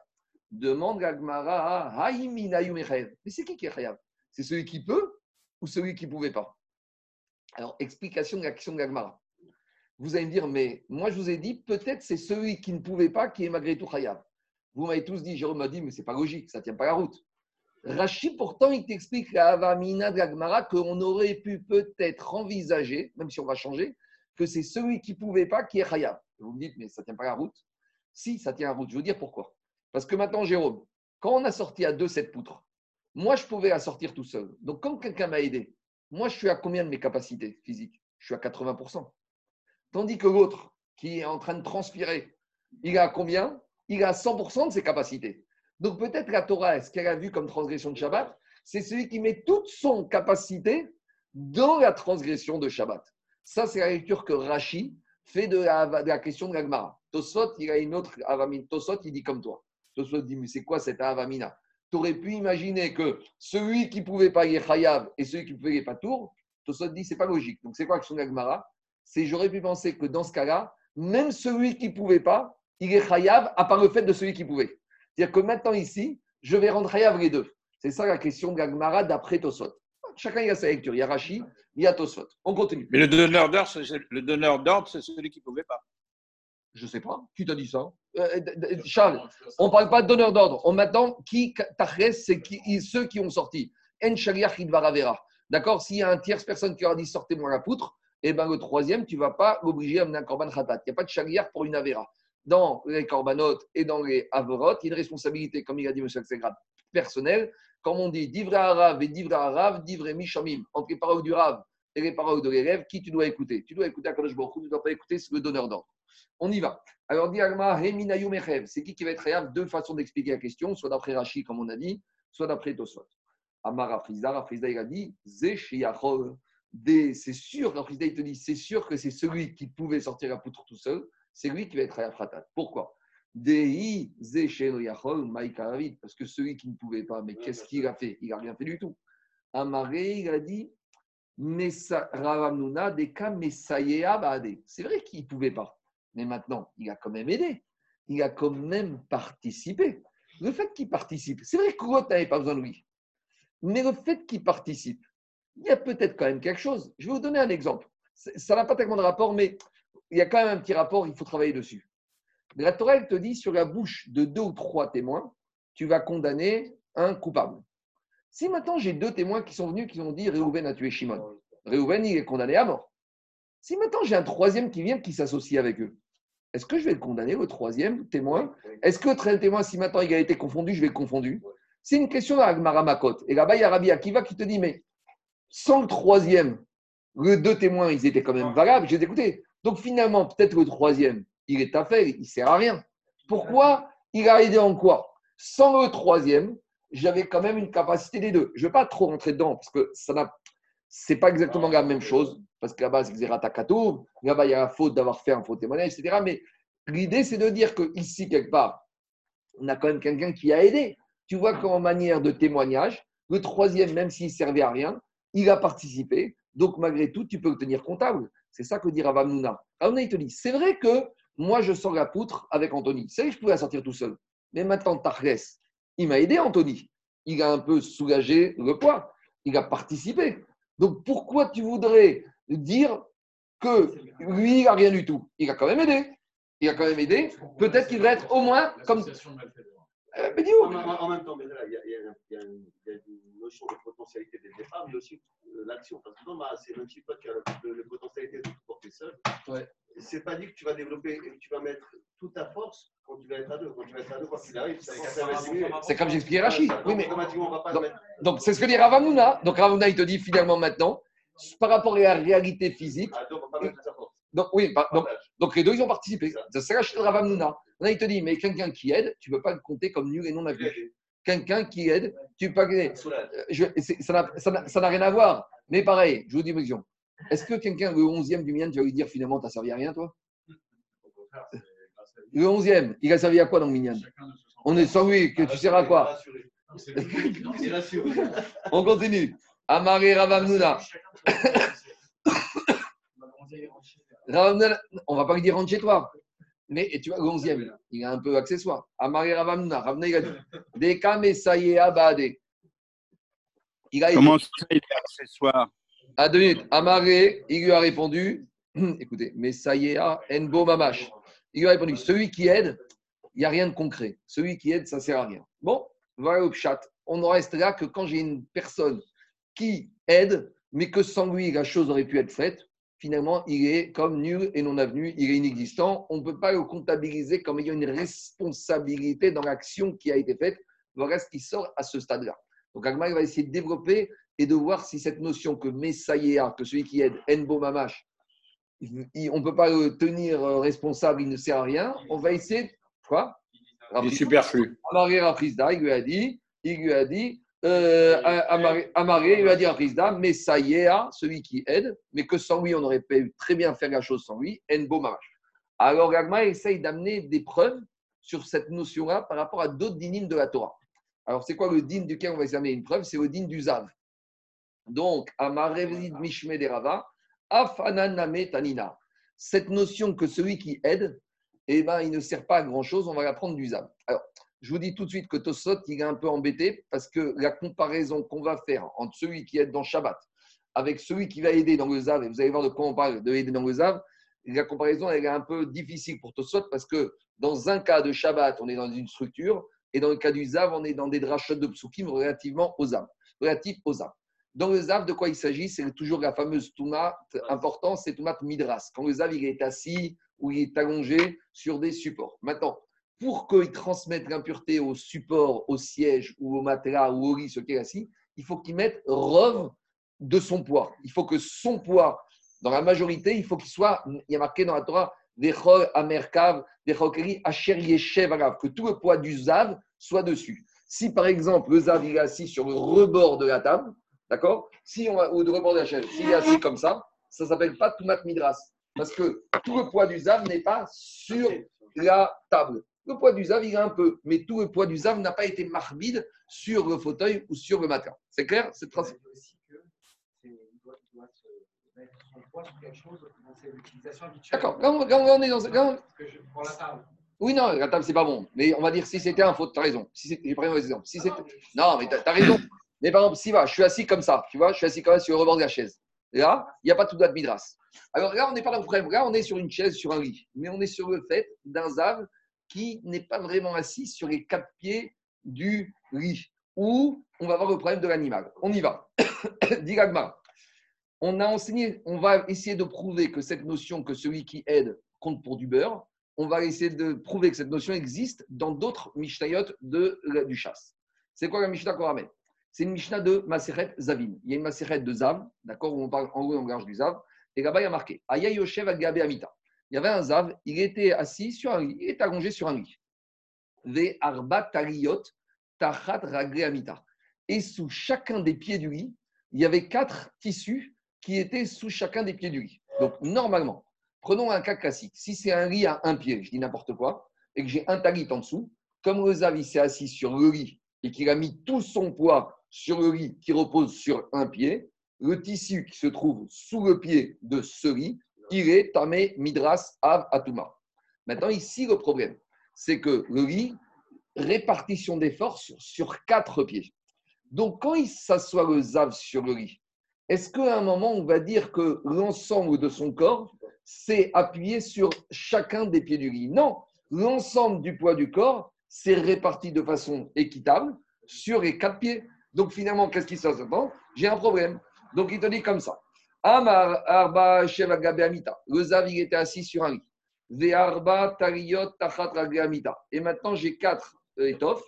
[0.50, 3.96] Demande Gagmara, Mais c'est qui qui est Chayav?
[4.34, 5.20] C'est celui qui peut
[5.60, 6.58] ou celui qui ne pouvait pas
[7.54, 9.22] Alors, explication de l'action de l'Agmara.
[9.98, 12.80] Vous allez me dire, mais moi je vous ai dit, peut-être c'est celui qui ne
[12.80, 14.20] pouvait pas qui est malgré tout Khayab.
[14.74, 16.86] Vous m'avez tous dit, Jérôme m'a dit, mais c'est pas logique, ça ne tient pas
[16.86, 17.14] la route.
[17.84, 23.38] Rachid, pourtant, il t'explique la Avamina de l'Agmara qu'on aurait pu peut-être envisager, même si
[23.38, 23.96] on va changer,
[24.36, 26.18] que c'est celui qui ne pouvait pas qui est Khayab.
[26.40, 27.54] Vous me dites, mais ça ne tient pas la route
[28.12, 28.90] Si, ça tient la route.
[28.90, 29.54] Je vous dire pourquoi.
[29.92, 30.84] Parce que maintenant, Jérôme,
[31.20, 32.63] quand on a sorti à deux cette poutre,
[33.14, 34.50] moi, je pouvais la sortir tout seul.
[34.60, 35.74] Donc, quand quelqu'un m'a aidé,
[36.10, 38.00] moi, je suis à combien de mes capacités physiques?
[38.18, 39.10] Je suis à 80%.
[39.92, 42.36] Tandis que l'autre, qui est en train de transpirer,
[42.82, 43.60] il a combien?
[43.88, 45.44] Il a 100% de ses capacités.
[45.78, 49.20] Donc, peut-être la Torah, ce qu'elle a vu comme transgression de Shabbat, c'est celui qui
[49.20, 50.88] met toute son capacité
[51.34, 53.04] dans la transgression de Shabbat.
[53.44, 57.00] Ça, c'est la lecture que Rashi fait de la, question de l'Agmara.
[57.12, 58.66] Tosot, il a une autre avamine.
[58.66, 59.62] Tosot, il dit comme toi.
[59.94, 61.56] Tosot dit, mais c'est quoi cette avamina?
[61.94, 65.80] Tu aurais pu imaginer que celui qui pouvait pas y chayav et celui qui pouvait
[65.82, 66.34] pas tour,
[66.64, 67.60] Tosot dit c'est pas logique.
[67.62, 68.66] Donc c'est quoi que son Agmara?
[69.04, 72.92] C'est j'aurais pu penser que dans ce cas-là, même celui qui ne pouvait pas, il
[72.92, 74.76] est chayav à part le fait de celui qui pouvait.
[75.14, 77.54] C'est-à-dire que maintenant ici, je vais rendre chayav les deux.
[77.78, 79.72] C'est ça la question de Gagmara d'après Tosot.
[80.16, 80.96] Chacun il a sa lecture.
[80.96, 81.44] Il y a Rashi,
[81.76, 82.26] il y a Tosot.
[82.44, 82.88] On continue.
[82.90, 83.68] Mais le donneur d'ordre,
[84.88, 85.80] c'est celui qui ne pouvait pas.
[86.74, 87.22] Je ne sais pas.
[87.36, 87.88] Qui t'a dit ça?
[88.84, 89.20] Charles,
[89.58, 90.60] on ne parle pas de donneur d'ordre.
[90.64, 91.54] On m'attend qui,
[92.12, 93.72] c'est qui, ceux qui ont sorti.
[94.02, 94.14] En
[95.50, 95.82] D'accord?
[95.82, 98.58] S'il y a un tierce personne qui aura dit sortez-moi la poutre, eh ben le
[98.58, 100.76] troisième, tu ne vas pas l'obliger à amener un korban khatat.
[100.86, 102.10] Il n'y a pas de chariar pour une avera.
[102.46, 105.92] Dans les corbanotes et dans les averot, il y a une responsabilité, comme il a
[105.92, 106.08] dit M.
[106.08, 106.54] Segrad,
[106.92, 107.52] personnelle.
[107.82, 110.64] Comme on dit, divre arabe et divre arabe, divre mishamim.
[110.72, 111.62] Entre les paroles du rave
[111.94, 113.62] et les paroles de l'élève, qui tu dois écouter?
[113.64, 115.86] Tu dois écouter Akadosh Baruch tu ne dois pas écouter le donneur d'ordre.
[116.40, 116.82] On y va.
[117.08, 117.40] Alors, dit
[118.66, 121.60] c'est qui qui va être réel Deux façons d'expliquer la question, soit d'après Rashi, comme
[121.60, 123.06] on a dit, soit d'après Tosot.
[123.62, 125.56] Amar Afrizda, Afrizda, il a dit, c'est
[127.32, 130.64] sûr, Afrizda, il te dit, c'est sûr que c'est celui qui pouvait sortir la poutre
[130.66, 132.46] tout seul, c'est lui qui va être Fratat.
[132.54, 132.96] Pourquoi?
[133.34, 134.14] Dei
[136.00, 138.16] parce que celui qui ne pouvait pas, mais qu'est-ce qu'il a fait?
[138.20, 138.96] Il n'a rien fait du tout.
[139.52, 140.70] Amaré, il a dit,
[141.36, 141.98] c'est
[144.82, 145.76] vrai qu'il ne pouvait pas,
[146.14, 147.64] mais maintenant, il a quand même aidé.
[148.08, 150.02] Il a quand même participé.
[150.40, 152.84] Le fait qu'il participe, c'est vrai que l'autre n'avait pas besoin de lui.
[153.62, 155.04] Mais le fait qu'il participe,
[155.56, 156.92] il y a peut-être quand même quelque chose.
[156.98, 157.88] Je vais vous donner un exemple.
[158.14, 159.56] Ça n'a pas tellement de rapport, mais
[160.10, 161.88] il y a quand même un petit rapport, il faut travailler dessus.
[162.56, 165.34] La Torah, te dit sur la bouche de deux ou trois témoins,
[165.74, 167.60] tu vas condamner un coupable.
[168.30, 171.40] Si maintenant j'ai deux témoins qui sont venus, qui ont dit Réhouven a tué Shimon,
[171.64, 172.92] Réhouven, il est condamné à mort.
[173.60, 175.96] Si maintenant j'ai un troisième qui vient, qui s'associe avec eux,
[176.54, 178.54] est-ce que je vais le condamner, le troisième témoin?
[178.80, 181.42] Est-ce que le témoin, si maintenant il a été confondu, je vais le confondu?
[181.82, 183.24] C'est une question d'Agmaramakot.
[183.26, 184.84] Et là-bas, il y a Rabbi Akiva qui te dit, mais
[185.48, 186.64] sans le troisième,
[187.20, 188.88] les deux témoins, ils étaient quand même valables.
[188.88, 189.42] J'ai écouté.
[189.64, 192.84] Donc finalement, peut-être le troisième, il est à faire, il ne sert à rien.
[193.26, 195.12] Pourquoi Il a aidé en quoi?
[195.36, 196.56] Sans le troisième,
[196.92, 198.52] j'avais quand même une capacité des deux.
[198.54, 200.32] Je ne vais pas trop rentrer dedans parce que ça n'a
[200.88, 204.60] c'est pas exactement la même chose, parce que là-bas, c'est Xeratakato, là-bas, il y a
[204.60, 206.16] la faute d'avoir fait un faux témoignage, etc.
[206.24, 206.40] Mais
[206.88, 208.88] l'idée, c'est de dire qu'ici, quelque part,
[209.58, 210.96] on a quand même quelqu'un qui a aidé.
[211.26, 214.98] Tu vois qu'en manière de témoignage, le troisième, même s'il servait à rien,
[215.34, 216.36] il a participé.
[216.54, 218.30] Donc, malgré tout, tu peux le tenir comptable.
[218.50, 219.60] C'est ça que dit Ravamnouna.
[219.78, 221.06] Ravamnouna, il te dit c'est vrai que
[221.36, 223.10] moi, je sors la poutre avec Anthony.
[223.10, 224.16] C'est vrai que je pouvais la sortir tout seul.
[224.54, 225.36] Mais maintenant, Tachles,
[225.98, 226.90] il m'a aidé, Anthony.
[227.26, 229.12] Il a un peu soulagé le poids.
[229.44, 230.42] Il a participé.
[230.78, 233.02] Donc, pourquoi tu voudrais dire
[233.60, 236.10] que lui, il n'a rien du tout Il a quand même aidé.
[236.60, 237.30] Il a quand même aidé.
[237.58, 239.04] Peut-être qu'il va être au moins comme.
[240.16, 240.30] Euh,
[240.62, 242.64] en, même temps, il y, a une
[243.40, 246.00] notion de potentialité des départ, mais aussi euh, l'action.
[246.04, 249.12] Parce que bah, c'est un petit peu qui a la potentialité de tout porter seul.
[249.48, 249.68] Ouais.
[249.98, 253.16] C'est pas dit que tu vas développer, que tu vas mettre toute ta force quand
[253.16, 253.70] tu vas être à deux.
[253.70, 256.72] Quand tu vas être à deux, quoi qu'il arrive, c'est comme j'expliquais Rachid.
[256.86, 257.08] Oui, mais...
[258.22, 259.40] Donc, c'est ce que dit Ravamuna.
[259.44, 261.02] Donc, Ravamuna, il te dit finalement maintenant,
[261.58, 263.10] par rapport à la réalité physique.
[263.14, 263.26] Ah,
[264.32, 265.06] donc, oui, donc,
[265.38, 266.32] donc, les deux, ils ont participé.
[266.50, 267.56] C'est Rachid Ravamuna.
[267.80, 270.10] Là, il te dit, mais quelqu'un qui aide, tu ne peux pas le compter comme
[270.10, 270.92] nul et non avenu.
[271.24, 272.68] Quelqu'un qui aide, tu peux pas.
[273.48, 273.64] Je,
[274.00, 275.48] ça n'a rien à voir.
[275.68, 276.84] Mais pareil, je vous dis une question.
[277.30, 279.70] Est-ce que quelqu'un, le 11e du mien, tu vas lui dire finalement, tu n'as servi
[279.70, 280.14] à rien, toi?
[282.32, 283.96] Le 11e, il a servi à quoi dans le Minyan
[284.64, 286.18] On est sans lui, que tu sers à quoi?
[288.72, 289.36] On continue.
[289.68, 290.78] Amaré Ravamnouna.
[295.06, 296.10] on va pas lui dire rentre chez toi.
[296.68, 298.88] Mais tu vois, le 11e, il est un peu accessoire.
[298.98, 300.32] Amaré Ravamna, Ravna, il a dit
[300.76, 302.32] Dekame Saye Abade.
[304.14, 305.68] Comment ça, il est accessoire?
[306.16, 306.66] À deux minutes.
[306.70, 308.48] Amaré, il lui a répondu
[309.00, 311.10] Écoutez, mais Sayea Enbo Mamash.
[311.52, 312.78] Il lui a répondu Celui qui aide,
[313.34, 314.18] il n'y a rien de concret.
[314.26, 315.44] Celui qui aide, ça ne sert à rien.
[315.62, 315.86] Bon,
[316.16, 316.80] voilà au chat.
[317.06, 319.00] On en reste là que quand j'ai une personne
[319.54, 322.60] qui aide, mais que sans lui, la chose aurait pu être faite,
[322.98, 326.06] finalement, il est comme nul et non avenu, il est inexistant.
[326.10, 330.34] On ne peut pas le comptabiliser comme ayant une responsabilité dans l'action qui a été
[330.36, 330.58] faite.
[330.94, 332.36] Voilà ce qui sort à ce stade-là.
[332.74, 336.64] Donc, Agma va essayer de développer et de voir si cette notion que Messaïa, que
[336.64, 338.06] celui qui aide, Enbo Mamash,
[338.80, 341.94] on ne peut pas le tenir responsable, il ne sert à rien.
[342.10, 342.72] On va essayer.
[343.06, 343.36] Quoi?
[344.02, 344.78] Il est superflu.
[345.72, 348.20] il lui a dit, il lui a dit euh,
[348.94, 352.26] Amaré, il lui a dit à Prisda, mais ça y est, celui qui aide, mais
[352.26, 355.38] que sans lui, on aurait pu très bien faire la chose sans lui, Enbo Mamash.
[355.78, 357.80] Alors, Gagma essaye d'amener des preuves
[358.20, 360.74] sur cette notion-là par rapport à d'autres dynimes de la Torah.
[361.26, 363.02] Alors, c'est quoi le dîme duquel on va examiner une preuve?
[363.02, 363.86] C'est le dîme du Zav.
[364.86, 367.06] Donc, Amaré Mishme de Rava,
[367.50, 368.98] Afananame tanina.
[369.36, 371.20] Cette notion que celui qui aide,
[371.68, 373.88] eh ben, il ne sert pas à grand-chose, on va la prendre du zav.
[374.06, 374.22] Alors,
[374.64, 377.34] je vous dis tout de suite que Tosot, il est un peu embêté parce que
[377.36, 380.16] la comparaison qu'on va faire entre celui qui aide dans Shabbat
[380.74, 382.94] avec celui qui va aider dans le Zav, et vous allez voir de quoi on
[382.94, 384.00] parle, de aider dans le Zav,
[384.46, 388.10] la comparaison elle est un peu difficile pour Tosot parce que dans un cas de
[388.10, 391.08] Shabbat, on est dans une structure, et dans le cas du Zav, on est dans
[391.08, 393.06] des drachotes de psukim relativement aux Zav,
[393.42, 393.76] relatifs.
[394.54, 395.68] Dans le Zav, de quoi il s'agit?
[395.68, 397.14] C'est toujours la fameuse Touma
[397.50, 398.90] importante, c'est Toumat Midras.
[398.94, 402.38] Quand le Zav il est assis ou il est allongé sur des supports.
[402.40, 402.78] Maintenant,
[403.20, 407.60] pour qu'il transmette l'impureté au support, au siège ou au matelas ou au lit, ce
[407.60, 409.70] qui est assis, il faut qu'il mette rove
[410.20, 410.92] de son poids.
[411.04, 412.24] Il faut que son poids,
[412.62, 415.12] dans la majorité, il faut qu'il soit, il y a marqué dans la Torah,
[415.94, 420.64] Amerkav, que tout le poids du Zav soit dessus.
[420.86, 423.92] Si par exemple le Zav est assis sur le rebord de la table,
[424.30, 424.70] d'accord?
[424.84, 427.76] Si on ou le rebord de la chaise, s'il est assis comme ça, ça s'appelle
[427.76, 428.58] pas Tumat Midras.
[428.94, 431.50] Parce que tout le poids du Zav n'est pas sur
[431.96, 432.84] la table.
[433.06, 435.32] Le poids du Zav, il a un peu, mais tout le poids du Zav n'a
[435.32, 438.12] pas été marbide sur le fauteuil ou sur le matin.
[438.30, 438.90] C'est clair C'est
[444.52, 444.78] D'accord.
[444.78, 445.58] Là, on est dans.
[445.58, 445.98] Là,
[446.52, 447.04] Pour la table.
[447.40, 448.46] Oui, non, la table, c'est pas bon.
[448.54, 450.08] Mais on va dire si c'était un faute, tu as raison.
[450.12, 451.06] Si j'ai pris un exemple.
[451.06, 451.18] Si
[451.74, 452.58] non, mais tu as, raison.
[453.02, 455.02] Mais par exemple, si va, je suis assis comme ça, tu vois, je suis assis
[455.02, 456.00] comme ça sur le rebord de la chaise.
[456.32, 457.76] là, il n'y a pas tout de midras.
[458.12, 459.10] Alors là, on n'est pas dans le problème.
[459.10, 460.48] Là, on est sur une chaise, sur un lit.
[460.54, 462.26] Mais on est sur le fait d'un zav
[462.74, 465.14] qui n'est pas vraiment assis sur les quatre pieds
[465.44, 466.50] du lit.
[466.74, 468.50] Ou on va voir le problème de l'animal.
[468.62, 469.08] On y va.
[469.82, 470.36] Digagma
[471.26, 475.00] on a enseigné, on va essayer de prouver que cette notion que celui qui aide
[475.20, 476.06] compte pour du beurre,
[476.36, 480.94] on va essayer de prouver que cette notion existe dans d'autres Mishnayot de, du chasse.
[481.34, 482.28] C'est quoi la Mishnah qu'on ramène?
[482.72, 484.36] C'est une Mishnah de Maseret Zavim.
[484.44, 486.96] Il y a une Maseret de Zav, d'accord, où on parle en gros langage du
[486.96, 487.18] Zav,
[487.56, 489.50] et là-bas il y a marqué Aya Yoshev Amita.
[489.94, 492.66] Il y avait un Zav, il était assis sur un lit, il est allongé sur
[492.66, 492.98] un lit.
[493.84, 495.22] Ve Arba Tariot
[495.78, 497.04] Tachat Amita.
[497.46, 499.14] Et sous chacun des pieds du lit,
[499.52, 502.80] il y avait quatre tissus qui était sous chacun des pieds du lit.
[502.98, 503.84] Donc, normalement,
[504.20, 505.12] prenons un cas classique.
[505.14, 508.00] Si c'est un lit à un pied, je dis n'importe quoi, et que j'ai un
[508.00, 511.62] talit en dessous, comme le Zavi s'est assis sur le lit et qu'il a mis
[511.62, 514.90] tout son poids sur le lit qui repose sur un pied,
[515.20, 518.18] le tissu qui se trouve sous le pied de ce lit,
[518.50, 520.74] il est tamé midras av atuma.
[521.26, 522.36] Maintenant, ici, le problème,
[522.74, 523.74] c'est que le lit,
[524.36, 526.94] répartition des forces sur quatre pieds.
[527.50, 529.80] Donc, quand il s'assoit le zav sur le lit,
[530.28, 535.10] est-ce qu'à un moment, on va dire que l'ensemble de son corps s'est appuyé sur
[535.30, 536.78] chacun des pieds du lit Non,
[537.10, 542.24] l'ensemble du poids du corps s'est réparti de façon équitable sur les quatre pieds.
[542.54, 543.90] Donc finalement, qu'est-ce qui se passe?
[544.14, 544.80] J'ai un problème.
[545.14, 546.00] Donc il te dit comme ça.
[546.46, 550.02] Amar arba zav, il était assis sur un lit.
[551.98, 552.34] Tachat.
[553.10, 554.84] Et maintenant, j'ai quatre étoffes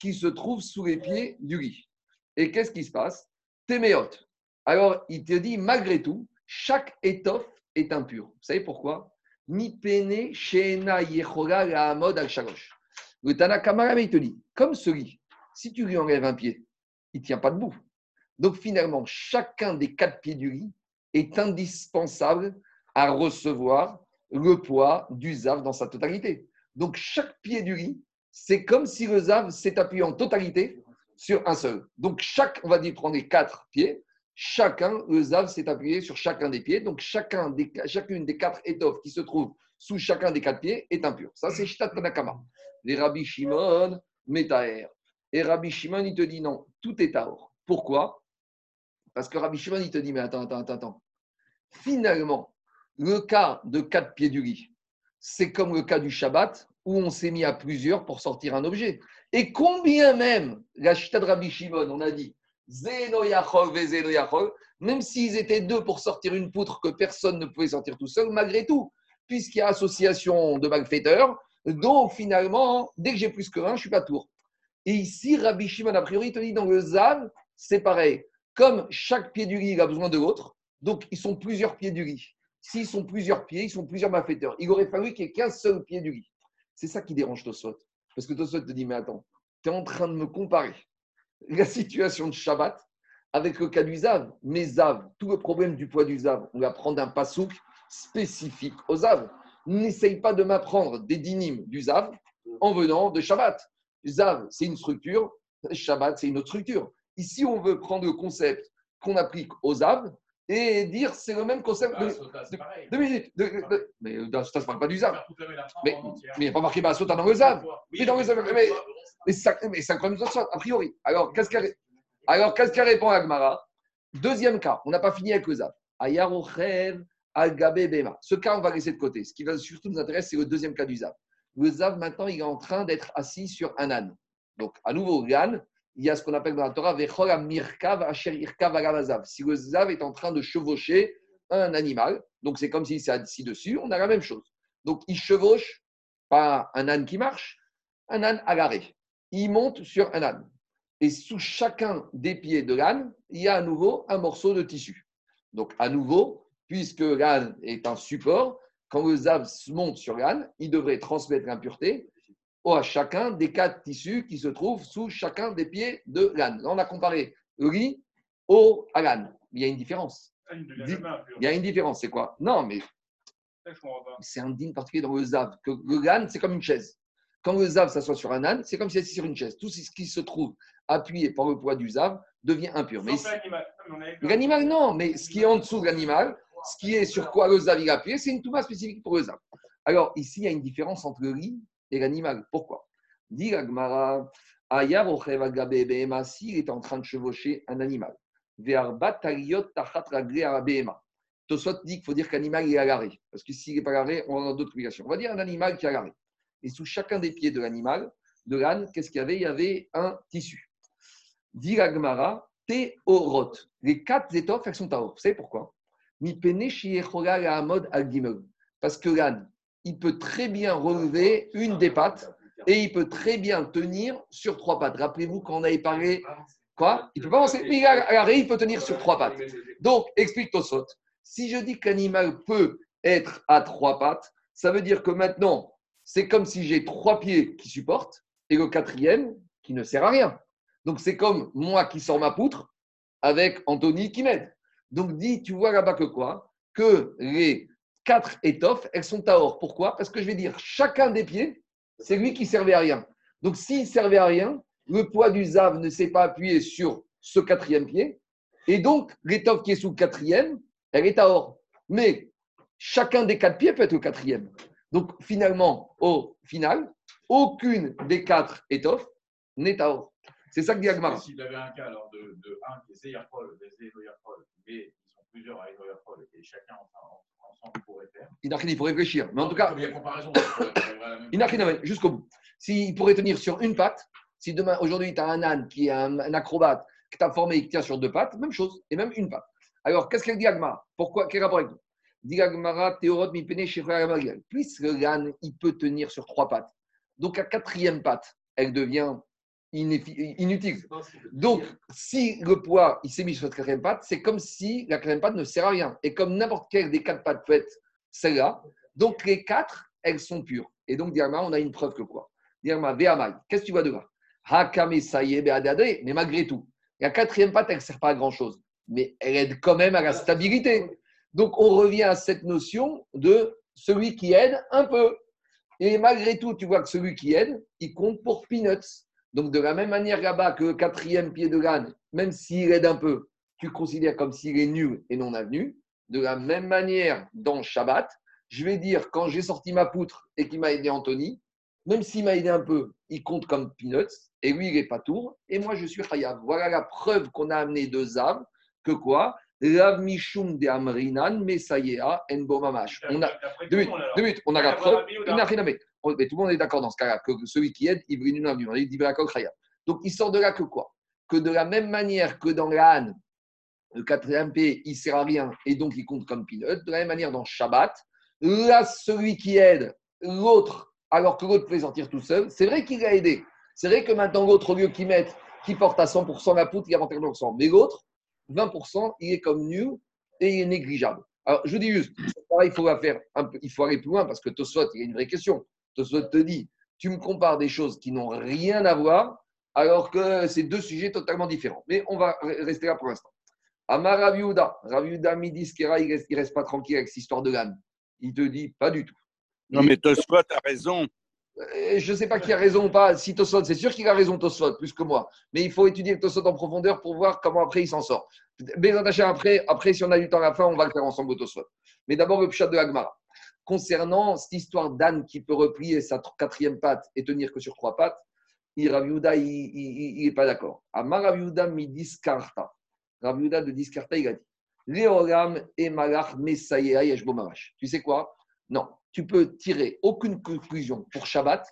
[0.00, 1.88] qui se trouvent sous les pieds du lit.
[2.36, 3.30] Et qu'est-ce qui se passe?
[3.68, 4.10] Téméot.
[4.64, 7.46] Alors, il te dit, malgré tout, chaque étoffe
[7.76, 8.26] est impure.
[8.26, 9.14] Vous savez pourquoi?
[9.48, 9.80] Le il
[14.10, 15.20] te dit, comme celui,
[15.54, 16.66] si tu lui enlèves un pied,
[17.12, 17.76] il ne tient pas debout.
[18.40, 20.72] Donc finalement, chacun des quatre pieds du lit
[21.14, 22.54] est indispensable
[22.94, 24.00] à recevoir
[24.30, 26.48] le poids du zav dans sa totalité.
[26.74, 30.82] Donc chaque pied du lit, c'est comme si le zav s'est appuyé en totalité
[31.16, 31.86] sur un seul.
[31.96, 34.04] Donc chaque, on va dire, prendre quatre pieds,
[34.36, 36.80] chacun, le Zav s'est appuyé sur chacun des pieds.
[36.80, 37.54] Donc, chacune
[38.26, 41.30] des quatre étoffes qui se trouvent sous chacun des quatre pieds est impure.
[41.34, 42.38] Ça, c'est Shitat Tanakama.
[42.84, 44.86] Les Rabbi Shimon, Metaher.
[45.32, 47.52] Et Rabbi Shimon, il te dit non, tout est à or.
[47.66, 48.22] Pourquoi?
[49.16, 51.02] Parce que Rabbi Shimon, il te dit, mais attends, attends, attends.
[51.70, 52.52] Finalement,
[52.98, 54.70] le cas de quatre pieds du lit,
[55.18, 58.62] c'est comme le cas du Shabbat où on s'est mis à plusieurs pour sortir un
[58.66, 59.00] objet.
[59.32, 62.36] Et combien même, la Chita de Rabbi Shimon, on a dit,
[64.80, 68.28] même s'ils étaient deux pour sortir une poutre que personne ne pouvait sortir tout seul,
[68.28, 68.92] malgré tout,
[69.28, 73.80] puisqu'il y a association de malfaiteurs, donc finalement, dès que j'ai plus que un, je
[73.80, 74.28] suis pas tour.
[74.84, 78.22] Et ici, Rabbi Shimon, a priori, te dit dans le Zav, c'est pareil.
[78.56, 82.04] Comme chaque pied du lit a besoin de l'autre, donc ils sont plusieurs pieds du
[82.04, 82.26] lit.
[82.62, 84.56] S'ils sont plusieurs pieds, ils sont plusieurs malfaiteurs.
[84.58, 86.32] Il aurait fallu qu'il n'y ait qu'un seul pied du lit.
[86.74, 87.78] C'est ça qui dérange Tosot.
[88.14, 89.26] Parce que Tosot te dit, mais attends,
[89.62, 90.74] tu es en train de me comparer
[91.48, 92.82] la situation de Shabbat
[93.34, 94.32] avec le cas du Zav.
[94.42, 97.52] Mais Zav, tout le problème du poids du Zav, on va prendre un pasouk
[97.90, 99.28] spécifique au Zav.
[99.66, 102.10] N'essaye pas de m'apprendre des dynimes du Zav
[102.62, 103.60] en venant de Shabbat.
[104.06, 105.30] Zav, c'est une structure,
[105.70, 106.90] Shabbat, c'est une autre structure.
[107.16, 110.12] Ici, on veut prendre le concept qu'on applique au Zav
[110.48, 111.94] et dire c'est le même concept.
[111.98, 112.06] Ah,
[112.90, 113.32] deux minutes.
[114.00, 115.20] mais dans Sota, ça ne parle pas du Zav.
[115.84, 115.96] Mais
[116.36, 117.64] il n'y a pas marqué Sota dans le Zav.
[117.90, 118.42] Mais dans le Zav.
[118.54, 118.68] Mais,
[119.26, 120.94] mais c'est un problème de a priori.
[121.04, 123.66] Alors, qu'est-ce qu'elle répond à Agmara?
[124.14, 125.72] Deuxième cas, on n'a pas fini avec le Zav.
[125.98, 127.02] Ayarochev
[127.34, 128.16] al Bema.
[128.20, 129.24] Ce cas, on va laisser de côté.
[129.24, 131.12] Ce qui va surtout nous intéresser, c'est le deuxième cas du Zav.
[131.56, 134.14] Le Zav, maintenant, il est en train d'être assis sur un âne.
[134.58, 135.62] Donc, à nouveau, l'âne,
[135.96, 136.94] il y a ce qu'on appelle dans la Torah
[137.38, 141.16] Mirkav Si le Zav est en train de chevaucher
[141.50, 144.52] un animal, donc c'est comme s'il s'est assis dessus, on a la même chose.
[144.84, 145.82] Donc, il chevauche
[146.28, 147.58] pas un âne qui marche,
[148.08, 148.94] un âne agarré.
[149.32, 150.48] Il monte sur un âne.
[151.00, 154.62] Et sous chacun des pieds de l'âne, il y a à nouveau un morceau de
[154.62, 155.06] tissu.
[155.52, 160.70] Donc, à nouveau, puisque l'âne est un support, quand le zav monte sur l'âne, il
[160.70, 162.08] devrait transmettre l'impureté
[162.74, 166.60] à chacun des quatre tissus qui se trouvent sous chacun des pieds de l'âne.
[166.62, 168.02] Là, on a comparé le riz
[168.48, 169.34] au à l'âne.
[169.52, 170.34] Il y a une différence.
[170.48, 172.36] Ah, il y a une différence, c'est quoi?
[172.40, 172.80] Non, mais
[174.20, 175.56] c'est un digne particulier dans le zav.
[175.64, 176.98] Que le l'âne, c'est comme une chaise.
[177.42, 179.56] Quand le zav s'assoit sur un âne, c'est comme si assis sur une chaise.
[179.56, 180.54] Tout ce qui se trouve
[180.88, 183.02] appuyé par le poids du zav devient impur.
[183.02, 183.14] Mais
[184.22, 187.48] l'animal, non, mais ce qui est en dessous de l'animal, ce qui est sur quoi
[187.48, 189.38] le zav il appuyé, c'est une touma spécifique pour le zav.
[189.84, 191.60] Alors ici, il y a une différence entre le riz
[191.90, 192.46] et l'animal.
[192.50, 192.88] Pourquoi?
[193.30, 194.30] Dit Agmara,
[196.24, 198.16] s'il est en train de chevaucher un animal.
[201.46, 203.20] Tosot dit qu'il faut dire qu'animal est agarré.
[203.30, 205.04] Parce que s'il n'est pas agarré, on a d'autres obligations.
[205.06, 206.12] On va dire un animal qui est agarré.
[206.62, 208.10] Et sous chacun des pieds de l'animal,
[208.46, 209.36] de l'âne, qu'est-ce qu'il y avait?
[209.36, 210.70] Il y avait un tissu.
[211.54, 213.52] Dit Agmara, Théorot.
[213.82, 215.72] Les quatre étoffes, elles sont à Vous savez pourquoi?
[218.80, 219.50] Parce que l'âne,
[219.86, 222.28] il peut très bien relever une des pattes
[222.66, 224.96] et il peut très bien tenir sur trois pattes.
[224.96, 226.24] Rappelez-vous qu'on avait parlé.
[226.74, 227.08] Quoi?
[227.14, 227.84] Il peut pas avancer, mais
[228.36, 229.38] il peut tenir sur trois pattes.
[229.80, 230.86] Donc, explique Tosot.
[231.22, 235.72] Si je dis qu'animal peut être à trois pattes, ça veut dire que maintenant,
[236.02, 240.10] c'est comme si j'ai trois pieds qui supportent et le quatrième qui ne sert à
[240.10, 240.36] rien.
[240.84, 242.74] Donc, c'est comme moi qui sors ma poutre
[243.22, 244.52] avec Anthony qui m'aide.
[244.90, 246.52] Donc, dis, tu vois là-bas que quoi?
[246.74, 247.68] Que les
[248.06, 249.58] quatre étoffes, elles sont à or.
[249.58, 249.96] Pourquoi?
[249.96, 251.62] Parce que je vais dire, chacun des pieds,
[251.98, 253.06] c'est lui qui servait à rien.
[253.42, 257.40] Donc, s'il servait à rien, le poids du zav ne s'est pas appuyé sur ce
[257.40, 258.20] quatrième pied.
[258.68, 260.60] Et donc, l'étoffe qui est sous le quatrième,
[260.92, 261.58] elle est à or.
[261.88, 262.30] Mais
[262.78, 264.50] chacun des quatre pieds peut être au quatrième.
[264.92, 266.92] Donc, finalement, au final,
[267.28, 269.06] aucune des quatre étoffes
[269.56, 270.12] n'est à or.
[270.52, 271.18] C'est ça que dit Agmara.
[271.18, 272.80] S'il avait un cas de, de un
[274.64, 274.94] qui est
[275.36, 277.72] plusieurs à Zeyarpol, et chacun enfin,
[278.64, 279.28] il faut réfléchir.
[279.34, 279.74] Mais en tout cas,
[281.32, 282.28] il jusqu'au bout.
[282.58, 284.02] S'il pourrait tenir sur une patte,
[284.38, 287.56] si demain, aujourd'hui, tu as un âne qui est un, acrobate, que tu as formé
[287.56, 289.44] et qui tient sur deux pattes, même chose, et même une patte.
[289.84, 290.86] Alors, qu'est-ce qu'elle dit Agmara?
[290.96, 291.80] Pourquoi Quel rapport avec nous?
[292.22, 293.66] Dit Agmara, Théorot, Mipene,
[294.48, 296.70] Puisque l'âne, il peut tenir sur trois pattes.
[297.18, 299.16] Donc, à quatrième patte, elle devient
[299.72, 300.82] inutile.
[301.32, 301.62] Donc,
[301.92, 305.20] si le poids il s'est mis sur la quatrième patte, c'est comme si la quatrième
[305.20, 305.98] patte ne sert à rien.
[306.02, 308.62] Et comme n'importe quelle des quatre pattes peut être celle-là,
[308.94, 310.70] donc les quatre, elles sont pures.
[310.88, 312.30] Et donc, Diarma, on a une preuve que quoi?
[312.62, 314.04] Diarma, Ve'amai, qu'est-ce que tu vois de là?
[316.04, 316.68] Mais malgré tout,
[317.00, 318.60] la quatrième patte, elle ne sert pas à grand-chose.
[318.88, 320.98] Mais elle aide quand même à la stabilité.
[321.34, 325.16] Donc, on revient à cette notion de celui qui aide un peu.
[325.80, 329.05] Et malgré tout, tu vois que celui qui aide, il compte pour peanuts.
[329.36, 332.86] Donc, de la même manière là-bas que le quatrième pied de l'âne, même s'il aide
[332.86, 333.28] un peu,
[333.58, 335.76] tu considères comme s'il est nul et non avenu.
[336.08, 338.08] De la même manière, dans Shabbat,
[338.48, 341.42] je vais dire, quand j'ai sorti ma poutre et qu'il m'a aidé Anthony,
[341.84, 344.08] même s'il m'a aidé un peu, il compte comme peanuts,
[344.40, 346.40] et lui, il n'est pas tour, et moi, je suis Chayav.
[346.42, 348.42] Voilà la preuve qu'on a amené de Zav,
[348.84, 349.36] que quoi?
[349.62, 353.02] Rav Mishum de Amrinan, Mesayea, Enbomamash.
[353.10, 353.30] On a,
[353.70, 355.04] deux minutes, deux minutes, on a la preuve,
[356.18, 358.36] mais tout le monde est d'accord dans ce cas-là, que celui qui aide, il brille
[358.36, 358.98] une On dit
[359.86, 360.94] Donc il sort de là que quoi?
[361.28, 363.14] Que de la même manière que dans l'âne,
[363.94, 366.90] le quatrième P, il ne sert à rien et donc il compte comme pilote, de
[366.90, 367.94] la même manière dans Shabbat,
[368.40, 373.04] là, celui qui aide l'autre, alors que l'autre peut sortir tout seul, c'est vrai qu'il
[373.04, 373.44] a aidé.
[373.74, 375.34] C'est vrai que maintenant, l'autre, au lieu qu'il mette,
[375.64, 377.56] qui porte à 100% la poutre, il a 21%.
[377.58, 378.04] Mais l'autre,
[378.50, 379.96] 20%, il est comme nul
[380.40, 381.22] et il est négligeable.
[381.44, 382.12] Alors, je dis juste,
[382.64, 385.64] il faut, aller plus loin parce que Tosfot, il y a une vraie question.
[385.96, 386.68] Tosfot te dit,
[386.98, 389.44] tu me compares des choses qui n'ont rien à voir,
[389.74, 391.84] alors que c'est deux sujets totalement différents.
[391.88, 393.30] Mais on va rester là pour l'instant.
[393.88, 397.78] Amar Raviuda, Raviuda Midiskera, il reste, reste pas tranquille avec cette histoire de l'âne.
[398.20, 399.14] Il te dit pas du tout.
[399.70, 401.06] Non, mais Tosfot a raison.
[401.58, 403.16] Euh, je ne sais pas qui a raison ou pas.
[403.16, 405.28] Si Tosfot, c'est sûr qu'il a raison, Tosfot, plus que moi.
[405.52, 408.28] Mais il faut étudier Tosfot en profondeur pour voir comment après il s'en sort.
[409.20, 411.32] après, après, si on a du temps à la fin, on va le faire ensemble
[411.32, 411.36] au
[412.08, 413.15] Mais d'abord, le pshat de Agmara.
[413.66, 417.96] Concernant cette histoire d'âne qui peut replier sa quatrième patte et tenir que sur trois
[417.96, 418.18] pattes,
[418.78, 420.84] Rav il n'est pas d'accord.
[420.92, 422.72] Amar Rav Yehuda mi discarta.
[423.22, 424.46] Rav de discarta, il a dit
[424.86, 426.36] Léoram et Malach
[427.78, 428.36] Tu sais quoi?
[428.70, 431.66] Non, tu peux tirer aucune conclusion pour Shabbat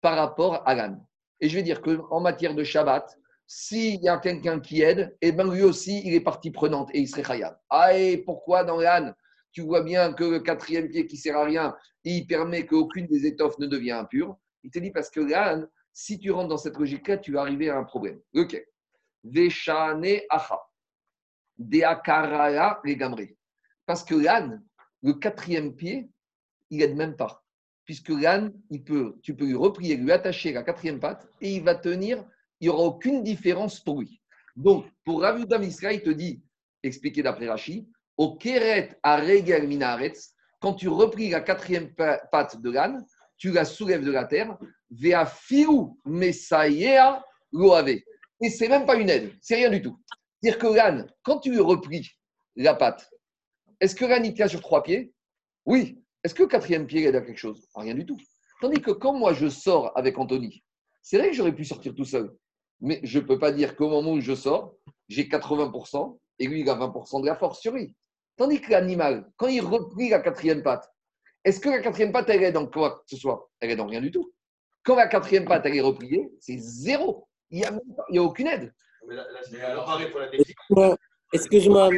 [0.00, 1.04] par rapport à l'âne.
[1.40, 3.16] Et je vais dire qu'en matière de Shabbat,
[3.46, 6.90] s'il y a quelqu'un qui aide, et eh ben lui aussi, il est partie prenante
[6.92, 7.56] et il serait khayab.
[7.70, 9.14] Ah, et pourquoi dans l'âne,
[9.58, 13.26] tu vois bien que le quatrième pied qui sert à rien, il permet qu'aucune des
[13.26, 16.76] étoffes ne devienne impure Il te dit parce que l'âne, si tu rentres dans cette
[16.76, 18.20] logique-là, tu vas arriver à un problème.
[18.34, 18.56] Ok.
[19.24, 20.60] Veshane acha.
[21.58, 23.36] Deakaraya les
[23.84, 24.64] Parce que l'âne,
[25.02, 26.08] le quatrième pied,
[26.70, 27.44] il n'aide même pas.
[27.84, 31.64] Puisque l'âne, il peut, tu peux lui replier, lui attacher la quatrième patte et il
[31.64, 32.24] va tenir
[32.60, 34.22] il n'y aura aucune différence pour lui.
[34.54, 36.44] Donc, pour Rav Israël, il te dit,
[36.84, 37.88] expliqué d'après Rashi,
[38.18, 43.06] au Keret à Regel Minaretz, quand tu replies la quatrième patte de l'âne,
[43.38, 44.58] tu la soulèves de la terre,
[44.90, 47.88] Vea Fiu Messayea Loave.
[48.40, 49.98] Et c'est même pas une aide, c'est rien du tout.
[50.42, 52.10] C'est-à-dire que l'âne, quand tu replies
[52.56, 53.08] la patte,
[53.80, 55.14] est-ce que l'âne il tient sur trois pieds?
[55.64, 56.02] Oui.
[56.22, 57.68] Est-ce que le quatrième pied aide à quelque chose?
[57.74, 58.18] Rien du tout.
[58.60, 60.64] Tandis que quand moi je sors avec Anthony,
[61.00, 62.36] c'est vrai que j'aurais pu sortir tout seul
[62.80, 64.74] mais je ne peux pas dire qu'au moment où je sors,
[65.08, 67.94] j'ai 80% et lui, il a 20% de la force sur lui.
[68.38, 70.88] Tandis que l'animal, quand il replie la quatrième patte,
[71.44, 73.50] est-ce que la quatrième patte, elle est dans quoi que ce soit?
[73.60, 74.32] Elle est dans rien du tout.
[74.84, 77.26] Quand la quatrième patte, elle est repliée, c'est zéro.
[77.50, 78.72] Il n'y a, aucune aide.
[81.32, 81.90] Excuse-moi,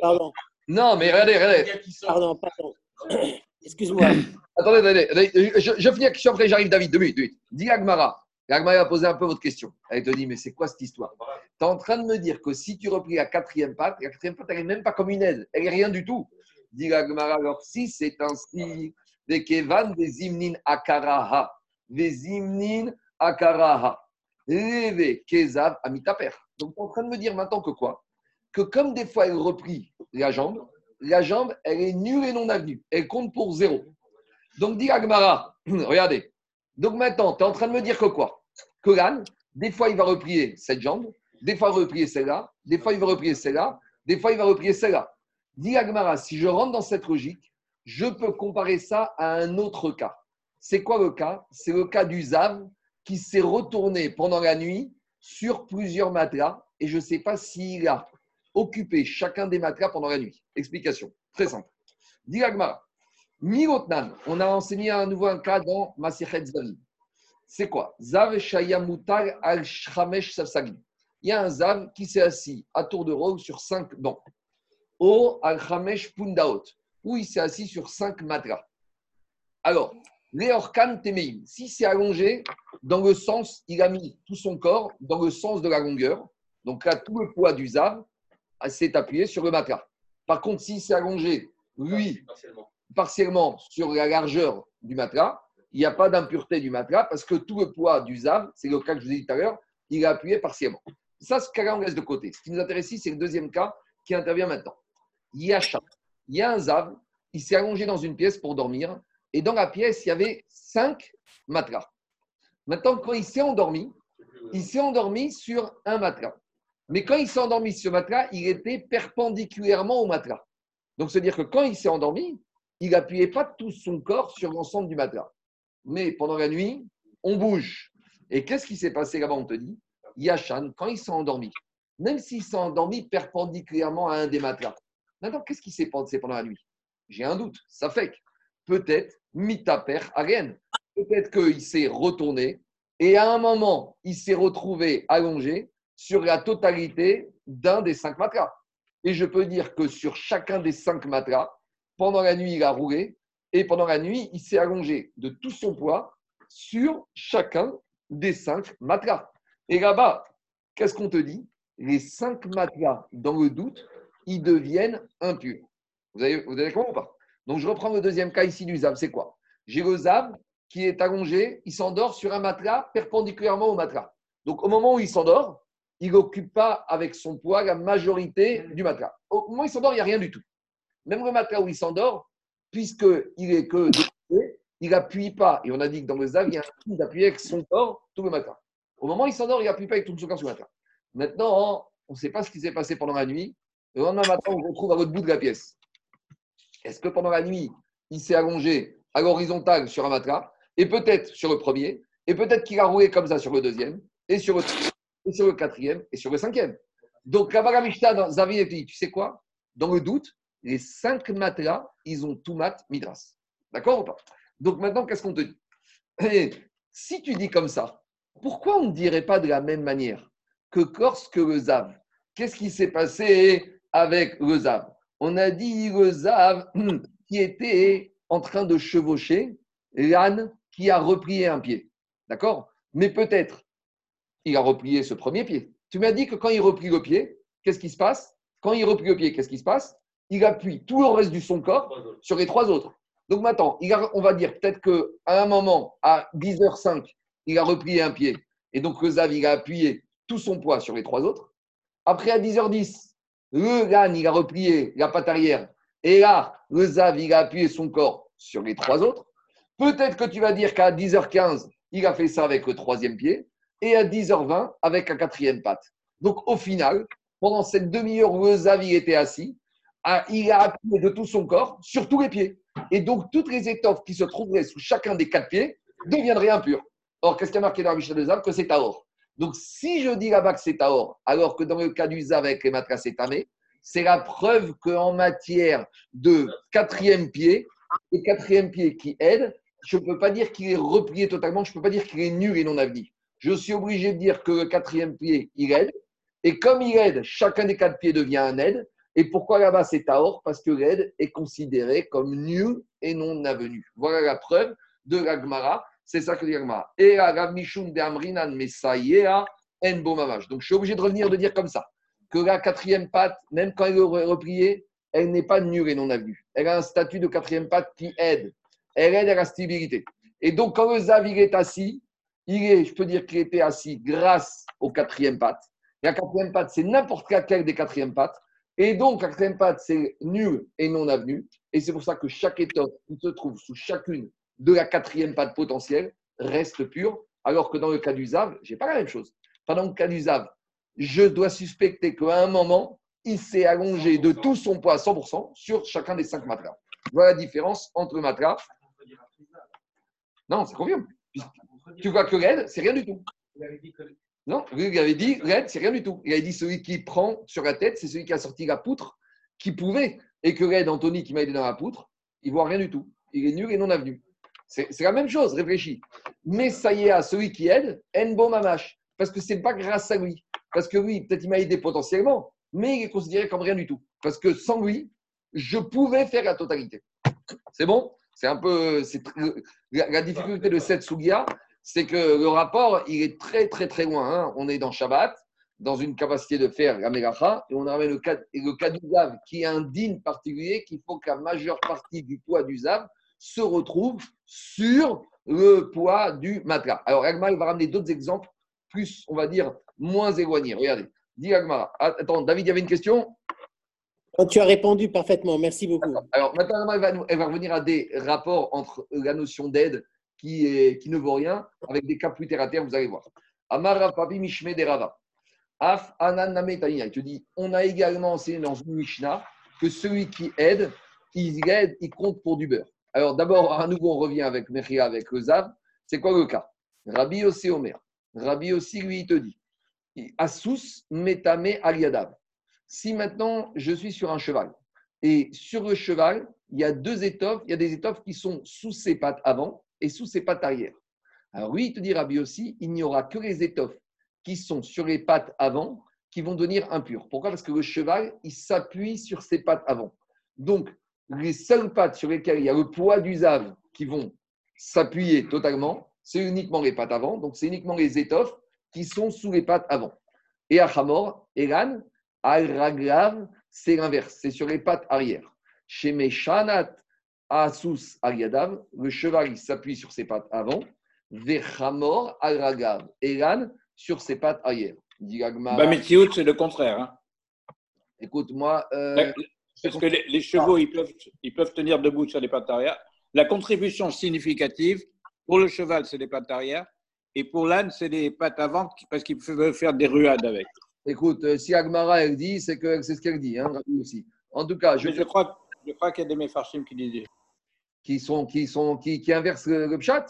[0.00, 0.32] pardon.
[0.66, 1.72] Non, mais regardez, regardez.
[2.04, 2.74] Pardon, pardon.
[3.62, 4.08] Excuse-moi.
[4.56, 5.30] Attendez, attendez.
[5.60, 6.90] Je, je finis la question après, j'arrive, David.
[6.90, 7.16] Deux minutes.
[7.16, 7.38] Deux minutes.
[7.52, 8.26] Dis Agmara.
[8.50, 9.72] L'Agma a posé un peu votre question.
[9.90, 11.14] Elle te dit, mais c'est quoi cette histoire?
[11.56, 14.10] Tu es en train de me dire que si tu replies la quatrième patte, la
[14.10, 15.48] quatrième patte, elle n'est même pas comme une aide.
[15.52, 16.28] Elle n'est rien du tout.
[16.72, 18.92] Dit l'Agmara, alors si c'est ainsi,
[19.28, 21.52] des kevan des imnin akaraha,
[21.88, 24.02] des imnin akaraha,
[24.48, 26.30] leve kezav amitaper.
[26.58, 28.04] Donc tu es en train de me dire maintenant que quoi?
[28.50, 32.48] Que comme des fois elle replie la jambe, la jambe, elle est nulle et non
[32.48, 32.82] avenue.
[32.90, 33.84] Elle compte pour zéro.
[34.58, 36.32] Donc dit Agmara, regardez.
[36.76, 38.39] Donc maintenant, tu es en train de me dire que quoi?
[38.82, 39.24] Que l'âne,
[39.54, 41.12] des fois, il va replier cette jambe,
[41.42, 44.38] des fois, il va replier celle-là, des fois, il va replier celle-là, des fois, il
[44.38, 45.12] va replier celle-là.
[45.56, 47.52] Dit Agmara, si je rentre dans cette logique,
[47.84, 50.16] je peux comparer ça à un autre cas.
[50.58, 51.46] C'est quoi le cas?
[51.50, 52.68] C'est le cas du Zav
[53.04, 57.88] qui s'est retourné pendant la nuit sur plusieurs matelas et je ne sais pas s'il
[57.88, 58.08] a
[58.54, 60.42] occupé chacun des matelas pendant la nuit.
[60.54, 61.68] Explication, très simple.
[62.26, 62.82] Dit Agmara,
[63.40, 66.44] Mirotnan, on a enseigné à nouveau un cas dans Masichet
[67.52, 67.96] c'est quoi?
[68.00, 70.76] Zav Shayamutar al Shramesh Safsagin.
[71.20, 74.22] Il y a un Zav qui s'est assis à tour de rôle sur cinq bancs.
[75.00, 76.62] Au al Chamesh Pundaot,
[77.02, 78.64] où il s'est assis sur cinq matelas.
[79.64, 79.92] Alors,
[80.32, 82.44] Leorkan Temeim, si c'est allongé
[82.84, 86.24] dans le sens, il a mis tout son corps dans le sens de la longueur.
[86.64, 88.00] Donc là, tout le poids du Zav
[88.68, 89.84] s'est appuyé sur le matelas.
[90.24, 92.24] Par contre, si c'est allongé, lui,
[92.94, 95.42] partiellement sur la largeur du matelas,
[95.72, 98.68] il n'y a pas d'impureté du matelas parce que tout le poids du ZAV, c'est
[98.68, 99.58] le cas que je vous ai dit tout à l'heure,
[99.88, 100.82] il est appuyé partiellement.
[101.20, 102.32] Ça, ce cas-là, on laisse de côté.
[102.32, 104.74] Ce qui nous intéresse ici, c'est le deuxième cas qui intervient maintenant.
[105.34, 105.60] Il y a
[106.28, 106.96] Il y a un ZAV,
[107.32, 109.00] il s'est allongé dans une pièce pour dormir
[109.32, 111.12] et dans la pièce, il y avait cinq
[111.46, 111.88] matelas.
[112.66, 113.92] Maintenant, quand il s'est endormi,
[114.52, 116.34] il s'est endormi sur un matelas.
[116.88, 120.44] Mais quand il s'est endormi sur le matelas, il était perpendiculairement au matelas.
[120.98, 122.40] Donc, c'est-à-dire que quand il s'est endormi,
[122.80, 125.30] il n'appuyait pas tout son corps sur l'ensemble du matelas
[125.84, 126.86] mais pendant la nuit,
[127.22, 127.92] on bouge.
[128.30, 129.78] Et qu'est-ce qui s'est passé là-bas On te dit,
[130.16, 131.50] Yachan, quand il s'est endormi,
[131.98, 134.74] même s'il s'est endormi perpendiculairement à un des matelas,
[135.20, 136.58] maintenant, qu'est-ce qui s'est passé pendant la nuit?
[137.08, 137.56] J'ai un doute.
[137.68, 138.16] Ça fait que
[138.66, 140.54] peut-être, mitaper rien.
[140.94, 142.60] Peut-être qu'il s'est retourné
[142.98, 148.52] et à un moment, il s'est retrouvé allongé sur la totalité d'un des cinq matelas.
[149.04, 151.50] Et je peux dire que sur chacun des cinq matelas,
[151.96, 153.16] pendant la nuit, il a roulé
[153.52, 156.16] et pendant la nuit, il s'est allongé de tout son poids
[156.48, 157.72] sur chacun
[158.10, 159.30] des cinq matelas.
[159.68, 160.24] Et là-bas,
[160.74, 161.48] qu'est-ce qu'on te dit?
[161.78, 163.86] Les cinq matelas, dans le doute,
[164.26, 165.64] ils deviennent impurs.
[166.14, 167.16] Vous avez, vous compris ou pas?
[167.46, 168.96] Donc, je reprends le deuxième cas ici du ZAB.
[168.96, 169.36] C'est quoi?
[169.66, 170.36] J'ai le ZAB
[170.68, 174.12] qui est allongé, il s'endort sur un matelas perpendiculairement au matelas.
[174.44, 175.64] Donc, au moment où il s'endort,
[175.98, 179.14] il n'occupe pas avec son poids la majorité du matelas.
[179.28, 180.40] Au moment où il s'endort, il n'y a rien du tout.
[181.06, 182.29] Même le matelas où il s'endort,
[182.70, 183.90] puisqu'il est que
[184.80, 185.60] il n'appuie pas.
[185.64, 187.62] Et on a dit que dans le Zav, il y a un d'appuyer avec son
[187.64, 188.56] corps tout le matin.
[188.96, 190.66] Au moment où il s'endort, il n'appuie pas avec tout son corps tout le matin.
[191.14, 193.54] Maintenant, on ne sait pas ce qui s'est passé pendant la nuit.
[193.94, 195.76] Le lendemain matin, on se retrouve à l'autre bout de la pièce.
[196.84, 197.70] Est-ce que pendant la nuit,
[198.10, 202.64] il s'est allongé à l'horizontale sur un matelas, et peut-être sur le premier, et peut-être
[202.64, 204.62] qu'il a roulé comme ça sur le deuxième, et sur le,
[205.26, 206.76] et sur le quatrième, et sur le cinquième?
[207.24, 209.42] Donc, la Mishnah Zavi dit, tu sais quoi?
[209.76, 210.32] Dans le doute,
[210.62, 213.34] les cinq matelas, ils ont tout mat midras.
[213.72, 214.16] D'accord ou pas?
[214.58, 215.58] Donc maintenant, qu'est-ce qu'on te dit?
[216.24, 216.50] Et
[216.92, 218.02] Si tu dis comme ça,
[218.42, 220.30] pourquoi on ne dirait pas de la même manière
[220.70, 221.96] que lorsque le Zav
[222.34, 226.70] Qu'est-ce qui s'est passé avec le Zav On a dit le Zav
[227.26, 229.58] qui était en train de chevaucher
[229.92, 231.90] l'âne qui a replié un pied.
[232.28, 232.72] D'accord?
[232.94, 233.64] Mais peut-être,
[234.44, 235.74] il a replié ce premier pied.
[235.90, 238.36] Tu m'as dit que quand il replie le pied, qu'est-ce qui se passe?
[238.60, 239.96] Quand il replie le pied, qu'est-ce qui se passe?
[240.30, 242.94] Il appuie tout le reste du son corps sur les trois autres.
[243.28, 243.78] Donc maintenant,
[244.14, 247.04] on va dire peut-être qu'à un moment, à 10h05,
[247.46, 248.36] il a replié un pied.
[248.72, 251.52] Et donc le Zav, il a appuyé tout son poids sur les trois autres.
[252.06, 253.10] Après, à 10h10,
[253.52, 255.68] le GAN, il a replié la patte arrière.
[256.02, 259.26] Et là, le Zav, il a appuyé son corps sur les trois autres.
[259.76, 263.48] Peut-être que tu vas dire qu'à 10h15, il a fait ça avec le troisième pied.
[263.80, 265.84] Et à 10h20, avec la quatrième patte.
[266.20, 267.06] Donc, au final,
[267.40, 269.56] pendant cette demi-heure où le Zav, il était assis,
[270.30, 272.60] il a appuyé de tout son corps sur tous les pieds.
[272.90, 276.82] Et donc, toutes les étoffes qui se trouveraient sous chacun des quatre pieds deviendraient impures.
[277.22, 279.06] Or, qu'est-ce qui a marqué dans la Mishnah de Zav Que c'est Taor.
[279.36, 282.44] Donc, si je dis là-bas que c'est Taor, alors que dans le cas du Zav
[282.44, 283.48] avec les matras, c'est Tamé,
[283.82, 287.66] c'est la preuve qu'en matière de quatrième pied,
[288.12, 289.54] et quatrième pied qui aide,
[289.86, 292.20] je ne peux pas dire qu'il est replié totalement, je ne peux pas dire qu'il
[292.20, 293.12] est nul et non avenu.
[293.38, 295.92] Je suis obligé de dire que le quatrième pied, il aide.
[296.42, 298.88] Et comme il aide, chacun des quatre pieds devient un aide.
[299.16, 303.84] Et pourquoi là-bas c'est Taor Parce que l'aide est considéré comme nul et non avenu.
[303.96, 305.84] Voilà la preuve de l'Agmara.
[306.04, 306.92] C'est ça que dit l'Agmara.
[306.98, 309.44] Et la de Amrinan Mesayea
[309.82, 310.02] en.
[310.48, 311.86] Donc je suis obligé de revenir de dire comme ça
[312.30, 316.10] que la quatrième patte, même quand elle est repliée, elle n'est pas nulle et non
[316.10, 316.44] avenue.
[316.54, 318.52] Elle a un statut de quatrième patte qui aide.
[318.94, 320.04] Elle aide à la stabilité.
[320.40, 322.02] Et donc, quand le Zav est assis,
[322.46, 325.62] il est, je peux dire qu'il était assis grâce au quatrième patte.
[326.02, 328.40] La quatrième patte, c'est n'importe laquelle des quatrièmes pattes.
[328.82, 329.22] Et donc,
[329.58, 331.46] patte, c'est nul et non avenu.
[331.70, 335.34] Et c'est pour ça que chaque étoffe qui se trouve sous chacune de la quatrième
[335.34, 337.22] patte potentielle reste pure.
[337.44, 339.34] Alors que dans le cas du Zav, je n'ai pas la même chose.
[339.66, 340.48] Pendant le cas du Zav,
[340.96, 345.54] je dois suspecter qu'à un moment, il s'est allongé de tout son poids à 100%
[345.54, 346.78] sur chacun des cinq matelas.
[347.12, 348.56] Voilà la différence entre le matelas.
[350.48, 351.06] Non, c'est confirme.
[352.00, 353.22] Tu vois que l'aide, c'est rien du tout.
[354.46, 356.22] Non, il avait dit l'aide, c'est rien du tout.
[356.24, 358.76] Il avait dit celui qui prend sur la tête, c'est celui qui a sorti la
[358.76, 359.18] poutre,
[359.58, 360.18] qui pouvait.
[360.42, 362.10] Et que l'aide, Anthony, qui m'a aidé dans la poutre,
[362.42, 363.08] il voit rien du tout.
[363.32, 364.22] Il est nul et non avenu.
[364.66, 366.00] C'est la même chose, réfléchis.
[366.44, 368.98] Mais ça y est, à celui qui aide, en bon mamache.
[369.16, 370.44] Parce que ce n'est pas grâce à lui.
[370.72, 373.86] Parce que oui, peut-être il m'a aidé potentiellement, mais il est considéré comme rien du
[373.86, 374.00] tout.
[374.22, 375.10] Parce que sans lui,
[375.52, 377.02] je pouvais faire la totalité.
[377.72, 378.12] C'est bon?
[378.34, 379.02] C'est un peu.
[379.92, 381.44] La, difficulté de cette Sugia,
[381.82, 384.28] c'est que le rapport, il est très, très, très loin.
[384.28, 384.54] Hein.
[384.56, 385.34] On est dans Shabbat,
[385.78, 389.00] dans une capacité de faire la Megacha, et on a le cas, le cas du
[389.08, 392.78] Zav, qui est un digne particulier, qu'il faut que la majeure partie du poids du
[392.78, 393.06] Zav
[393.38, 397.02] se retrouve sur le poids du matelas.
[397.06, 398.48] Alors, Agma, va ramener d'autres exemples,
[398.90, 400.74] plus, on va dire, moins éloigné.
[400.74, 401.06] Regardez.
[401.36, 401.90] Dis Agmara.
[401.98, 403.34] Attends, David, il y avait une question?
[404.36, 405.58] Oh, Tu as répondu parfaitement.
[405.58, 406.12] Merci beaucoup.
[406.32, 410.04] Alors, maintenant, elle va, elle va, revenir à des rapports entre la notion d'aide
[410.40, 413.22] qui, ne vaut rien avec des cas plus terre à terre, vous allez voir.
[414.76, 415.16] Derava.
[415.78, 419.44] Af Anan Il te dit on a également enseigné dans une Mishnah
[419.80, 420.90] que celui qui aide,
[421.34, 422.88] il aide, il compte pour du beurre.
[423.12, 425.72] Alors, d'abord, à nouveau, on revient avec Mechia, avec le Zav.
[426.06, 426.68] C'est quoi le cas?
[427.06, 427.98] Rabbi aussi Omer.
[428.34, 429.56] Rabbi aussi, lui, il te dit
[430.38, 432.34] Asus metame aliadav.
[432.86, 434.72] Si maintenant je suis sur un cheval
[435.22, 438.34] et sur le cheval, il y a deux étoffes, il y a des étoffes qui
[438.34, 440.92] sont sous ses pattes avant et sous ses pattes arrière.
[441.52, 443.96] Alors oui, il te dit Rabbi aussi, il n'y aura que les étoffes
[444.44, 447.28] qui sont sur les pattes avant qui vont devenir impures.
[447.28, 447.50] Pourquoi?
[447.50, 450.14] Parce que le cheval, il s'appuie sur ses pattes avant.
[450.56, 450.88] Donc,
[451.28, 454.32] les seules pattes sur lesquelles il y a le poids du zav qui vont
[454.76, 457.36] s'appuyer totalement, c'est uniquement les pattes avant.
[457.36, 458.54] Donc, c'est uniquement les étoffes
[458.92, 460.12] qui sont sous les pattes avant.
[460.68, 462.00] Et à Hamor, Elan,
[462.42, 465.52] al Raglav, c'est l'inverse, c'est sur les pattes arrière.
[465.86, 466.94] Chez Meshanat,
[467.50, 470.80] Asus Ariadav, le cheval s'appuie sur ses pattes avant.
[471.30, 474.94] Vechamor al Raglav, Elan, sur ses pattes arrière.
[475.20, 476.98] Bah, mais c'est le contraire.
[476.98, 477.18] Hein.
[478.20, 478.86] Écoute-moi.
[478.92, 479.32] Euh,
[479.82, 482.98] parce que les, chevaux, ils peuvent, ils peuvent tenir debout sur les pattes arrière.
[483.34, 485.02] La contribution significative
[485.46, 486.86] pour le cheval, c'est les pattes arrière.
[487.34, 490.66] Et pour l'âne, c'est les pattes avant parce qu'il peut faire des ruades avec.
[491.06, 494.26] Écoute, euh, si Agmara, elle dit, c'est que c'est ce qu'elle dit, hein, aussi.
[494.50, 497.24] En tout cas, je, je crois, je crois qu'il y a des méfarchim qui disent.
[498.10, 500.26] Qui, sont, qui, sont, qui, qui inversent le, le chat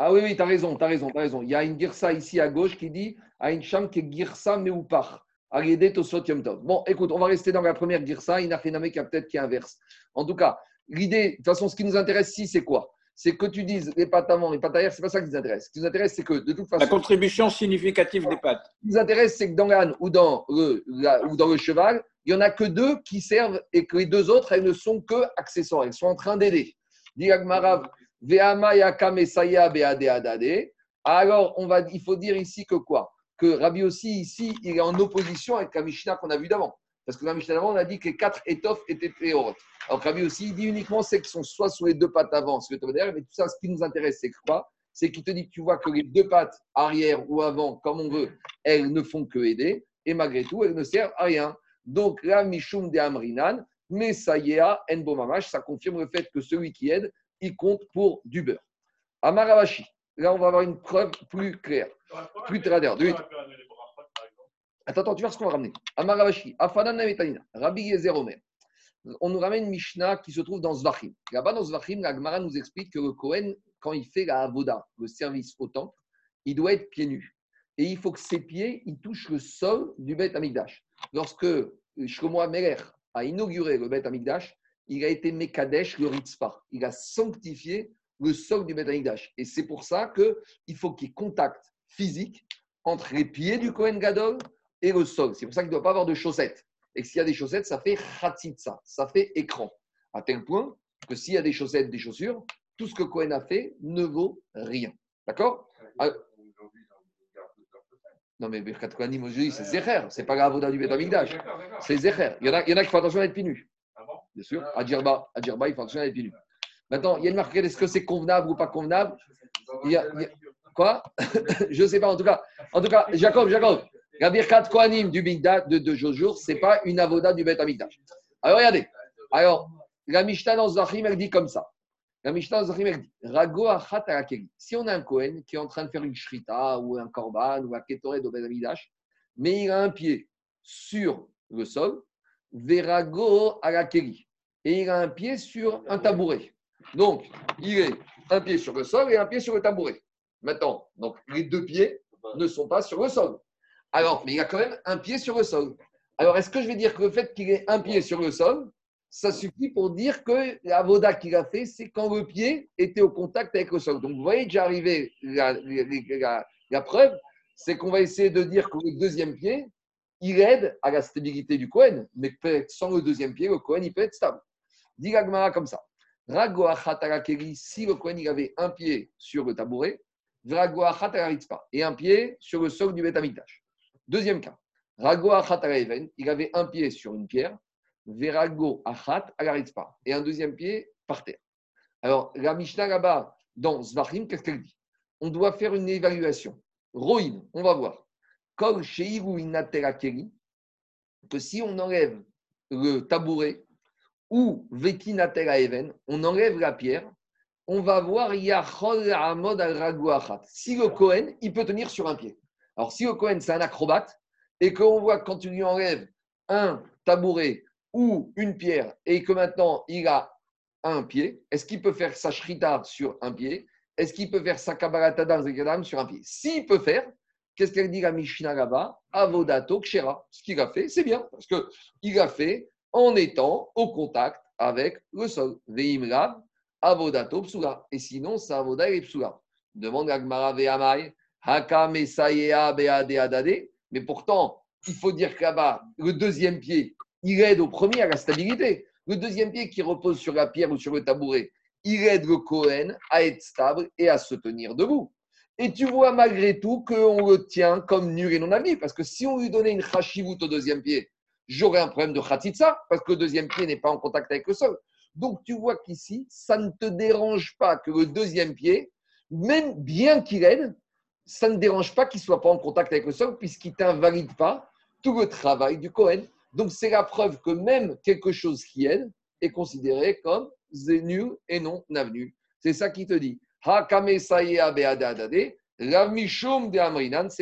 [0.00, 1.42] ah oui, oui, tu as raison, tu as raison, tu as raison.
[1.42, 4.12] Il y a une girsa ici à gauche qui dit à une chambre qui est
[4.12, 5.24] girsa meupar.
[5.52, 8.40] Bon, écoute, on va rester dans la première girsa.
[8.40, 9.78] Il a qui a peut-être qui inverse.
[10.14, 10.58] En tout cas,
[10.88, 12.92] l'idée, de toute façon, ce qui nous intéresse ici, c'est quoi?
[13.14, 15.36] C'est que tu dises les pâtes avant, les pâtes arrière, c'est pas ça qui nous
[15.36, 15.66] intéresse.
[15.66, 16.80] Ce qui nous intéresse, c'est que de toute façon.
[16.80, 18.66] La contribution significative des pâtes.
[18.74, 20.82] Ce qui nous intéresse, c'est que dans l'âne ou, dans le,
[21.30, 24.06] ou dans le cheval, il n'y en a que deux qui servent et que les
[24.06, 25.84] deux autres, elles ne sont que accessoires.
[25.84, 26.76] Elles sont en train d'aider.
[31.04, 33.12] Alors, on va, il faut dire ici que quoi?
[33.36, 36.74] Que Rabbi aussi, ici, il est en opposition avec la qu'on a vu d'avant.
[37.04, 39.56] Parce que Mishnah d'avant, on a dit que les quatre étoffes étaient théoriques.
[39.88, 42.60] Alors, Rabbi aussi, il dit uniquement c'est qu'ils sont soit sur les deux pattes avant,
[42.60, 44.70] soit derrière, mais tout ça, ce qui nous intéresse, c'est quoi?
[44.92, 47.98] C'est qu'il te dit que tu vois que les deux pattes arrière ou avant, comme
[47.98, 51.56] on veut, elles ne font que aider, et malgré tout, elles ne servent à rien.
[51.84, 56.72] Donc, la Mishum de Amrinan, mais ça y est, ça confirme le fait que celui
[56.72, 58.62] qui aide, il compte pour du beurre.
[59.20, 59.84] Amaravashi,
[60.16, 61.88] là, on va avoir une preuve plus claire,
[62.46, 62.96] plus tradère.
[64.86, 65.72] Attends, attends, tu vois ce qu'on va ramener.
[65.96, 68.14] Amaravashi, Afanan Nametanina, Rabbi Yezer.
[69.20, 71.12] On nous ramène Mishnah qui se trouve dans Zvachim.
[71.32, 74.86] Là-bas, dans Zvachim, la Gemara nous explique que le Kohen, quand il fait la Avoda,
[74.96, 75.96] le service au temple,
[76.44, 77.36] il doit être pieds nus.
[77.78, 80.84] Et il faut que ses pieds, ils touchent le sol du Beth Amigdash.
[81.12, 81.46] Lorsque
[82.06, 82.76] Shlomo Ameler
[83.14, 84.56] a inauguré le Beth Amigdash,
[84.88, 86.62] il a été Mekadesh le Ritzpah.
[86.70, 89.32] Il a sanctifié le sol du Beth Amigdash.
[89.36, 92.46] Et c'est pour ça qu'il faut qu'il y ait contact physique
[92.84, 94.38] entre les pieds du Kohen Gadol
[94.80, 95.34] et le sol.
[95.34, 96.66] C'est pour ça qu'il ne doit pas avoir de chaussettes.
[96.94, 99.72] Et s'il y a des chaussettes, ça fait Khatitsa, ça fait écran.
[100.12, 100.76] À tel point
[101.08, 102.44] que s'il y a des chaussettes, des chaussures,
[102.76, 104.92] tout ce que Kohen a fait ne vaut rien.
[105.26, 105.70] D'accord?
[108.42, 110.00] Non, mais Birkat Kohanim aujourd'hui, c'est Zecher.
[110.10, 111.38] C'est pas la Avoda du Betamikdash.
[111.80, 112.32] C'est Zecher.
[112.40, 113.70] Il y, en a, il y en a qui font attention à être pieds nus.
[113.94, 114.02] Ah
[114.34, 114.64] Bien sûr.
[114.74, 116.32] À Djerba, à Djerba, il faut attention à être pieds nus.
[116.90, 119.16] Maintenant, il y a une marque est-ce que c'est convenable ou pas convenable?
[119.84, 120.04] Il y a,
[120.74, 121.04] Quoi?
[121.70, 122.08] Je ne sais pas.
[122.08, 123.84] En tout cas, en tout cas Jacob, Jacob,
[124.18, 128.00] la Birkat Kohanim du Bigda de deux jours, ce n'est pas une Avoda du Betamikdash.
[128.42, 128.88] Alors, regardez.
[129.30, 129.70] Alors,
[130.08, 131.70] la Mishnah dans Zahim, elle dit comme ça.
[132.24, 133.66] La Mishnah dit Rago
[134.56, 137.08] Si on a un Kohen qui est en train de faire une shrita ou un
[137.08, 138.92] korban ou un ketore d'Obed Amidash,
[139.36, 140.28] mais il a un pied
[140.62, 142.02] sur le sol,
[142.52, 144.28] Verago Arakeli.
[144.64, 146.54] Et il a un pied sur un tabouret.
[146.94, 147.24] Donc,
[147.58, 147.94] il est
[148.30, 150.00] un pied sur le sol et un pied sur le tabouret.
[150.42, 152.02] Maintenant, donc les deux pieds
[152.36, 153.38] ne sont pas sur le sol.
[153.90, 155.76] Alors, mais il a quand même un pied sur le sol.
[156.18, 158.30] Alors, est-ce que je vais dire que le fait qu'il ait un pied sur le
[158.30, 158.70] sol,
[159.12, 163.02] ça suffit pour dire que la voda qu'il a fait, c'est quand le pied était
[163.02, 164.00] au contact avec le sol.
[164.00, 165.52] Donc, vous voyez déjà arrivé la,
[166.70, 167.14] la, preuve,
[167.54, 169.66] c'est qu'on va essayer de dire que le deuxième pied,
[170.22, 172.34] il aide à la stabilité du Kohen, mais
[172.68, 174.40] sans le deuxième pied, le Kohen, il peut être stable.
[174.96, 175.84] Dit Gagmara comme ça.
[176.26, 180.00] Si le Kohen il avait un pied sur le tabouret,
[181.72, 183.62] et un pied sur le sol du Betamitash.
[184.08, 184.56] Deuxième cas.
[184.98, 187.58] Il avait un pied sur une pierre
[188.06, 189.96] Verago Achat Agarizpa.
[190.04, 191.38] Et un deuxième pied par terre.
[192.02, 194.76] Alors, la Mishnah là-bas, dans Zvachim, qu'est-ce qu'elle dit?
[195.20, 196.60] On doit faire une évaluation.
[196.92, 198.06] Roïn, on va voir.
[198.56, 198.82] Kol
[201.30, 202.20] que si on enlève
[202.70, 203.64] le tabouret
[204.30, 207.08] ou Vetinatera Even, on enlève la pierre,
[207.66, 209.94] on va voir Yachol Amod al
[210.44, 212.38] Si le Kohen, il peut tenir sur un pied.
[212.76, 214.18] Alors, si le Kohen, c'est un acrobate,
[214.60, 216.08] et qu'on voit quand tu lui enlèves
[216.48, 220.32] un tabouret ou une pierre et que maintenant il a
[220.84, 223.66] un pied, est-ce qu'il peut faire sa shrita sur un pied?
[223.96, 226.20] Est-ce qu'il peut faire sa kabbalatadam sur un pied?
[226.22, 227.06] S'il peut faire,
[227.54, 228.98] qu'est-ce qu'elle dit la Mishnah là-bas?
[229.12, 230.26] Avodato kshera.
[230.30, 234.98] Ce qu'il a fait, c'est bien, parce qu'il a fait en étant au contact avec
[235.12, 235.58] le sol.
[235.68, 236.40] Veimrav,
[236.80, 237.86] avodato psula.
[237.92, 239.38] Et sinon, c'est avoda et psula.
[239.74, 246.12] Demande à Gmara ve'amai, haka mesayea beade Mais pourtant, il faut dire que là-bas, le
[246.12, 248.86] deuxième pied, il aide au premier à la stabilité.
[249.06, 251.50] Le deuxième pied qui repose sur la pierre ou sur le tabouret,
[251.84, 255.12] il aide le Cohen à être stable et à se tenir debout.
[255.58, 258.76] Et tu vois malgré tout qu'on le tient comme nul et non ami.
[258.76, 261.10] Parce que si on lui donnait une chashivut au deuxième pied,
[261.48, 264.46] j'aurais un problème de khatitsa, parce que le deuxième pied n'est pas en contact avec
[264.46, 264.78] le sol.
[265.14, 268.90] Donc tu vois qu'ici, ça ne te dérange pas que le deuxième pied,
[269.30, 270.74] même bien qu'il aide,
[271.26, 273.76] ça ne dérange pas qu'il ne soit pas en contact avec le sol, puisqu'il ne
[273.76, 274.70] t'invalide pas
[275.02, 276.22] tout le travail du Cohen.
[276.52, 279.10] Donc, c'est la preuve que même quelque chose qui aide
[279.40, 282.36] est considéré comme zénu et non navenu.
[282.60, 283.40] C'est ça qui te dit.
[283.64, 283.70] C'est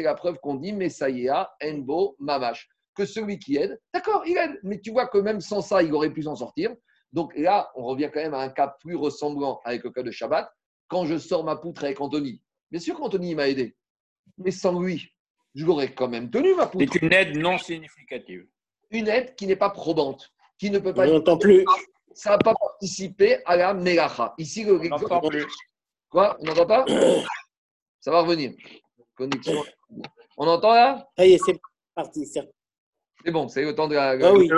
[0.03, 2.69] la preuve qu'on dit Messaïa, Enbo, Mamash.
[2.95, 5.95] Que celui qui aide, d'accord, il aide, mais tu vois que même sans ça, il
[5.95, 6.75] aurait pu s'en sortir.
[7.13, 10.11] Donc là, on revient quand même à un cas plus ressemblant avec le cas de
[10.11, 10.51] Shabbat.
[10.89, 13.77] Quand je sors ma poutre avec Anthony, bien sûr qu'Anthony m'a aidé,
[14.39, 15.15] mais sans lui,
[15.55, 16.93] je l'aurais quand même tenu ma poutre.
[16.93, 18.47] C'est une aide non significative.
[18.91, 21.09] Une aide qui n'est pas probante, qui ne peut pas.
[21.09, 21.65] On n'entend plus.
[22.13, 24.35] Ça n'a pas participé à la Melacha.
[24.37, 25.47] Ici, le On plus.
[26.09, 26.37] Quoi?
[26.41, 26.85] On n'entend pas?
[28.01, 28.53] Ça va revenir.
[29.15, 29.63] Connexion.
[30.37, 31.09] On entend là?
[31.17, 31.61] Ça y est, c'est
[31.95, 32.27] parti.
[32.27, 34.17] C'est bon, c'est le temps de la.
[34.21, 34.51] Ah oui.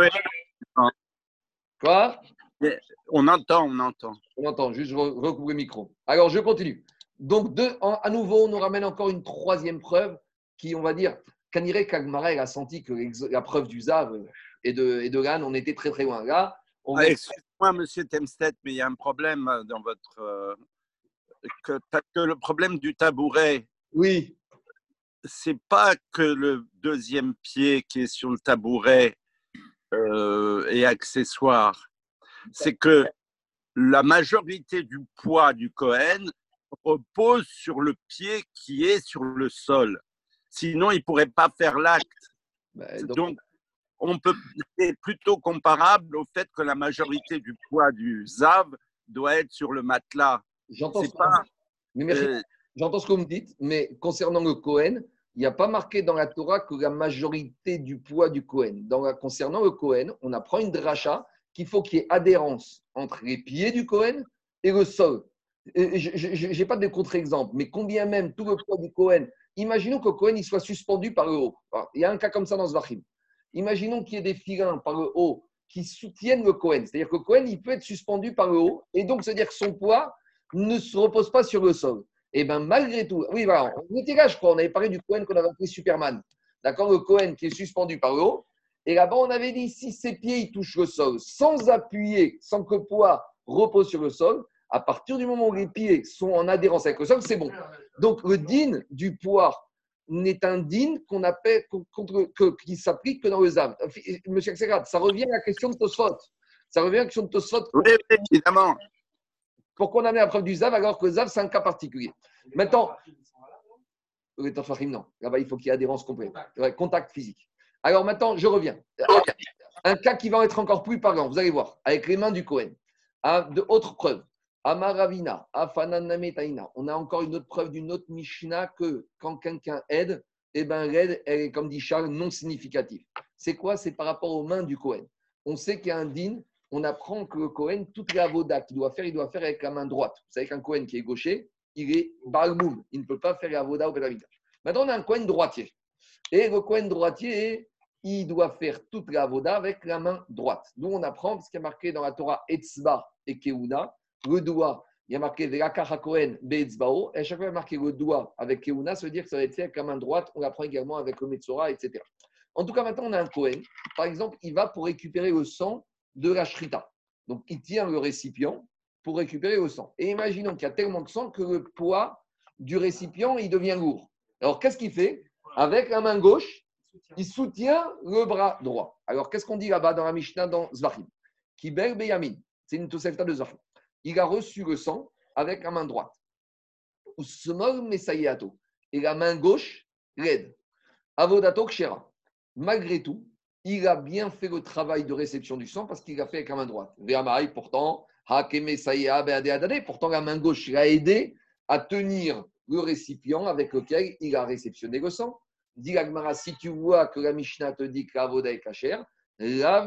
[1.80, 2.20] Quoi?
[3.08, 4.14] On entend, on entend.
[4.36, 5.92] On entend, juste recouvre le micro.
[6.06, 6.84] Alors, je continue.
[7.18, 10.18] Donc, à nouveau, on nous ramène encore une troisième preuve
[10.56, 11.16] qui, on va dire,
[11.52, 12.94] Kanire Kagmara, a senti que
[13.30, 14.12] la preuve du Zav
[14.64, 16.24] et de, et de l'âne, on était très très loin.
[16.24, 20.18] Là, on ah, Excusez-moi, monsieur Temstedt, mais il y a un problème dans votre.
[20.18, 20.54] Euh,
[21.62, 21.78] que,
[22.14, 23.68] que le problème du tabouret.
[23.92, 24.36] Oui.
[25.24, 29.16] C'est pas que le deuxième pied qui est sur le tabouret
[29.92, 31.88] euh, est accessoire.
[32.52, 33.06] C'est que
[33.76, 36.24] la majorité du poids du Cohen
[36.84, 40.00] repose sur le pied qui est sur le sol.
[40.52, 42.06] Sinon, il ne pourrait pas faire l'acte.
[42.74, 43.38] Bah, donc,
[43.98, 44.34] on peut
[44.78, 48.66] c'est plutôt comparable au fait que la majorité du poids du Zav
[49.08, 50.42] doit être sur le matelas.
[50.68, 52.40] J'entends euh,
[52.76, 55.00] J'entends ce que vous me dites, mais concernant le Cohen,
[55.34, 58.82] il n'y a pas marqué dans la Torah que la majorité du poids du Cohen.
[58.82, 63.24] Dans concernant le Cohen, on apprend une dracha qu'il faut qu'il y ait adhérence entre
[63.24, 64.22] les pieds du Cohen
[64.62, 65.24] et le sol.
[65.74, 69.26] Je n'ai pas de contre-exemple, mais combien même tout le poids du Cohen,
[69.56, 71.56] imaginons que Cohen il soit suspendu par le haut.
[71.94, 73.00] il y a un cas comme ça dans ce Vachim.
[73.54, 76.84] Imaginons qu'il y ait des filins par le haut qui soutiennent le Cohen.
[76.86, 79.72] C'est-à-dire que Cohen, il peut être suspendu par le haut, et donc c'est-à-dire que son
[79.72, 80.14] poids
[80.52, 82.04] ne se repose pas sur le sol.
[82.34, 84.88] Et eh bien malgré tout, oui, voilà, on était là, je crois, on avait parlé
[84.88, 86.22] du Cohen qu'on avait appelé Superman.
[86.64, 88.46] D'accord Le Cohen qui est suspendu par le haut.
[88.86, 92.76] Et là-bas, on avait dit si ses pieds touchent le sol sans appuyer, sans que
[92.76, 96.48] le poids repose sur le sol, à partir du moment où les pieds sont en
[96.48, 97.50] adhérence avec le sol, c'est bon.
[97.98, 99.68] Donc le din du poids
[100.08, 102.32] n'est un din qu'on appelle, contre,
[102.64, 103.76] qui s'applique que dans le ZAV.
[104.26, 106.16] Monsieur Axelrad, ça revient à la question de Tosfot.
[106.70, 107.68] Ça revient à la question de Tosfot.
[107.74, 107.84] Oui,
[108.30, 108.74] évidemment.
[109.74, 111.60] Pourquoi on a mis la preuve du ZAV alors que le ZAV, c'est un cas
[111.60, 112.10] particulier?
[112.54, 112.96] Maintenant,
[114.38, 114.52] oui,
[114.86, 115.04] non.
[115.20, 116.32] Là-bas, il faut qu'il y ait adhérence complète.
[116.76, 117.48] contact physique.
[117.82, 118.78] Alors maintenant, je reviens.
[119.84, 122.44] Un cas qui va être encore plus parlant, vous allez voir, avec les mains du
[122.44, 122.70] Cohen.
[123.22, 124.24] Ah, de autres preuves.
[124.64, 126.70] Amaravina, Afananametaina.
[126.76, 130.22] On a encore une autre preuve d'une autre Mishnah que quand quelqu'un aide,
[130.54, 133.02] eh ben, l'aide, elle est, comme dit Charles, non significative.
[133.36, 133.76] C'est quoi?
[133.76, 135.04] C'est par rapport aux mains du Cohen.
[135.44, 136.40] On sait qu'il y a un din,
[136.70, 139.62] on apprend que le Cohen, toute la voda qu'il doit faire, il doit faire avec
[139.62, 140.14] la main droite.
[140.16, 142.84] Vous savez qu'un Cohen qui est gaucher, il est balmoum.
[142.92, 144.40] Il ne peut pas faire la voda au pédavidage.
[144.64, 145.72] Maintenant, on a un Cohen droitier.
[146.30, 147.68] Et le Cohen droitier,
[148.04, 150.66] il doit faire toute la voda avec la main droite.
[150.76, 153.94] Nous, on apprend ce qui est marqué dans la Torah Etzba et Keuna,
[154.28, 157.50] le doigt, il y a marqué Velakar Kohen Beetzbao, et à chaque fois il y
[157.50, 159.76] a marqué le doigt avec Keuna, ça veut dire que ça va être fait avec
[159.76, 162.02] la main droite, on l'apprend également avec le Metzora, etc.
[162.54, 163.62] En tout cas, maintenant on a un Kohen,
[163.96, 165.84] par exemple, il va pour récupérer le sang
[166.14, 166.90] de la Shrita.
[167.28, 168.66] Donc il tient le récipient
[169.02, 169.94] pour récupérer le sang.
[169.98, 172.22] Et imaginons qu'il y a tellement de sang que le poids
[172.58, 174.10] du récipient, il devient lourd.
[174.40, 175.24] Alors qu'est-ce qu'il fait?
[175.56, 176.64] Avec la main gauche,
[177.16, 179.00] il soutient le bras droit.
[179.06, 181.06] Alors qu'est-ce qu'on dit là-bas dans la Mishnah dans Zvachim
[181.56, 182.34] Kibel Beyamin.
[182.66, 183.58] C'est une Tosefta de Zvachim
[184.04, 186.12] il a reçu le sang avec la main droite.
[188.92, 190.54] Et la main gauche, l'aide.
[191.16, 191.66] Avodato.
[192.56, 193.26] Malgré tout,
[193.64, 196.48] il a bien fait le travail de réception du sang parce qu'il a fait avec
[196.48, 196.94] la main droite.
[197.54, 198.06] pourtant,
[199.86, 201.36] pourtant la main gauche l'a aidé
[201.68, 205.38] à tenir le récipient avec lequel il a réceptionné le sang.
[205.76, 205.96] Dit
[206.34, 208.60] si tu vois que la Mishnah te dit que l'avoda est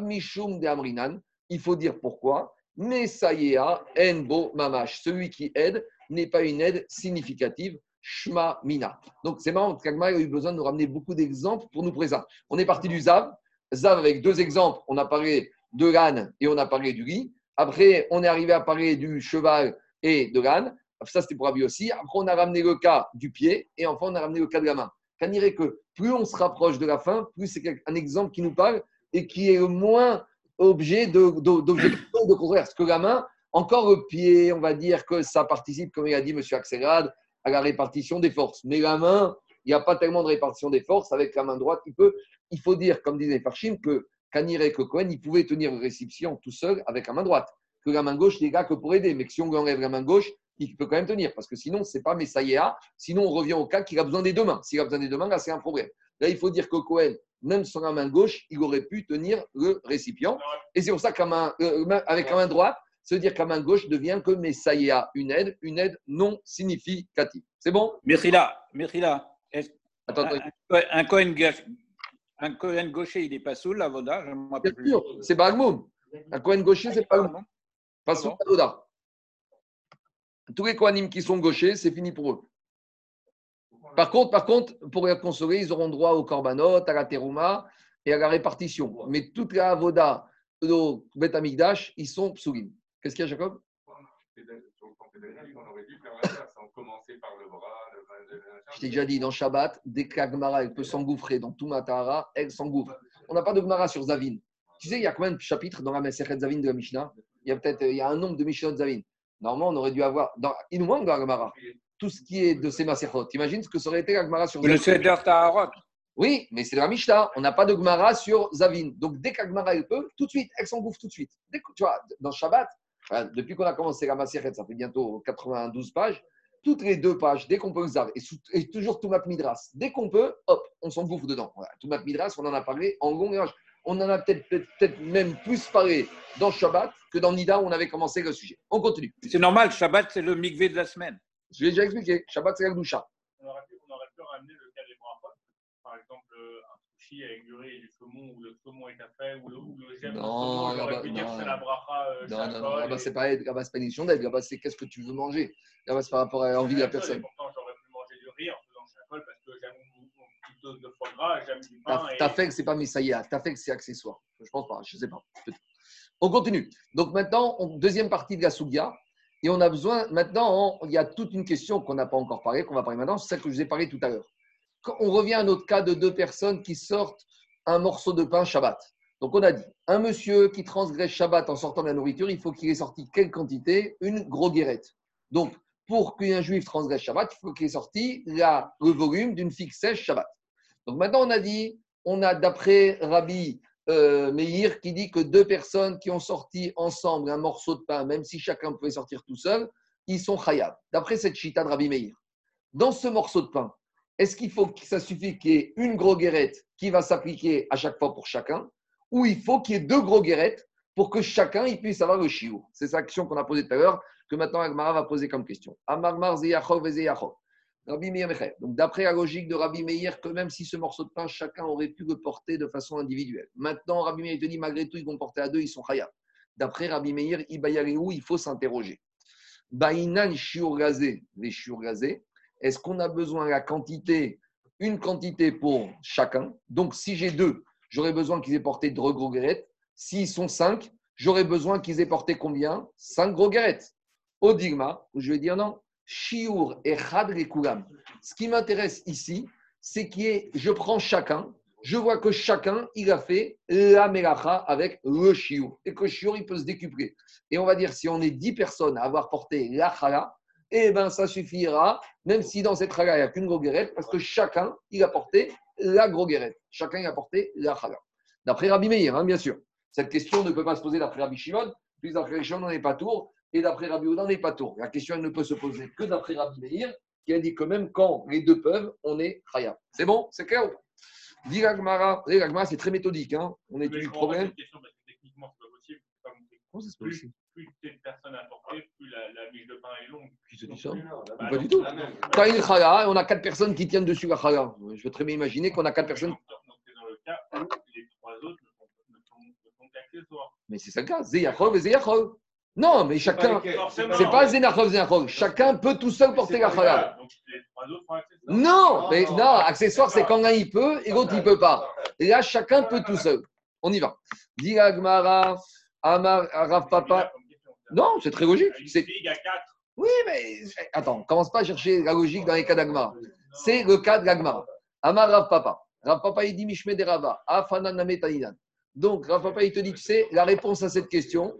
[0.02, 1.20] mishum de amrinan,
[1.50, 2.55] il faut dire pourquoi.
[2.78, 5.02] Messayea enbo mamash.
[5.02, 7.78] Celui qui aide n'est pas une aide significative.
[8.02, 9.00] Shma mina.
[9.24, 12.26] Donc c'est marrant, Kagma a eu besoin de nous ramener beaucoup d'exemples pour nous présenter.
[12.50, 13.32] On est parti du Zav.
[13.74, 14.80] Zav avec deux exemples.
[14.88, 17.34] On a parlé de l'âne et on a parlé du riz.
[17.58, 20.76] Après, on est arrivé à parler du cheval et de l'âne.
[21.06, 21.92] Ça, c'était pour Abi aussi.
[21.92, 24.60] Après, on a ramené le cas du pied et enfin, on a ramené le cas
[24.60, 24.92] de la main.
[25.20, 28.42] Qu'on dirait que plus on se rapproche de la fin, plus c'est un exemple qui
[28.42, 28.84] nous parle
[29.14, 30.26] et qui est le moins
[30.57, 32.64] objet de, de, de contraire.
[32.64, 36.14] Parce que la main, encore le pied, on va dire que ça participe, comme il
[36.14, 36.41] a dit M.
[36.52, 37.14] Axelrad,
[37.44, 38.64] à la répartition des forces.
[38.64, 41.11] Mais la main, il n'y a pas tellement de répartition des forces.
[41.11, 42.14] Avec la main droite, il peut.
[42.52, 46.38] Il faut dire, comme disait Farshim, que Kanire que Cohen, il pouvait tenir une réception
[46.44, 47.48] tout seul avec la main droite.
[47.86, 49.14] Que la main gauche, les gars, que pour aider.
[49.14, 51.56] Mais que si on enlève la main gauche, il peut quand même tenir, parce que
[51.56, 52.77] sinon, ce n'est pas Messaïa.
[52.98, 54.61] Sinon, on revient au cas qu'il a besoin des deux mains.
[54.64, 55.88] S'il a besoin des deux mains, là, c'est un problème.
[56.19, 59.44] Là, il faut dire que Cohen, même sur la main gauche, il aurait pu tenir
[59.53, 60.38] le récipient.
[60.73, 63.88] Et c'est pour ça qu'avec main, euh, la main droite, se dire qu'à main gauche
[63.88, 67.44] devient que Messaïa, une aide, une aide non significative.
[67.60, 67.94] C'est bon?
[68.03, 69.32] Mirila, Mirila,
[70.07, 70.27] Attends,
[70.69, 71.34] un, Cohen,
[72.40, 75.88] un Cohen gaucher, il n'est pas sous la Voda Bien sûr, c'est Bagmoum.
[76.32, 77.32] Un Cohen gaucher, c'est pas
[78.06, 78.85] Pas sous la Voda.
[80.54, 82.42] Tous les Kohanim qui sont gauchers, c'est fini pour eux.
[83.96, 87.68] Par contre, par contre, pour les consoler, ils auront droit au korbanot, à la terouma
[88.06, 89.08] et à la répartition.
[89.08, 90.30] Mais toute la avoda,
[90.62, 91.32] le bet
[91.98, 92.72] ils sont psulim.
[93.02, 93.62] Qu'est-ce qu'il y a, Jacob?
[98.74, 102.52] Je t'ai déjà dit, dans Shabbat, dès que elle peut s'engouffrer dans tout Matara, elle
[102.52, 102.94] s'engouffre.
[103.30, 104.38] On n'a pas de Gemara sur Zavin.
[104.80, 107.14] Tu sais, il y a combien de chapitres dans la Meseret Zavin de la Mishnah?
[107.44, 109.02] Il y a peut-être il y a un nombre de Mishnah de Zavin.
[109.41, 110.32] Normalement, on aurait dû avoir.
[110.38, 111.53] Dans, il nous manque dans la Gemara
[111.98, 113.28] tout ce qui est de ces Maserot.
[113.34, 114.74] Imagine ce que ça aurait été la Gemara sur Zavin.
[114.74, 115.72] Le Seder Taharot.
[116.18, 117.32] Oui, mais c'est la Mishnah.
[117.36, 118.91] On n'a pas de Gemara sur Zavin.
[118.98, 121.32] Donc, dès qu'Agmara elle peut, tout de suite, elle s'engouffre tout de suite.
[121.52, 122.68] Dès que, tu vois, dans Shabbat,
[123.34, 126.24] depuis qu'on a commencé la Maseret, ça fait bientôt 92 pages
[126.66, 128.22] toutes les deux pages, dès qu'on peut, Zav, et,
[128.53, 131.53] et toujours Toumat Midras, dès qu'on peut, hop, on s'en bouffe dedans.
[131.56, 131.70] Voilà.
[131.80, 133.38] Toumat Midras, on en a parlé en long et
[133.86, 134.66] On en a peut-être peut
[134.99, 136.07] même plus parlé
[136.40, 138.57] dans Shabbat que dans Nida où on avait commencé le sujet.
[138.72, 139.14] On continue.
[139.24, 141.20] C'est normal, Shabbat, c'est le mikvé de la semaine.
[141.52, 142.26] Je l'ai déjà expliqué.
[142.28, 143.07] Shabbat, c'est la doucha.
[143.40, 143.76] On aurait pu,
[144.22, 144.98] ramener le cas des
[145.84, 149.07] Par exemple, un sushi avec du riz et du saumon, où le saumon est à
[149.20, 152.10] fait, ou le, ou le gemme non, on aurait pu dire que c'est la bracha.
[152.10, 154.24] Euh, non, non, non, là-bas, c'est pas, une édition d'aide.
[154.24, 155.56] Là-bas, c'est qu'est-ce que tu veux manger?
[155.86, 157.22] Là-bas, c'est par rapport à l'envie de la personne.
[157.22, 159.95] Pourtant, j'aurais pu manger du riz en faisant chacol parce que j'aime
[160.74, 162.08] de foie gras, j'aime du pain.
[162.08, 164.22] Que c'est pas que c'est accessoire.
[164.40, 165.24] Je pense pas, je sais pas.
[166.22, 166.70] On continue.
[166.94, 168.94] Donc maintenant, deuxième partie de la Sougia.
[169.44, 172.42] Et on a besoin, maintenant, il y a toute une question qu'on n'a pas encore
[172.42, 174.26] parlé, qu'on va parler maintenant, c'est celle que je vous ai parlé tout à l'heure.
[175.00, 177.24] On revient à notre cas de deux personnes qui sortent
[177.68, 178.80] un morceau de pain Shabbat.
[179.22, 182.40] Donc on a dit, un monsieur qui transgresse Shabbat en sortant de la nourriture, il
[182.40, 183.98] faut qu'il ait sorti quelle quantité?
[184.02, 184.96] Une grosse guérette.
[185.30, 185.56] Donc,
[185.88, 189.80] pour qu'un juif transgresse Shabbat, il faut qu'il ait sorti la, le volume d'une fixe
[189.80, 190.26] sèche Shabbat.
[190.88, 195.45] Donc maintenant, on a dit, on a d'après Rabbi euh, Meir qui dit que deux
[195.45, 199.36] personnes qui ont sorti ensemble un morceau de pain, même si chacun pouvait sortir tout
[199.36, 199.70] seul,
[200.07, 200.76] ils sont khayab.
[200.94, 202.16] D'après cette chita de Rabbi Meir.
[202.74, 203.74] Dans ce morceau de pain,
[204.18, 207.68] est-ce qu'il faut que ça suffit qu'il y ait une gros guérette qui va s'appliquer
[207.70, 208.70] à chaque fois pour chacun,
[209.12, 212.18] ou il faut qu'il y ait deux gros guérettes pour que chacun il puisse avoir
[212.18, 215.03] le chiot C'est cette action qu'on a posée tout à l'heure, que maintenant Agmara va
[215.03, 215.78] poser comme question.
[215.88, 216.38] Amarmar
[217.88, 218.30] Rabbi Meir
[218.60, 221.66] Donc, d'après la logique de Rabbi Meir, que même si ce morceau de pain, chacun
[221.66, 223.48] aurait pu le porter de façon individuelle.
[223.56, 226.10] Maintenant, Rabbi Meir te dit, malgré tout, ils vont porter à deux, ils sont khayab.
[226.57, 227.45] D'après Rabbi Meir,
[227.99, 228.12] où?
[228.12, 228.99] Il faut s'interroger.
[229.72, 231.82] Baïnan shiur les shiur
[232.62, 234.40] est-ce qu'on a besoin de la quantité,
[234.80, 236.53] une quantité pour chacun?
[236.70, 239.70] Donc, si j'ai deux, j'aurais besoin qu'ils aient porté deux gros guérettes.
[239.95, 242.88] S'ils sont cinq, j'aurais besoin qu'ils aient porté combien?
[242.98, 243.94] Cinq gros guérettes.
[244.41, 245.80] Au digma, je vais dire non.
[246.06, 246.98] Shiur et
[247.48, 247.86] Kulam.
[248.22, 249.48] Ce qui m'intéresse ici,
[249.82, 251.53] c'est que je prends chacun,
[251.86, 255.77] je vois que chacun, il a fait la melacha avec le shiur.
[255.86, 257.15] Et que le shiur, il peut se décupler.
[257.52, 260.36] Et on va dire, si on est dix personnes à avoir porté la chala,
[260.72, 264.07] eh bien, ça suffira, même si dans cette chala, il n'y a qu'une groguerette, parce
[264.07, 266.60] que chacun, il a porté la groguerette.
[266.72, 267.99] Chacun, a porté la chala.
[268.48, 269.57] D'après Rabbi Meir, hein, bien sûr.
[269.91, 271.72] Cette question ne peut pas se poser d'après Rabbi Shimon,
[272.02, 274.76] puis d'après Rabbi Shimon, on n'est pas tour, et d'après Rabbi Oudan, n'est pas tour.
[274.77, 276.94] La question, elle ne peut se poser que d'après Rabbi Meir,
[277.26, 279.80] qui a dit que même quand les deux peuvent, on est chaya.
[279.91, 280.27] C'est bon?
[280.32, 280.69] C'est clair
[281.49, 282.23] Dit l'agmara,
[282.65, 283.56] c'est très méthodique, hein.
[283.69, 284.52] on étudie le problème.
[285.07, 286.02] Techniquement, c'est pas possible.
[286.72, 287.32] Comment ça se passe?
[287.53, 290.30] plus tu de personnes à porter, plus la, la miche de pain est longue.
[290.49, 290.91] Qui se dit ça?
[291.40, 291.82] Bah, Pas du tout.
[292.34, 294.76] Tu as une chala et on a quatre personnes qui tiennent dessus la chala.
[294.94, 296.32] Je peux très bien imaginer qu'on a quatre personnes.
[296.32, 296.40] Donc,
[296.86, 297.60] c'est dans le cas où
[297.95, 298.60] les trois autres
[299.10, 299.18] ne
[299.77, 300.57] font qu'accessoires.
[300.68, 301.23] Mais c'est ça le cas.
[301.23, 302.36] Zeyachov et Zeyachov.
[302.76, 303.62] Non, mais chacun.
[303.96, 305.28] C'est pas Zénachov, Zénachov.
[305.28, 307.18] Chacun peut tout seul porter la accessoire.
[308.48, 311.88] Non, mais non, accessoire, c'est quand un il peut et l'autre il peut pas.
[312.20, 313.42] Et là, chacun peut tout seul.
[313.82, 314.18] On y va.
[314.58, 315.58] Dit Agmara,
[316.02, 317.32] Amar, Rav Papa.
[317.92, 318.74] Non, c'est très logique.
[319.98, 323.14] Oui, mais attends, commence pas à chercher la logique dans les cas d'Agmar.
[323.64, 324.28] C'est le cas de.
[325.02, 325.80] Amar Rav Papa.
[326.04, 327.42] Rav Papa, il dit Mishme de Rava.
[328.96, 331.58] Donc, Rav Papa, il te dit, tu sais, la réponse à cette question,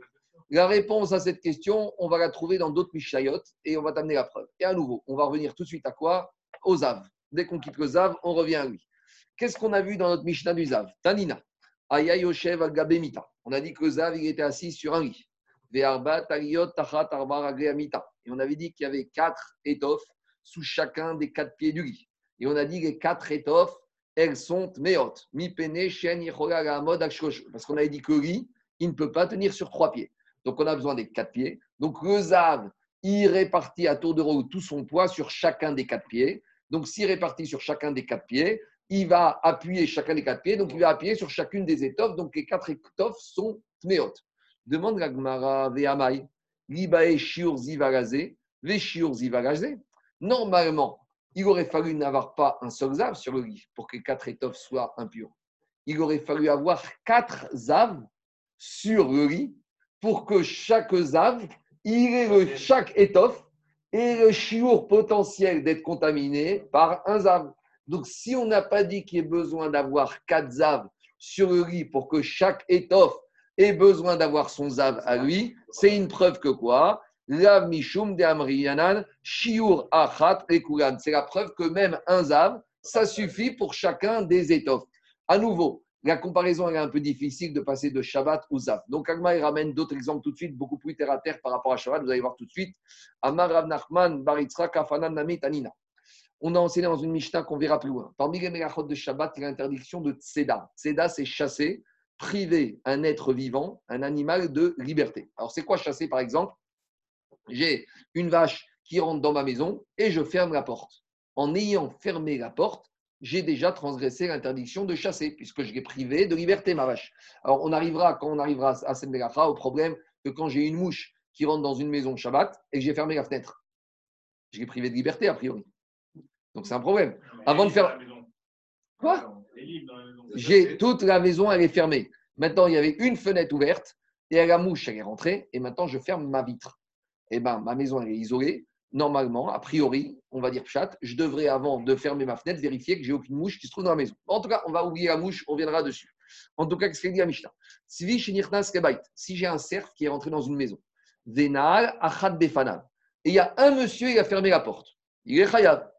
[0.50, 3.92] la réponse à cette question, on va la trouver dans d'autres Mishayot et on va
[3.92, 4.48] t'amener la preuve.
[4.60, 6.34] Et à nouveau, on va revenir tout de suite à quoi?
[6.64, 7.04] Au Zav.
[7.32, 8.88] Dès qu'on quitte le Zav, on revient à lui.
[9.38, 10.88] Qu'est-ce qu'on a vu dans notre Mishnah du Zav?
[11.02, 11.42] Tanina.
[11.90, 12.74] Ayayoshev al
[13.44, 15.28] On a dit que Zav, il était assis sur un lit.
[15.74, 16.06] Et on
[18.40, 20.06] avait dit qu'il y avait quatre étoffes
[20.44, 22.08] sous chacun des quatre pieds du lit.
[22.40, 23.76] Et on a dit que les quatre étoffes,
[24.16, 25.28] elles sont méotes.
[25.34, 26.24] Mi pene, shen,
[27.52, 28.50] Parce qu'on avait dit que le lit,
[28.80, 30.12] il ne peut pas tenir sur trois pieds.
[30.46, 31.60] Donc on a besoin des quatre pieds.
[31.80, 32.70] Donc le zav,
[33.04, 36.44] il répartit à tour de rôle tout son poids sur chacun des quatre pieds.
[36.70, 40.58] Donc s'il répartit sur chacun des quatre pieds, il va appuyer chacun des quatre pieds,
[40.58, 42.16] donc il va appuyer sur chacune des étoffes.
[42.16, 44.14] Donc les quatre étoffes sont tméot.
[44.66, 46.28] Demande la Gemara, Ve'amai,
[46.70, 49.78] Libae Shiur Zivarazé, Zivarazé.
[50.22, 51.00] Normalement,
[51.36, 54.58] il aurait fallu n'avoir pas un seul zav sur le lit pour que quatre étoffes
[54.58, 55.32] soient impures.
[55.86, 58.02] Il aurait fallu avoir quatre zav
[58.58, 59.56] sur le lit
[60.06, 61.48] pour que chaque zav,
[61.84, 63.44] il ait le, chaque étoffe
[63.92, 67.52] ait le chiour potentiel d'être contaminé par un zav.
[67.88, 70.88] Donc, si on n'a pas dit qu'il y ait besoin d'avoir quatre zav
[71.18, 73.18] sur le lit pour que chaque étoffe
[73.58, 77.02] ait besoin d'avoir son zav à lui, c'est une preuve que quoi?
[77.28, 80.46] Lav mishum de amriyanan shiur achat
[81.00, 84.86] C'est la preuve que même un zav, ça suffit pour chacun des étoffes.
[85.28, 88.82] À nouveau, la comparaison est un peu difficile de passer de Shabbat ou Zav.
[88.88, 91.74] Donc Agma ramène d'autres exemples tout de suite, beaucoup plus terre à terre par rapport
[91.74, 92.04] à Shabbat.
[92.04, 92.76] Vous allez voir tout de suite.
[93.24, 95.72] Amar Rav Nachman, Baritzra, Kafanan, Namit, Anina.
[96.42, 98.14] On a enseigné dans une Mishnah qu'on verra plus loin.
[98.18, 100.72] Parmi les mégachot de Shabbat, il y a l'interdiction de Tzeda.
[100.78, 101.84] Tzeda, c'est chasser,
[102.20, 105.32] priver un être vivant, un animal de liberté.
[105.38, 106.54] Alors, c'est quoi chasser, par exemple?
[107.50, 111.04] J'ai une vache qui rentre dans ma maison et je ferme la porte.
[111.36, 112.86] En ayant fermé la porte,
[113.26, 117.12] j'ai déjà transgressé l'interdiction de chasser, puisque je l'ai privé de liberté, ma vache.
[117.44, 121.12] Alors, on arrivera, quand on arrivera à cette au problème que quand j'ai une mouche
[121.34, 123.66] qui rentre dans une maison Shabbat et que j'ai fermé la fenêtre,
[124.52, 125.66] je l'ai privé de liberté, a priori.
[126.54, 127.18] Donc, c'est un problème.
[127.48, 127.98] Avant de faire.
[129.00, 129.44] Quoi
[130.36, 132.12] J'ai toute la maison, elle est fermée.
[132.38, 133.98] Maintenant, il y avait une fenêtre ouverte
[134.30, 136.80] et la mouche, elle est rentrée et maintenant, je ferme ma vitre.
[137.32, 141.16] Eh bien, ma maison, elle est isolée normalement, a priori, on va dire chat, je
[141.16, 143.90] devrais, avant de fermer ma fenêtre, vérifier que j'ai aucune mouche qui se trouve dans
[143.90, 144.16] la maison.
[144.26, 146.16] En tout cas, on va oublier la mouche, on viendra dessus.
[146.56, 147.52] En tout cas, qu'est-ce qu'il dit à Mishnah?
[147.88, 148.18] Si
[149.36, 150.80] j'ai un cerf qui est rentré dans une maison,
[151.28, 154.88] Achad et il y a un monsieur, il a fermé la porte.
[155.26, 155.92] Il est chayav.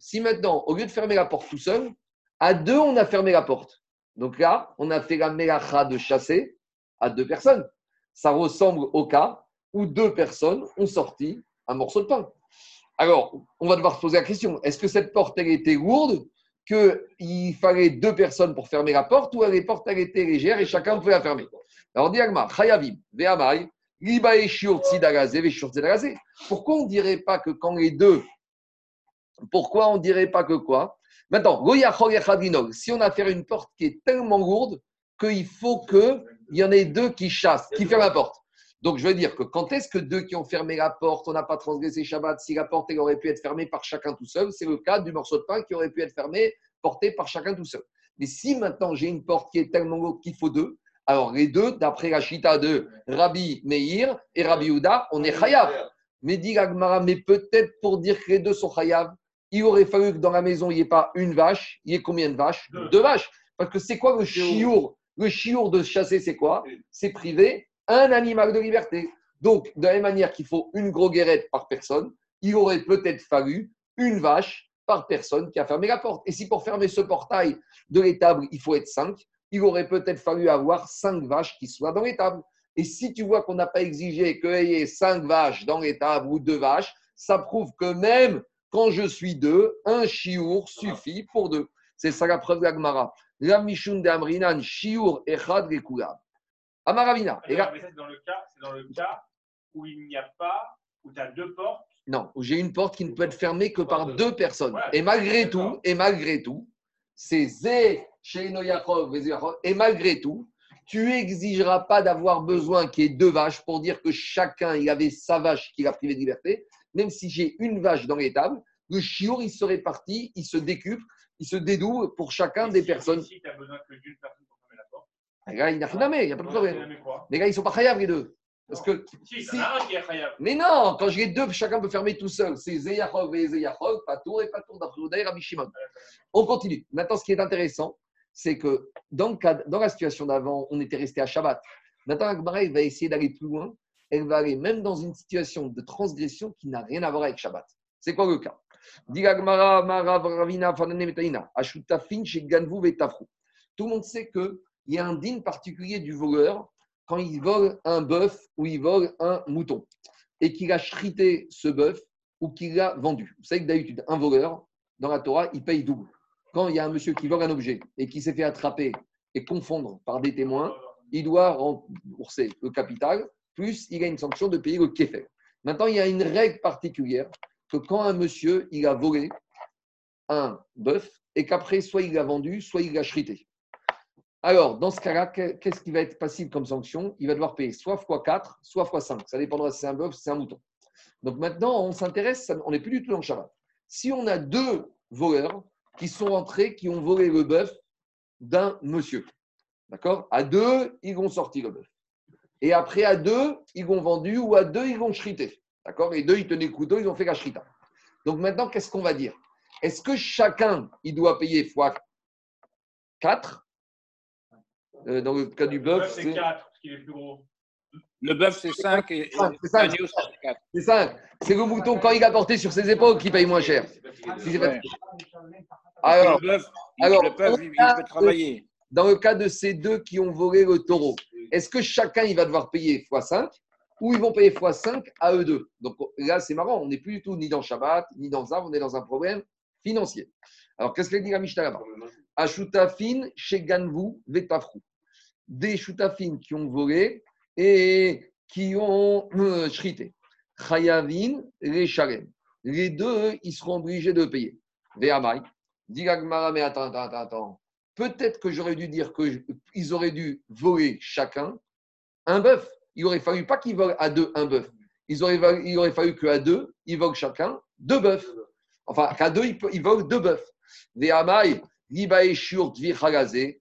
[0.00, 1.90] Si maintenant, au lieu de fermer la porte tout seul,
[2.38, 3.82] à deux, on a fermé la porte.
[4.16, 6.58] Donc là, on a fait la melacha de chasser
[6.98, 7.66] à deux personnes.
[8.12, 12.28] Ça ressemble au cas où deux personnes ont sorti un morceau de pain.
[12.98, 16.26] Alors, on va devoir se poser la question est-ce que cette porte, elle était lourde,
[16.66, 20.66] qu'il fallait deux personnes pour fermer la porte, ou la porte, elle était légère et
[20.66, 21.46] chacun pouvait la fermer?
[21.94, 23.68] Alors, Diagma, Chayavim, Ve'amai,
[26.48, 28.22] pourquoi on ne dirait pas que quand les deux,
[29.50, 30.98] pourquoi on ne dirait pas que quoi?
[31.30, 31.64] Maintenant,
[32.72, 34.80] si on a fait une porte qui est tellement lourde
[35.18, 36.22] qu'il faut qu'il
[36.52, 38.36] y en ait deux qui chassent, qui ferment la porte.
[38.82, 41.32] Donc, je veux dire que quand est-ce que deux qui ont fermé la porte, on
[41.32, 44.26] n'a pas transgressé Shabbat, si la porte elle aurait pu être fermée par chacun tout
[44.26, 47.26] seul, c'est le cas du morceau de pain qui aurait pu être fermé, porté par
[47.26, 47.82] chacun tout seul.
[48.18, 51.46] Mais si maintenant j'ai une porte qui est tellement haute qu'il faut deux, alors les
[51.46, 55.72] deux, d'après la chita de Rabbi Meir et Rabbi Uda, on est chayav.
[56.22, 56.56] Mais dit
[57.04, 59.14] mais peut-être pour dire que les deux sont chayav,
[59.52, 61.96] il aurait fallu que dans la maison, il n'y ait pas une vache, il y
[61.96, 62.68] ait combien de vaches?
[62.90, 63.00] Deux.
[63.00, 63.30] vaches.
[63.56, 64.98] Parce que c'est quoi le chiour?
[65.16, 66.64] Le chiour de chasser, c'est quoi?
[66.90, 69.10] C'est privé un animal de liberté.
[69.40, 73.22] Donc, de la même manière qu'il faut une gros guérette par personne, il aurait peut-être
[73.22, 76.22] fallu une vache par personne qui a fermé la porte.
[76.26, 77.56] Et si pour fermer ce portail
[77.90, 79.16] de l'étable, il faut être cinq,
[79.50, 82.42] il aurait peut-être fallu avoir cinq vaches qui soient dans l'étable.
[82.76, 86.28] Et si tu vois qu'on n'a pas exigé qu'il y ait cinq vaches dans l'étable
[86.28, 91.48] ou deux vaches, ça prouve que même quand je suis deux, un chiour suffit pour
[91.48, 91.68] deux.
[91.96, 93.14] C'est ça la preuve d'Agmara.
[93.40, 95.68] La de Amrinan, chiour echad
[96.86, 97.42] Amaravina.
[97.46, 99.22] C'est dans, le cas, dans le cas
[99.74, 101.84] où il n'y a pas, où tu as deux portes.
[102.06, 104.78] Non, où j'ai une porte qui ne peut être fermée que par deux personnes.
[104.92, 106.68] et malgré tout, et malgré tout,
[107.14, 108.06] c'est Zé,
[109.64, 110.48] et malgré tout,
[110.86, 114.88] tu exigeras pas d'avoir besoin qu'il y ait deux vaches pour dire que chacun il
[114.88, 116.66] avait sa vache qu'il a privé de liberté.
[116.94, 121.00] Même si j'ai une vache dans l'étable, le chiour il se répartit, il se décupe,
[121.40, 123.22] il se dédouble pour chacun des personnes.
[123.22, 124.46] Si tu as besoin que d'une personne
[125.46, 126.96] les gars, il n'y a pas de problème.
[127.30, 128.36] Les gars, ils ne sont pas chayav les deux.
[128.68, 129.46] Parce que, si,
[130.40, 132.56] Mais non, quand j'ai deux, chacun peut fermer tout seul.
[132.56, 135.70] C'est Zeyachov et Zeyachov, Patour et Patour d'après Rabbi Shimon.
[136.32, 136.84] On continue.
[136.92, 137.96] Maintenant, ce qui est intéressant,
[138.32, 141.62] c'est que dans, le cas, dans la situation d'avant, on était resté à Shabbat.
[142.06, 143.72] Maintenant, Agmara, va essayer d'aller plus loin.
[144.10, 147.38] Elle va aller même dans une situation de transgression qui n'a rien à voir avec
[147.38, 147.64] Shabbat.
[148.00, 148.58] C'est quoi le cas?
[153.76, 156.72] Tout le monde sait que il y a un digne particulier du voleur
[157.06, 159.86] quand il vole un bœuf ou il vole un mouton
[160.40, 162.00] et qu'il a chrité ce bœuf
[162.40, 163.34] ou qu'il l'a vendu.
[163.38, 164.66] Vous savez que d'habitude, un voleur,
[164.98, 166.08] dans la Torah, il paye double.
[166.52, 168.92] Quand il y a un monsieur qui vole un objet et qui s'est fait attraper
[169.34, 170.74] et confondre par des témoins,
[171.12, 175.26] il doit rembourser le capital, plus il a une sanction de payer le kéfé.
[175.64, 177.30] Maintenant, il y a une règle particulière
[177.70, 179.28] que quand un monsieur, il a volé
[180.28, 183.46] un bœuf et qu'après, soit il l'a vendu, soit il l'a chrité.
[184.46, 187.16] Alors, dans ce cas-là, qu'est-ce qui va être passible comme sanction?
[187.18, 189.26] Il va devoir payer soit x4, soit x5.
[189.26, 190.60] Ça dépendra si c'est un bœuf, si c'est un mouton.
[191.24, 193.52] Donc maintenant, on s'intéresse, on n'est plus du tout dans le Shabbat.
[193.88, 195.64] Si on a deux voleurs
[195.98, 197.72] qui sont entrés, qui ont volé le bœuf
[198.40, 199.26] d'un monsieur,
[199.88, 200.28] d'accord?
[200.30, 201.86] À deux, ils vont sortir le bœuf.
[202.60, 205.60] Et après, à deux, ils vont vendu ou à deux, ils vont chriter.
[205.84, 206.14] D'accord?
[206.14, 207.34] Et deux, ils tenaient le couteau, ils ont fait la.
[208.24, 209.34] Donc maintenant, qu'est-ce qu'on va dire?
[209.82, 211.94] Est-ce que chacun, il doit payer fois
[213.18, 213.65] 4
[215.06, 217.44] euh, dans le cas du bœuf, c'est 4, parce qu'il est plus gros.
[218.22, 219.92] Le bœuf, c'est 5 et c'est 5.
[220.74, 221.16] C'est 5.
[221.42, 223.86] C'est le mouton, quand il a porté sur ses épaules, qui paye moins cher.
[226.02, 226.64] Alors, le bœuf,
[227.00, 228.66] alors, le bœuf il, peut travailler.
[228.90, 231.14] Dans le cas de ces deux qui ont volé le taureau,
[231.52, 233.48] est-ce que chacun il va devoir payer x5
[234.00, 235.68] ou ils vont payer x5 à eux deux?
[235.80, 238.64] Donc là, c'est marrant, on n'est plus du tout ni dans Shabbat, ni dans ça,
[238.64, 239.42] on est dans un problème
[239.84, 240.30] financier.
[240.78, 241.82] Alors, qu'est-ce qu'elle dit la Mishnah là-bas?
[242.36, 244.82] Ashutafin, Sheganvu, Vetafrou
[245.48, 247.22] des choutafines qui ont volé
[247.56, 250.14] et qui ont euh, shrité.
[250.58, 251.86] Chayavin, les.
[252.64, 254.58] Les deux, ils seront obligés de payer.
[254.96, 255.40] Ve'amai.
[255.88, 257.60] Dit mais attends, attends, attends.
[257.94, 261.56] Peut-être que j'aurais dû dire qu'ils auraient dû voler chacun
[262.26, 262.68] un bœuf.
[262.96, 264.68] Il aurait fallu pas qu'ils volent à deux un bœuf.
[265.08, 268.26] Il aurait, il aurait fallu qu'à deux, ils volent chacun deux bœufs.
[268.86, 270.44] Enfin, qu'à deux, ils, volent deux bœufs.
[270.96, 272.98] Ve'amai, liba eshur tvir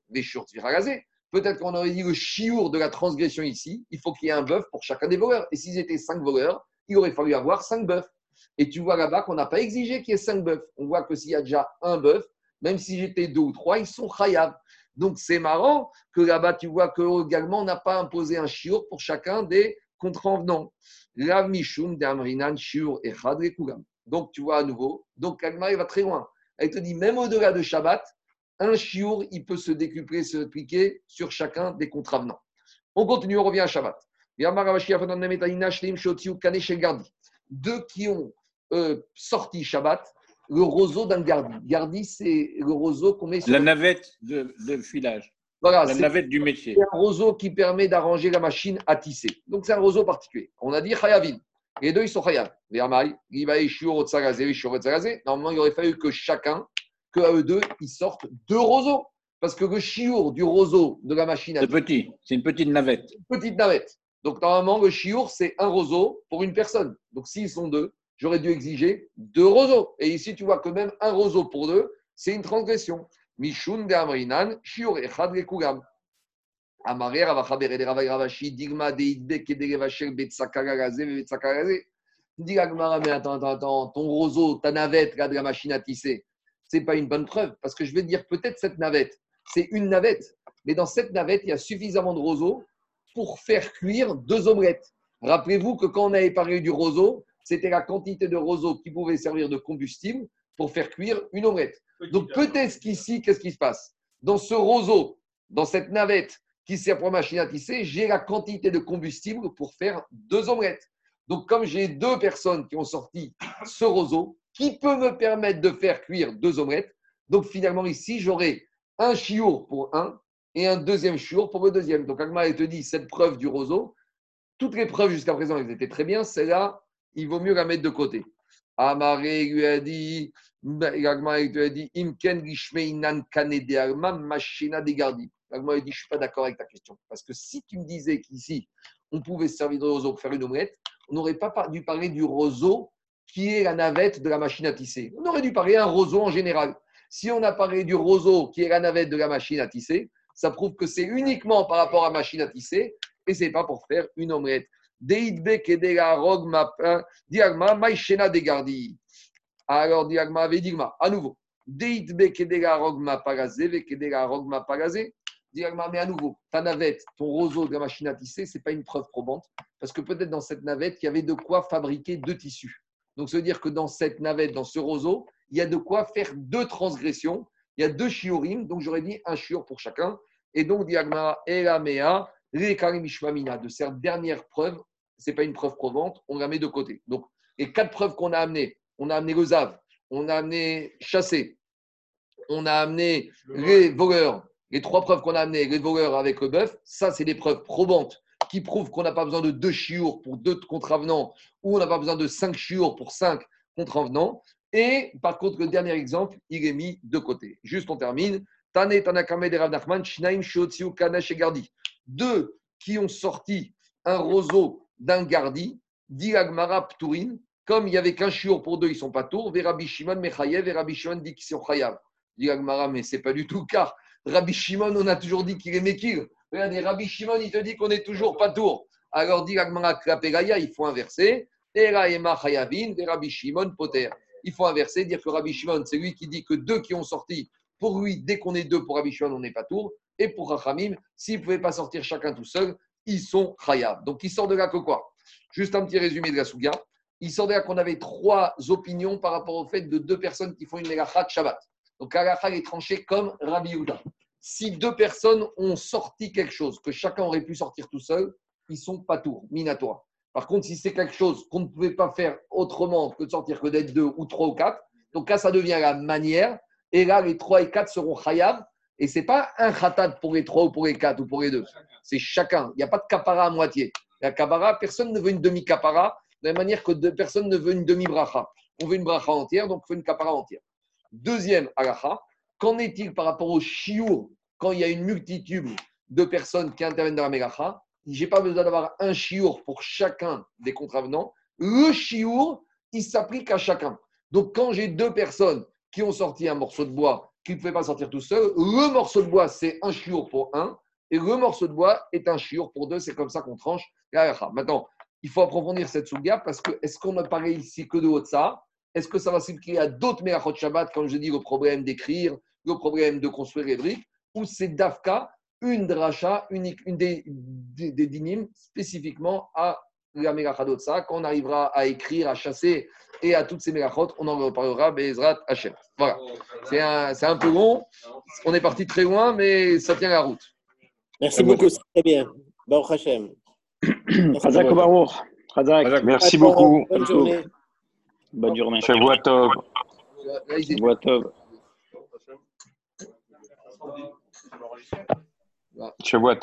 [0.09, 0.45] veshur
[1.35, 4.33] Peut-être qu'on aurait dit le chiour de la transgression ici, il faut qu'il y ait
[4.33, 5.45] un bœuf pour chacun des voleurs.
[5.51, 8.07] Et s'ils étaient cinq voleurs, il aurait fallu avoir cinq bœufs.
[8.57, 10.65] Et tu vois là-bas qu'on n'a pas exigé qu'il y ait cinq bœufs.
[10.77, 12.25] On voit que s'il y a déjà un bœuf,
[12.61, 14.53] même si j'étais deux ou trois, ils sont chayav.
[14.95, 18.87] Donc c'est marrant que là-bas, tu vois que également, on n'a pas imposé un chiour
[18.87, 20.71] pour chacun des contrevenants.
[21.17, 22.55] La mishum d'amrinan
[24.05, 26.29] Donc tu vois à nouveau, donc Agma, il va très loin.
[26.57, 28.01] Elle te dit, même au-delà de Shabbat,
[28.59, 32.39] un chiour, il peut se décupler, se cliquer sur chacun des contravenants.
[32.95, 33.95] On continue, on revient à Shabbat.
[37.49, 38.33] Deux qui ont
[38.73, 40.13] euh, sorti Shabbat,
[40.49, 41.55] le roseau d'un gardi.
[41.63, 43.51] Gardi, c'est le roseau qu'on met sur.
[43.51, 45.33] La navette de, filage.
[45.61, 46.75] Voilà, la navette du métier.
[46.75, 49.29] C'est un roseau qui permet d'arranger la machine à tisser.
[49.47, 50.51] Donc, c'est un roseau particulier.
[50.61, 51.37] On a dit Chayavin.
[51.81, 52.51] Les deux, ils sont Chayav.
[55.25, 56.65] Normalement, il aurait fallu que chacun
[57.15, 59.05] qu'à eux deux, ils sortent deux roseaux.
[59.39, 62.69] Parce que le chiour du roseau de la machine à C'est petit, c'est une petite
[62.69, 63.11] navette.
[63.11, 63.97] Une petite navette.
[64.23, 66.95] Donc, normalement, le chiour, c'est un roseau pour une personne.
[67.11, 69.95] Donc, s'ils sont deux, j'aurais dû exiger deux roseaux.
[69.99, 73.07] Et ici, tu vois que même un roseau pour deux, c'est une transgression.
[73.37, 75.81] Mishun de Amrinan, chiour echad lekugam.
[76.85, 81.83] Amarer, avachaber, ravay ravashi, digma, deidbe, kederevachel, betsakagagaze, betsakagagaze.
[82.37, 86.25] Dis mais attends, attends, attends, ton roseau, ta navette, là, de la machine à tisser,
[86.67, 87.55] c'est pas une bonne preuve.
[87.61, 89.19] Parce que je vais dire peut-être cette navette,
[89.53, 90.37] c'est une navette.
[90.65, 92.63] Mais dans cette navette, il y a suffisamment de roseaux
[93.13, 94.93] pour faire cuire deux omelettes.
[95.21, 99.17] Rappelez-vous que quand on avait parlé du roseau, c'était la quantité de roseaux qui pouvait
[99.17, 100.27] servir de combustible
[100.57, 101.81] pour faire cuire une omelette.
[102.11, 103.95] Donc peut-être qu'ici, qu'est-ce qui se passe?
[104.21, 105.19] Dans ce roseau,
[105.49, 109.73] dans cette navette qui sert pour machine à tisser, j'ai la quantité de combustible pour
[109.75, 110.89] faire deux omelettes.
[111.27, 113.33] Donc comme j'ai deux personnes qui ont sorti
[113.65, 116.95] ce roseau, qui peut me permettre de faire cuire deux omelettes.
[117.29, 118.65] Donc finalement, ici, j'aurai
[118.97, 120.19] un chiour pour un
[120.55, 122.05] et un deuxième chiour pour le deuxième.
[122.05, 123.95] Donc Agma, te dit, cette preuve du roseau,
[124.57, 126.23] toutes les preuves jusqu'à présent, elles étaient très bien.
[126.23, 126.81] Celle-là,
[127.13, 128.23] il vaut mieux la mettre de côté.
[128.77, 130.31] Amaré lui a dit,
[130.65, 132.41] Agma lui a dit, Imken
[134.19, 135.29] machina degardi.
[135.51, 136.97] Agma a dit, je ne suis pas d'accord avec ta question.
[137.09, 138.69] Parce que si tu me disais qu'ici,
[139.11, 140.77] on pouvait servir de roseau pour faire une omelette,
[141.09, 142.91] on n'aurait pas dû parler du roseau
[143.27, 145.13] qui est la navette de la machine à tisser.
[145.17, 146.75] On aurait dû parler un roseau en général.
[147.09, 150.09] Si on a parlé du roseau qui est la navette de la machine à tisser,
[150.33, 152.95] ça prouve que c'est uniquement par rapport à la machine à tisser
[153.27, 154.67] et c'est pas pour faire une omelette.
[154.99, 155.57] Diagma,
[157.75, 158.31] maïchena.
[159.67, 160.49] Alors, diagma,
[160.99, 161.37] à nouveau.
[161.67, 163.23] Kedega rogma
[164.27, 164.65] rogma.
[165.53, 168.61] Diagma, mais à nouveau, ta navette, ton roseau de la machine à tisser, ce n'est
[168.61, 169.45] pas une preuve probante,
[169.79, 172.83] parce que peut-être dans cette navette, il y avait de quoi fabriquer deux tissus.
[173.17, 175.77] Donc, ça veut dire que dans cette navette, dans ce roseau, il y a de
[175.77, 177.45] quoi faire deux transgressions.
[177.77, 180.17] Il y a deux chiorim, donc j'aurais dit un chior pour chacun.
[180.53, 184.81] Et donc, diagma elamea, les Karimishmamina, de cette dernière preuve,
[185.17, 187.01] ce n'est pas une preuve probante, on la met de côté.
[187.07, 187.25] Donc,
[187.57, 189.77] les quatre preuves qu'on a amenées, on a amené le Zav,
[190.09, 191.57] on a amené chasser,
[192.49, 196.47] on a amené les voleurs, les trois preuves qu'on a amenées, les voleurs avec le
[196.47, 200.21] bœuf, ça, c'est des preuves probantes qui prouvent qu'on n'a pas besoin de deux chiours
[200.21, 203.41] pour deux contravenants ou on n'a pas besoin de cinq chiours pour cinq
[203.75, 204.41] contravenants.
[204.73, 207.59] Et par contre, le dernier exemple, il est mis de côté.
[207.63, 208.43] Juste, on termine.
[208.73, 210.03] Tane Nachman,
[210.97, 211.71] Kanash et Gardi.
[212.07, 213.73] Deux qui ont sorti
[214.03, 218.87] un roseau d'un gardi, dit Agmara Pturin, comme il n'y avait qu'un chiour pour deux,
[218.87, 219.51] ils ne sont pas tours.
[219.55, 221.97] Rabbi Shimon Mechayev et Rabbi Shimon dit qu'ils sont Chayav.
[222.37, 223.95] Dit Agmara, mais ce n'est pas du tout car
[224.25, 226.25] Rabbi Shimon, on a toujours dit qu'il est Mekir.
[226.51, 228.87] Regardez, Rabbi Shimon, il te dit qu'on n'est toujours pas tour.
[229.11, 231.49] Alors dit il faut inverser.
[231.73, 234.09] Et Rabbi Shimon Poter.
[234.43, 237.03] Il faut inverser, dire que Rabbi Shimon, c'est lui qui dit que deux qui ont
[237.03, 237.49] sorti,
[237.79, 239.91] pour lui, dès qu'on est deux pour Rabbi Shimon, on n'est pas tour.
[240.17, 244.03] Et pour Rachamim, s'ils ne pouvaient pas sortir chacun tout seul, ils sont Chayav.
[244.03, 245.11] Donc il sort de là que quoi?
[245.51, 246.71] Juste un petit résumé de la Souga.
[247.19, 250.55] Il sort de là qu'on avait trois opinions par rapport au fait de deux personnes
[250.55, 251.57] qui font une Melacha Shabbat.
[251.99, 254.01] Donc la est tranchée comme Rabbi Yehuda.
[254.47, 258.31] Si deux personnes ont sorti quelque chose que chacun aurait pu sortir tout seul,
[258.69, 260.05] ils sont pas tours, minatoire.
[260.33, 263.59] Par contre, si c'est quelque chose qu'on ne pouvait pas faire autrement que de sortir
[263.59, 264.79] que d'être deux ou trois ou quatre,
[265.13, 266.59] donc là, ça devient la manière.
[266.91, 268.63] Et là, les trois et quatre seront chayav.
[268.99, 271.41] Et ce n'est pas un khatat pour les trois ou pour les quatre ou pour
[271.41, 271.65] les deux.
[272.03, 272.71] C'est chacun.
[272.75, 273.91] Il n'y a pas de kapara à moitié.
[274.21, 277.83] La kapara, personne ne veut une demi-kapara, de la manière que personne ne veut une
[277.83, 278.47] demi-bracha.
[278.83, 280.61] On veut une bracha entière, donc on veut une kapara entière.
[281.11, 282.21] Deuxième alaha,
[282.57, 285.69] qu'en est-il par rapport au chiour quand il y a une multitude
[286.09, 289.81] de personnes qui interviennent dans la mélacha je n'ai pas besoin d'avoir un chiour pour
[289.81, 291.33] chacun des contravenants.
[291.57, 293.97] Le chiour, il s'applique à chacun.
[294.31, 297.71] Donc, quand j'ai deux personnes qui ont sorti un morceau de bois qui ne pouvaient
[297.71, 300.77] pas sortir tout seul, le morceau de bois, c'est un chiour pour un,
[301.11, 302.99] et le morceau de bois est un chiour pour deux.
[302.99, 303.83] C'est comme ça qu'on tranche
[304.53, 304.87] Maintenant,
[305.23, 308.63] il faut approfondir cette souga parce que est-ce qu'on a parlé ici que de ça?
[308.95, 312.35] Est-ce que ça va s'appliquer à d'autres Merachot Shabbat, comme je dis, le problème d'écrire,
[312.65, 315.29] le problème de construire les briques, ou c'est Dafka
[315.61, 319.79] une dracha, unique, une des, des, dynimes spécifiquement à
[320.13, 321.01] la Megachadotsa.
[321.01, 322.89] Quand on arrivera à écrire, à chasser
[323.21, 325.73] et à toutes ces Megachot, on en reparlera, Bezrat Hachem.
[325.97, 326.17] Voilà.
[326.65, 327.83] C'est un, c'est un peu long.
[328.45, 330.43] On est parti très loin, mais ça tient la route.
[331.21, 332.27] Merci beaucoup, c'est très bien.
[332.67, 333.29] Baruch Hachem.
[336.03, 336.85] Merci beaucoup.
[336.89, 337.43] Bonne journée.
[338.35, 338.81] Bonne journée.
[338.81, 339.51] Shavua Tov.
[340.59, 341.31] Shavua Tov.
[346.03, 346.33] Shavua Tov.